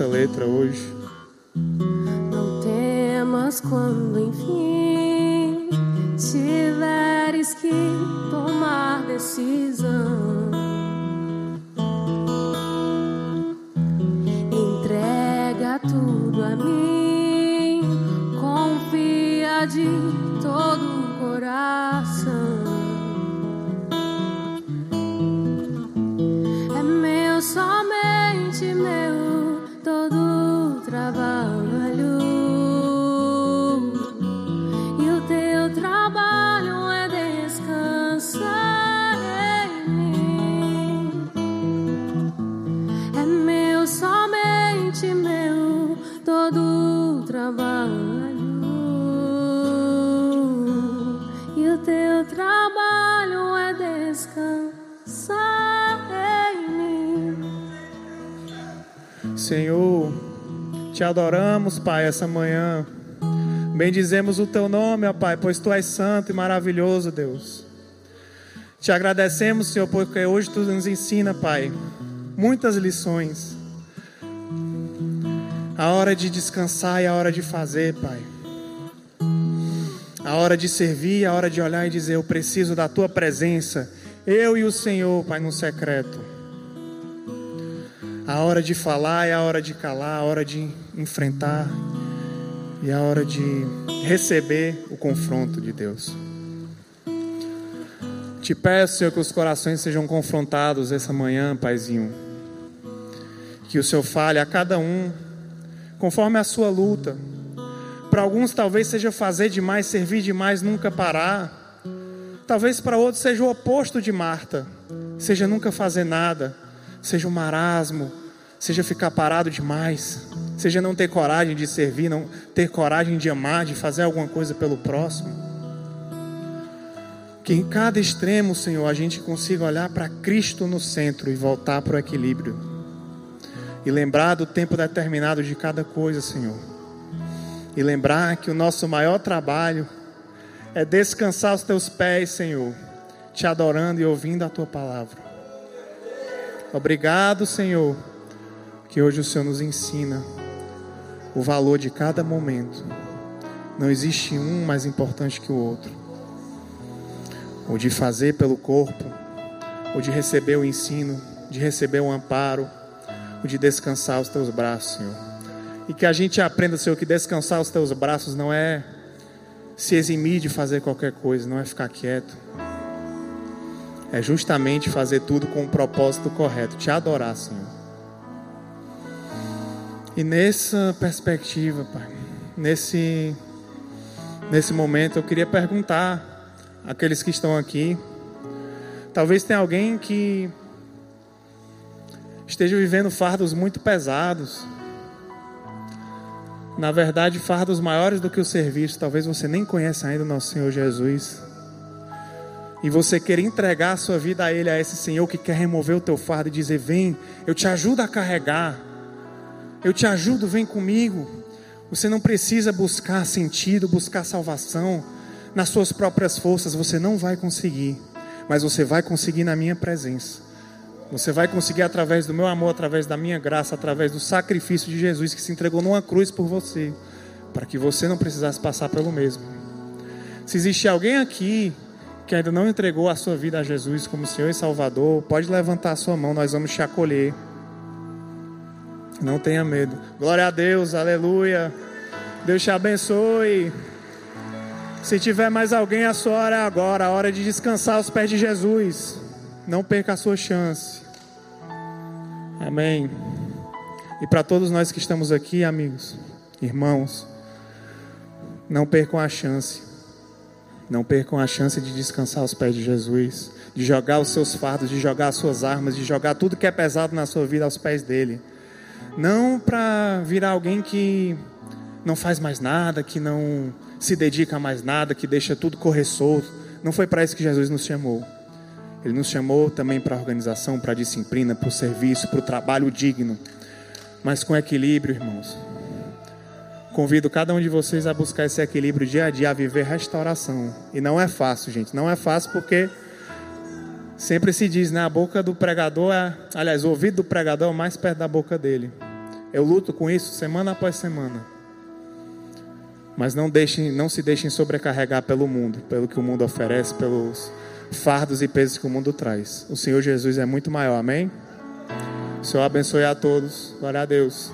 Nessa 0.00 0.12
letra 0.12 0.46
hoje. 0.46 0.94
Não 1.54 2.60
temas 2.62 3.60
quando 3.60 4.18
enfim 4.18 5.68
tiveres 6.16 7.52
que 7.52 7.70
tomar 8.30 9.02
decisão. 9.06 10.39
Senhor, 59.50 60.12
te 60.94 61.02
adoramos, 61.02 61.80
Pai, 61.80 62.04
essa 62.04 62.24
manhã. 62.24 62.86
Bendizemos 63.74 64.38
o 64.38 64.46
teu 64.46 64.68
nome, 64.68 65.08
ó 65.08 65.12
Pai, 65.12 65.36
pois 65.36 65.58
tu 65.58 65.72
és 65.72 65.84
santo 65.86 66.30
e 66.30 66.32
maravilhoso, 66.32 67.10
Deus. 67.10 67.66
Te 68.78 68.92
agradecemos, 68.92 69.66
Senhor, 69.66 69.88
porque 69.88 70.24
hoje 70.24 70.48
tu 70.48 70.60
nos 70.60 70.86
ensina, 70.86 71.34
Pai, 71.34 71.72
muitas 72.36 72.76
lições. 72.76 73.56
A 75.76 75.88
hora 75.88 76.14
de 76.14 76.30
descansar 76.30 77.02
e 77.02 77.08
a 77.08 77.14
hora 77.14 77.32
de 77.32 77.42
fazer, 77.42 77.94
Pai. 77.94 78.20
A 80.24 80.36
hora 80.36 80.56
de 80.56 80.68
servir, 80.68 81.26
a 81.26 81.32
hora 81.32 81.50
de 81.50 81.60
olhar 81.60 81.84
e 81.88 81.90
dizer: 81.90 82.14
Eu 82.14 82.22
preciso 82.22 82.76
da 82.76 82.88
tua 82.88 83.08
presença, 83.08 83.92
eu 84.24 84.56
e 84.56 84.62
o 84.62 84.70
Senhor, 84.70 85.24
Pai, 85.24 85.40
no 85.40 85.50
secreto. 85.50 86.29
A 88.30 88.38
hora 88.38 88.62
de 88.62 88.74
falar 88.74 89.26
e 89.26 89.32
a 89.32 89.40
hora 89.40 89.60
de 89.60 89.74
calar, 89.74 90.20
a 90.20 90.22
hora 90.22 90.44
de 90.44 90.70
enfrentar 90.96 91.68
e 92.80 92.92
a 92.92 93.00
hora 93.00 93.24
de 93.24 93.40
receber 94.04 94.86
o 94.88 94.96
confronto 94.96 95.60
de 95.60 95.72
Deus. 95.72 96.14
Te 98.40 98.54
peço, 98.54 98.98
Senhor, 98.98 99.10
que 99.10 99.18
os 99.18 99.32
corações 99.32 99.80
sejam 99.80 100.06
confrontados 100.06 100.92
essa 100.92 101.12
manhã, 101.12 101.56
Paizinho. 101.56 102.14
Que 103.68 103.80
o 103.80 103.82
Senhor 103.82 104.04
fale 104.04 104.38
a 104.38 104.46
cada 104.46 104.78
um, 104.78 105.10
conforme 105.98 106.38
a 106.38 106.44
sua 106.44 106.70
luta. 106.70 107.16
Para 108.12 108.22
alguns, 108.22 108.54
talvez 108.54 108.86
seja 108.86 109.10
fazer 109.10 109.48
demais, 109.48 109.86
servir 109.86 110.22
demais, 110.22 110.62
nunca 110.62 110.88
parar. 110.88 111.82
Talvez 112.46 112.78
para 112.78 112.96
outros 112.96 113.20
seja 113.20 113.42
o 113.42 113.50
oposto 113.50 114.00
de 114.00 114.12
Marta, 114.12 114.68
seja 115.18 115.48
nunca 115.48 115.72
fazer 115.72 116.04
nada, 116.04 116.56
seja 117.02 117.26
um 117.26 117.30
marasmo, 117.32 118.19
seja 118.60 118.84
ficar 118.84 119.10
parado 119.10 119.50
demais, 119.50 120.26
seja 120.58 120.82
não 120.82 120.94
ter 120.94 121.08
coragem 121.08 121.56
de 121.56 121.66
servir, 121.66 122.10
não 122.10 122.26
ter 122.54 122.68
coragem 122.68 123.16
de 123.16 123.30
amar, 123.30 123.64
de 123.64 123.74
fazer 123.74 124.02
alguma 124.02 124.28
coisa 124.28 124.54
pelo 124.54 124.76
próximo. 124.76 125.30
Que 127.42 127.54
em 127.54 127.66
cada 127.66 127.98
extremo, 127.98 128.54
Senhor, 128.54 128.86
a 128.86 128.92
gente 128.92 129.18
consiga 129.20 129.64
olhar 129.64 129.88
para 129.88 130.10
Cristo 130.10 130.66
no 130.66 130.78
centro 130.78 131.30
e 131.30 131.34
voltar 131.34 131.80
para 131.80 131.96
o 131.96 131.98
equilíbrio. 131.98 132.54
E 133.84 133.90
lembrar 133.90 134.34
do 134.34 134.44
tempo 134.44 134.76
determinado 134.76 135.42
de 135.42 135.54
cada 135.54 135.82
coisa, 135.82 136.20
Senhor. 136.20 136.58
E 137.74 137.82
lembrar 137.82 138.36
que 138.36 138.50
o 138.50 138.54
nosso 138.54 138.86
maior 138.86 139.18
trabalho 139.18 139.88
é 140.74 140.84
descansar 140.84 141.54
os 141.54 141.62
teus 141.62 141.88
pés, 141.88 142.28
Senhor, 142.28 142.74
te 143.32 143.46
adorando 143.46 144.02
e 144.02 144.04
ouvindo 144.04 144.44
a 144.44 144.50
tua 144.50 144.66
palavra. 144.66 145.16
Obrigado, 146.74 147.46
Senhor, 147.46 147.96
que 148.90 149.00
hoje 149.00 149.20
o 149.20 149.24
Senhor 149.24 149.44
nos 149.44 149.60
ensina 149.60 150.22
o 151.34 151.40
valor 151.40 151.78
de 151.78 151.90
cada 151.90 152.24
momento. 152.24 152.84
Não 153.78 153.88
existe 153.88 154.36
um 154.36 154.66
mais 154.66 154.84
importante 154.84 155.40
que 155.40 155.52
o 155.52 155.56
outro. 155.56 155.90
O 157.68 157.78
de 157.78 157.88
fazer 157.88 158.34
pelo 158.34 158.56
corpo, 158.56 159.04
o 159.94 160.00
de 160.00 160.10
receber 160.10 160.56
o 160.56 160.64
ensino, 160.64 161.22
de 161.48 161.60
receber 161.60 162.00
o 162.00 162.10
amparo, 162.10 162.68
o 163.44 163.46
de 163.46 163.56
descansar 163.56 164.20
os 164.20 164.28
teus 164.28 164.50
braços, 164.50 164.96
Senhor. 164.96 165.14
E 165.88 165.94
que 165.94 166.04
a 166.04 166.12
gente 166.12 166.40
aprenda, 166.40 166.76
Senhor, 166.76 166.96
que 166.96 167.06
descansar 167.06 167.60
os 167.60 167.70
teus 167.70 167.92
braços 167.92 168.34
não 168.34 168.52
é 168.52 168.82
se 169.76 169.94
eximir 169.94 170.40
de 170.40 170.48
fazer 170.48 170.80
qualquer 170.80 171.12
coisa, 171.12 171.48
não 171.48 171.60
é 171.60 171.64
ficar 171.64 171.88
quieto. 171.88 172.36
É 174.12 174.20
justamente 174.20 174.90
fazer 174.90 175.20
tudo 175.20 175.46
com 175.46 175.64
o 175.64 175.68
propósito 175.68 176.28
correto, 176.30 176.76
te 176.76 176.90
adorar, 176.90 177.36
Senhor. 177.36 177.79
E 180.16 180.24
nessa 180.24 180.94
perspectiva, 180.98 181.84
Pai, 181.84 182.08
nesse, 182.56 183.34
nesse 184.50 184.72
momento, 184.72 185.18
eu 185.18 185.22
queria 185.22 185.46
perguntar 185.46 186.52
àqueles 186.84 187.22
que 187.22 187.30
estão 187.30 187.56
aqui. 187.56 187.96
Talvez 189.14 189.44
tenha 189.44 189.58
alguém 189.60 189.96
que 189.96 190.50
esteja 192.46 192.76
vivendo 192.76 193.10
fardos 193.10 193.54
muito 193.54 193.78
pesados. 193.78 194.66
Na 196.76 196.90
verdade, 196.90 197.38
fardos 197.38 197.78
maiores 197.78 198.20
do 198.20 198.28
que 198.28 198.40
o 198.40 198.44
serviço. 198.44 198.98
Talvez 198.98 199.26
você 199.26 199.46
nem 199.46 199.64
conheça 199.64 200.08
ainda 200.08 200.24
o 200.24 200.26
nosso 200.26 200.52
Senhor 200.52 200.70
Jesus. 200.72 201.40
e 202.82 202.88
você 202.88 203.20
querer 203.20 203.42
entregar 203.42 203.92
a 203.92 203.96
sua 203.96 204.18
vida 204.18 204.44
a 204.44 204.52
Ele, 204.52 204.70
a 204.70 204.78
esse 204.78 204.96
Senhor 204.96 205.26
que 205.26 205.36
quer 205.36 205.54
remover 205.54 205.96
o 205.96 206.00
teu 206.00 206.16
fardo 206.16 206.48
e 206.48 206.52
dizer: 206.52 206.78
Vem, 206.78 207.16
eu 207.46 207.54
te 207.54 207.68
ajudo 207.68 208.00
a 208.00 208.08
carregar, 208.08 208.80
eu 209.82 209.92
te 209.92 210.06
ajudo, 210.06 210.46
vem 210.46 210.66
comigo. 210.66 211.44
Você 211.90 212.08
não 212.08 212.20
precisa 212.20 212.72
buscar 212.72 213.24
sentido, 213.26 213.88
buscar 213.88 214.24
salvação 214.24 215.02
nas 215.54 215.68
suas 215.68 215.90
próprias 215.92 216.38
forças, 216.38 216.74
você 216.74 216.98
não 216.98 217.18
vai 217.18 217.36
conseguir, 217.36 218.00
mas 218.48 218.62
você 218.62 218.84
vai 218.84 219.02
conseguir 219.02 219.42
na 219.42 219.56
minha 219.56 219.74
presença. 219.74 220.42
Você 221.10 221.32
vai 221.32 221.48
conseguir 221.48 221.82
através 221.82 222.26
do 222.26 222.32
meu 222.32 222.46
amor, 222.46 222.70
através 222.70 223.04
da 223.04 223.16
minha 223.16 223.38
graça, 223.38 223.74
através 223.74 224.12
do 224.12 224.20
sacrifício 224.20 224.88
de 224.88 224.98
Jesus 224.98 225.34
que 225.34 225.42
se 225.42 225.50
entregou 225.50 225.82
numa 225.82 226.00
cruz 226.00 226.30
por 226.30 226.46
você, 226.46 226.92
para 227.52 227.66
que 227.66 227.76
você 227.76 228.06
não 228.06 228.16
precisasse 228.16 228.60
passar 228.60 228.88
pelo 228.88 229.10
mesmo. 229.10 229.42
Se 230.46 230.56
existe 230.56 230.86
alguém 230.86 231.16
aqui 231.16 231.72
que 232.28 232.34
ainda 232.36 232.52
não 232.52 232.68
entregou 232.68 233.08
a 233.08 233.16
sua 233.16 233.36
vida 233.36 233.58
a 233.58 233.64
Jesus 233.64 234.06
como 234.06 234.24
Senhor 234.24 234.48
e 234.48 234.54
Salvador, 234.54 235.22
pode 235.22 235.50
levantar 235.50 235.90
a 235.90 235.96
sua 235.96 236.16
mão, 236.16 236.32
nós 236.32 236.52
vamos 236.52 236.70
te 236.70 236.80
acolher. 236.80 237.34
Não 239.20 239.38
tenha 239.38 239.62
medo. 239.64 239.96
Glória 240.18 240.46
a 240.46 240.50
Deus, 240.50 240.94
aleluia. 240.94 241.72
Deus 242.44 242.62
te 242.62 242.70
abençoe. 242.70 243.72
Se 245.02 245.18
tiver 245.18 245.50
mais 245.50 245.72
alguém, 245.72 246.04
a 246.04 246.14
sua 246.14 246.32
hora 246.32 246.56
é 246.56 246.62
agora, 246.62 247.06
a 247.06 247.10
hora 247.10 247.32
de 247.32 247.44
descansar 247.44 247.96
aos 247.96 248.10
pés 248.10 248.30
de 248.30 248.38
Jesus. 248.38 249.18
Não 249.66 249.84
perca 249.84 250.14
a 250.14 250.16
sua 250.16 250.36
chance. 250.36 251.02
Amém. 252.60 253.10
E 254.22 254.26
para 254.26 254.42
todos 254.42 254.70
nós 254.70 254.92
que 254.92 254.98
estamos 254.98 255.32
aqui, 255.32 255.64
amigos, 255.64 256.18
irmãos, 256.60 257.26
não 258.68 258.86
percam 258.86 259.18
a 259.18 259.28
chance. 259.28 259.82
Não 260.88 261.04
percam 261.04 261.38
a 261.38 261.46
chance 261.46 261.80
de 261.80 261.94
descansar 261.94 262.42
aos 262.42 262.52
pés 262.52 262.74
de 262.74 262.82
Jesus, 262.82 263.50
de 263.74 263.84
jogar 263.84 264.18
os 264.18 264.30
seus 264.30 264.54
fardos, 264.54 264.90
de 264.90 264.98
jogar 264.98 265.28
as 265.28 265.36
suas 265.36 265.62
armas, 265.62 265.94
de 265.94 266.04
jogar 266.04 266.34
tudo 266.34 266.56
que 266.56 266.66
é 266.66 266.70
pesado 266.70 267.14
na 267.14 267.26
sua 267.26 267.46
vida 267.46 267.64
aos 267.64 267.78
pés 267.78 268.02
dele. 268.02 268.40
Não 269.16 269.58
para 269.58 270.22
virar 270.24 270.50
alguém 270.50 270.82
que 270.82 271.36
não 272.04 272.16
faz 272.16 272.38
mais 272.38 272.60
nada, 272.60 273.02
que 273.02 273.20
não 273.20 273.72
se 273.98 274.16
dedica 274.16 274.56
a 274.56 274.60
mais 274.60 274.82
nada, 274.82 275.14
que 275.14 275.26
deixa 275.26 275.54
tudo 275.54 275.76
correr 275.76 276.04
solto. 276.04 276.50
Não 276.82 276.92
foi 276.92 277.06
para 277.06 277.22
isso 277.22 277.36
que 277.36 277.42
Jesus 277.42 277.68
nos 277.68 277.84
chamou. 277.84 278.24
Ele 279.04 279.14
nos 279.14 279.28
chamou 279.28 279.70
também 279.70 280.00
para 280.00 280.14
a 280.14 280.18
organização, 280.18 280.78
para 280.78 280.92
a 280.92 280.94
disciplina, 280.94 281.54
para 281.54 281.68
o 281.68 281.72
serviço, 281.72 282.28
para 282.28 282.38
o 282.38 282.42
trabalho 282.42 282.90
digno, 282.90 283.38
mas 284.22 284.44
com 284.44 284.54
equilíbrio, 284.54 285.14
irmãos. 285.14 285.56
Convido 286.92 287.30
cada 287.30 287.54
um 287.54 287.60
de 287.60 287.68
vocês 287.68 288.06
a 288.06 288.12
buscar 288.12 288.44
esse 288.44 288.60
equilíbrio 288.60 289.06
dia 289.06 289.26
a 289.26 289.30
dia, 289.30 289.50
a 289.50 289.54
viver 289.54 289.84
restauração. 289.84 290.74
E 290.92 291.00
não 291.00 291.20
é 291.20 291.28
fácil, 291.28 291.72
gente. 291.72 291.94
Não 291.94 292.10
é 292.10 292.16
fácil 292.16 292.50
porque 292.52 292.90
sempre 294.20 294.52
se 294.52 294.68
diz, 294.68 294.90
né? 294.92 295.00
A 295.00 295.08
boca 295.08 295.42
do 295.42 295.54
pregador 295.54 296.12
é. 296.12 296.36
Aliás, 296.54 296.84
o 296.84 296.90
ouvido 296.90 297.16
do 297.16 297.24
pregador 297.24 297.68
é 297.68 297.70
o 297.70 297.74
mais 297.74 297.96
perto 297.96 298.18
da 298.18 298.28
boca 298.28 298.58
dele. 298.58 298.92
Eu 299.52 299.64
luto 299.64 299.92
com 299.92 300.08
isso 300.08 300.34
semana 300.34 300.72
após 300.72 300.94
semana. 300.94 301.44
Mas 303.16 303.34
não, 303.34 303.50
deixem, 303.50 303.90
não 303.90 304.08
se 304.08 304.22
deixem 304.22 304.48
sobrecarregar 304.48 305.22
pelo 305.22 305.48
mundo, 305.48 305.80
pelo 305.88 306.06
que 306.06 306.20
o 306.20 306.22
mundo 306.22 306.44
oferece, 306.44 306.94
pelos 306.94 307.50
fardos 307.90 308.40
e 308.40 308.46
pesos 308.46 308.78
que 308.78 308.86
o 308.86 308.90
mundo 308.90 309.12
traz. 309.12 309.66
O 309.68 309.76
Senhor 309.76 310.00
Jesus 310.00 310.38
é 310.38 310.44
muito 310.44 310.70
maior, 310.70 310.96
amém? 310.96 311.30
O 312.40 312.44
Senhor 312.44 312.62
abençoe 312.62 313.04
a 313.04 313.14
todos. 313.14 313.74
Glória 313.80 314.02
a 314.02 314.06
Deus. 314.06 314.52